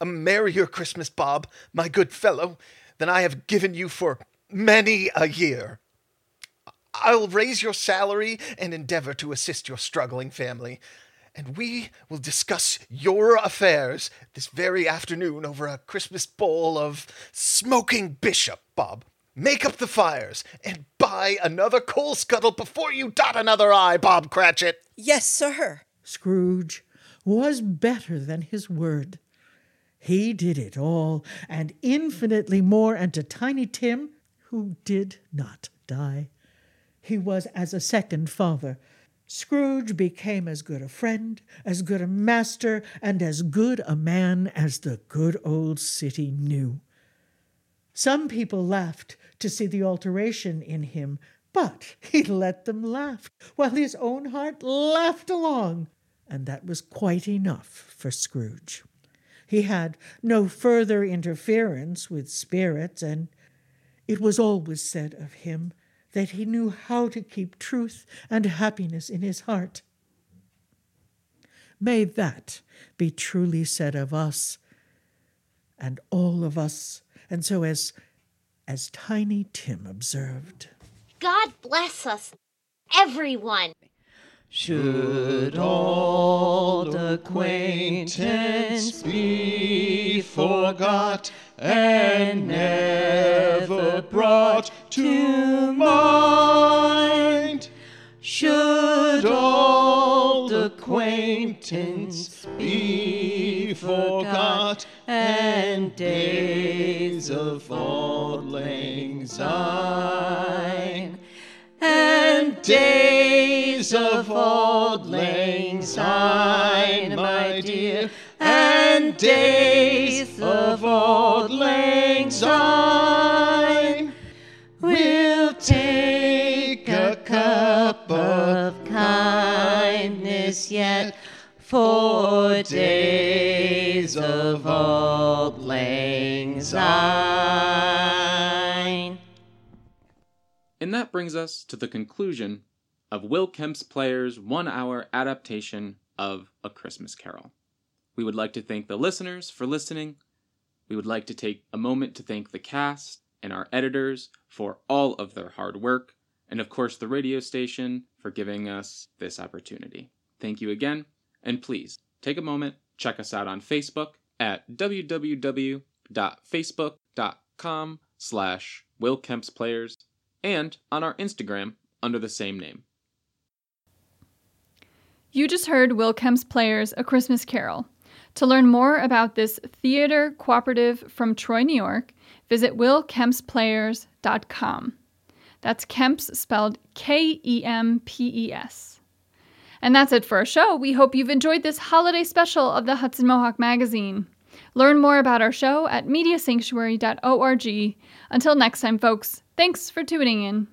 A 0.00 0.06
merrier 0.06 0.66
Christmas, 0.66 1.10
Bob, 1.10 1.46
my 1.74 1.88
good 1.88 2.10
fellow, 2.10 2.56
than 2.96 3.10
I 3.10 3.20
have 3.20 3.46
given 3.46 3.74
you 3.74 3.90
for 3.90 4.18
many 4.50 5.10
a 5.14 5.28
year. 5.28 5.78
I'll 6.94 7.28
raise 7.28 7.62
your 7.62 7.74
salary 7.74 8.38
and 8.58 8.72
endeavor 8.72 9.14
to 9.14 9.32
assist 9.32 9.68
your 9.68 9.78
struggling 9.78 10.30
family. 10.30 10.80
And 11.34 11.56
we 11.56 11.90
will 12.08 12.18
discuss 12.18 12.78
your 12.88 13.36
affairs 13.36 14.10
this 14.34 14.48
very 14.48 14.88
afternoon 14.88 15.46
over 15.46 15.66
a 15.66 15.78
Christmas 15.78 16.26
bowl 16.26 16.76
of 16.76 17.06
smoking 17.30 18.16
bishop, 18.20 18.60
Bob. 18.74 19.04
Make 19.40 19.64
up 19.64 19.78
the 19.78 19.86
fires 19.86 20.44
and 20.62 20.84
buy 20.98 21.38
another 21.42 21.80
coal 21.80 22.14
scuttle 22.14 22.50
before 22.50 22.92
you 22.92 23.10
dot 23.10 23.36
another 23.36 23.72
I, 23.72 23.96
Bob 23.96 24.28
Cratchit. 24.30 24.86
Yes, 24.96 25.24
sir. 25.24 25.80
Scrooge 26.04 26.84
was 27.24 27.62
better 27.62 28.18
than 28.18 28.42
his 28.42 28.68
word. 28.68 29.18
He 29.98 30.34
did 30.34 30.58
it 30.58 30.76
all, 30.76 31.24
and 31.48 31.72
infinitely 31.80 32.60
more, 32.60 32.94
and 32.94 33.14
to 33.14 33.22
Tiny 33.22 33.64
Tim, 33.64 34.10
who 34.50 34.76
did 34.84 35.16
not 35.32 35.70
die. 35.86 36.28
He 37.00 37.16
was 37.16 37.46
as 37.54 37.72
a 37.72 37.80
second 37.80 38.28
father. 38.28 38.78
Scrooge 39.26 39.96
became 39.96 40.48
as 40.48 40.60
good 40.60 40.82
a 40.82 40.88
friend, 40.88 41.40
as 41.64 41.80
good 41.80 42.02
a 42.02 42.06
master, 42.06 42.82
and 43.00 43.22
as 43.22 43.40
good 43.40 43.80
a 43.86 43.96
man 43.96 44.48
as 44.48 44.80
the 44.80 45.00
good 45.08 45.40
old 45.46 45.80
city 45.80 46.30
knew. 46.30 46.82
Some 47.94 48.28
people 48.28 48.66
laughed 48.66 49.16
to 49.40 49.50
see 49.50 49.66
the 49.66 49.82
alteration 49.82 50.62
in 50.62 50.84
him, 50.84 51.18
but 51.52 51.96
he 51.98 52.22
let 52.22 52.64
them 52.64 52.82
laugh, 52.82 53.30
while 53.56 53.70
his 53.70 53.94
own 53.96 54.26
heart 54.26 54.62
laughed 54.62 55.30
along, 55.30 55.88
and 56.28 56.46
that 56.46 56.64
was 56.64 56.80
quite 56.80 57.26
enough 57.26 57.66
for 57.66 58.10
Scrooge. 58.10 58.84
He 59.46 59.62
had 59.62 59.98
no 60.22 60.46
further 60.46 61.02
interference 61.02 62.08
with 62.08 62.30
spirits, 62.30 63.02
and 63.02 63.28
it 64.06 64.20
was 64.20 64.38
always 64.38 64.80
said 64.80 65.14
of 65.14 65.32
him 65.32 65.72
that 66.12 66.30
he 66.30 66.44
knew 66.44 66.70
how 66.70 67.08
to 67.08 67.20
keep 67.20 67.58
truth 67.58 68.06
and 68.28 68.46
happiness 68.46 69.10
in 69.10 69.22
his 69.22 69.40
heart. 69.40 69.82
May 71.80 72.04
that 72.04 72.60
be 72.96 73.10
truly 73.10 73.64
said 73.64 73.94
of 73.94 74.12
us 74.12 74.58
and 75.78 75.98
all 76.10 76.44
of 76.44 76.58
us, 76.58 77.02
and 77.28 77.44
so 77.44 77.62
as 77.62 77.92
as 78.66 78.90
Tiny 78.90 79.46
Tim 79.52 79.86
observed. 79.86 80.68
God 81.18 81.52
bless 81.62 82.06
us, 82.06 82.32
everyone. 82.96 83.72
Should 84.48 85.56
old 85.56 86.96
acquaintance 86.96 89.02
be 89.02 90.22
forgot 90.22 91.30
and 91.56 92.48
never 92.48 94.02
brought 94.02 94.72
to 94.90 95.72
mind? 95.72 97.68
Should 98.20 99.24
old 99.24 100.52
acquaintance 100.52 102.44
be 102.58 103.72
forgot 103.74 104.84
and 105.06 105.94
days 105.94 106.79
of 107.30 107.70
old 107.70 108.50
lang 108.50 109.26
syne? 109.26 111.18
And 111.80 112.60
days 112.62 113.94
of 113.94 114.30
old 114.30 115.06
lang 115.06 115.82
syne, 115.82 117.16
my 117.16 117.60
dear, 117.60 118.10
and 118.38 119.16
days 119.16 120.40
of 120.40 120.84
old 120.84 121.50
lang 121.50 122.30
syne. 122.30 124.12
We'll 124.80 125.54
take 125.54 126.88
a 126.88 127.16
cup 127.24 128.10
of 128.10 128.84
kindness 128.84 130.70
yet 130.70 131.16
for 131.58 132.62
days 132.62 134.16
of 134.16 134.66
old 134.66 135.19
And 140.80 140.94
that 140.94 141.12
brings 141.12 141.34
us 141.34 141.64
to 141.64 141.76
the 141.76 141.88
conclusion 141.88 142.62
of 143.10 143.24
Will 143.24 143.46
Kempe's 143.48 143.82
Player's 143.82 144.38
one 144.38 144.68
hour 144.68 145.06
adaptation 145.12 145.96
of 146.18 146.50
A 146.62 146.70
Christmas 146.70 147.14
Carol. 147.14 147.52
We 148.16 148.24
would 148.24 148.34
like 148.34 148.52
to 148.54 148.62
thank 148.62 148.88
the 148.88 148.96
listeners 148.96 149.50
for 149.50 149.66
listening. 149.66 150.16
We 150.88 150.96
would 150.96 151.06
like 151.06 151.26
to 151.26 151.34
take 151.34 151.64
a 151.72 151.78
moment 151.78 152.14
to 152.16 152.22
thank 152.22 152.50
the 152.50 152.58
cast 152.58 153.22
and 153.42 153.52
our 153.52 153.68
editors 153.72 154.28
for 154.48 154.78
all 154.88 155.14
of 155.14 155.34
their 155.34 155.50
hard 155.50 155.76
work, 155.76 156.14
and 156.48 156.60
of 156.60 156.68
course 156.68 156.96
the 156.96 157.08
radio 157.08 157.40
station 157.40 158.04
for 158.18 158.30
giving 158.30 158.68
us 158.68 159.08
this 159.18 159.40
opportunity. 159.40 160.10
Thank 160.38 160.60
you 160.60 160.70
again, 160.70 161.06
and 161.42 161.62
please 161.62 161.98
take 162.20 162.36
a 162.36 162.42
moment, 162.42 162.74
check 162.96 163.18
us 163.18 163.32
out 163.32 163.48
on 163.48 163.60
Facebook 163.60 164.12
at 164.38 164.64
www.facebook.com 166.12 168.00
slash 168.18 168.84
Will 168.98 169.20
Kempe's 169.20 169.50
Players 169.50 169.96
and 170.42 170.76
on 170.90 171.04
our 171.04 171.14
Instagram 171.14 171.74
under 172.02 172.18
the 172.18 172.28
same 172.28 172.58
name. 172.58 172.82
You 175.32 175.46
just 175.46 175.66
heard 175.66 175.92
Will 175.92 176.12
Kempe's 176.12 176.42
Players 176.44 176.92
A 176.96 177.04
Christmas 177.04 177.44
Carol. 177.44 177.86
To 178.36 178.46
learn 178.46 178.68
more 178.68 178.98
about 178.98 179.34
this 179.34 179.58
theater 179.82 180.34
cooperative 180.38 181.00
from 181.08 181.34
Troy, 181.34 181.62
New 181.62 181.76
York, 181.76 182.14
visit 182.48 182.76
willkempsplayers.com. 182.76 184.92
That's 185.60 185.84
Kempe's 185.84 186.38
spelled 186.38 186.78
K 186.94 187.40
E 187.44 187.64
M 187.64 188.00
P 188.04 188.46
E 188.46 188.52
S. 188.52 189.00
And 189.82 189.94
that's 189.94 190.12
it 190.12 190.24
for 190.24 190.38
our 190.38 190.44
show. 190.44 190.76
We 190.76 190.92
hope 190.92 191.14
you've 191.14 191.30
enjoyed 191.30 191.62
this 191.62 191.78
holiday 191.78 192.24
special 192.24 192.70
of 192.70 192.86
the 192.86 192.96
Hudson 192.96 193.26
Mohawk 193.26 193.58
Magazine. 193.58 194.26
Learn 194.74 195.00
more 195.00 195.18
about 195.18 195.42
our 195.42 195.52
show 195.52 195.86
at 195.88 196.06
mediasanctuary.org. 196.06 197.96
Until 198.30 198.54
next 198.54 198.80
time, 198.80 198.98
folks, 198.98 199.42
thanks 199.56 199.90
for 199.90 200.04
tuning 200.04 200.44
in. 200.44 200.68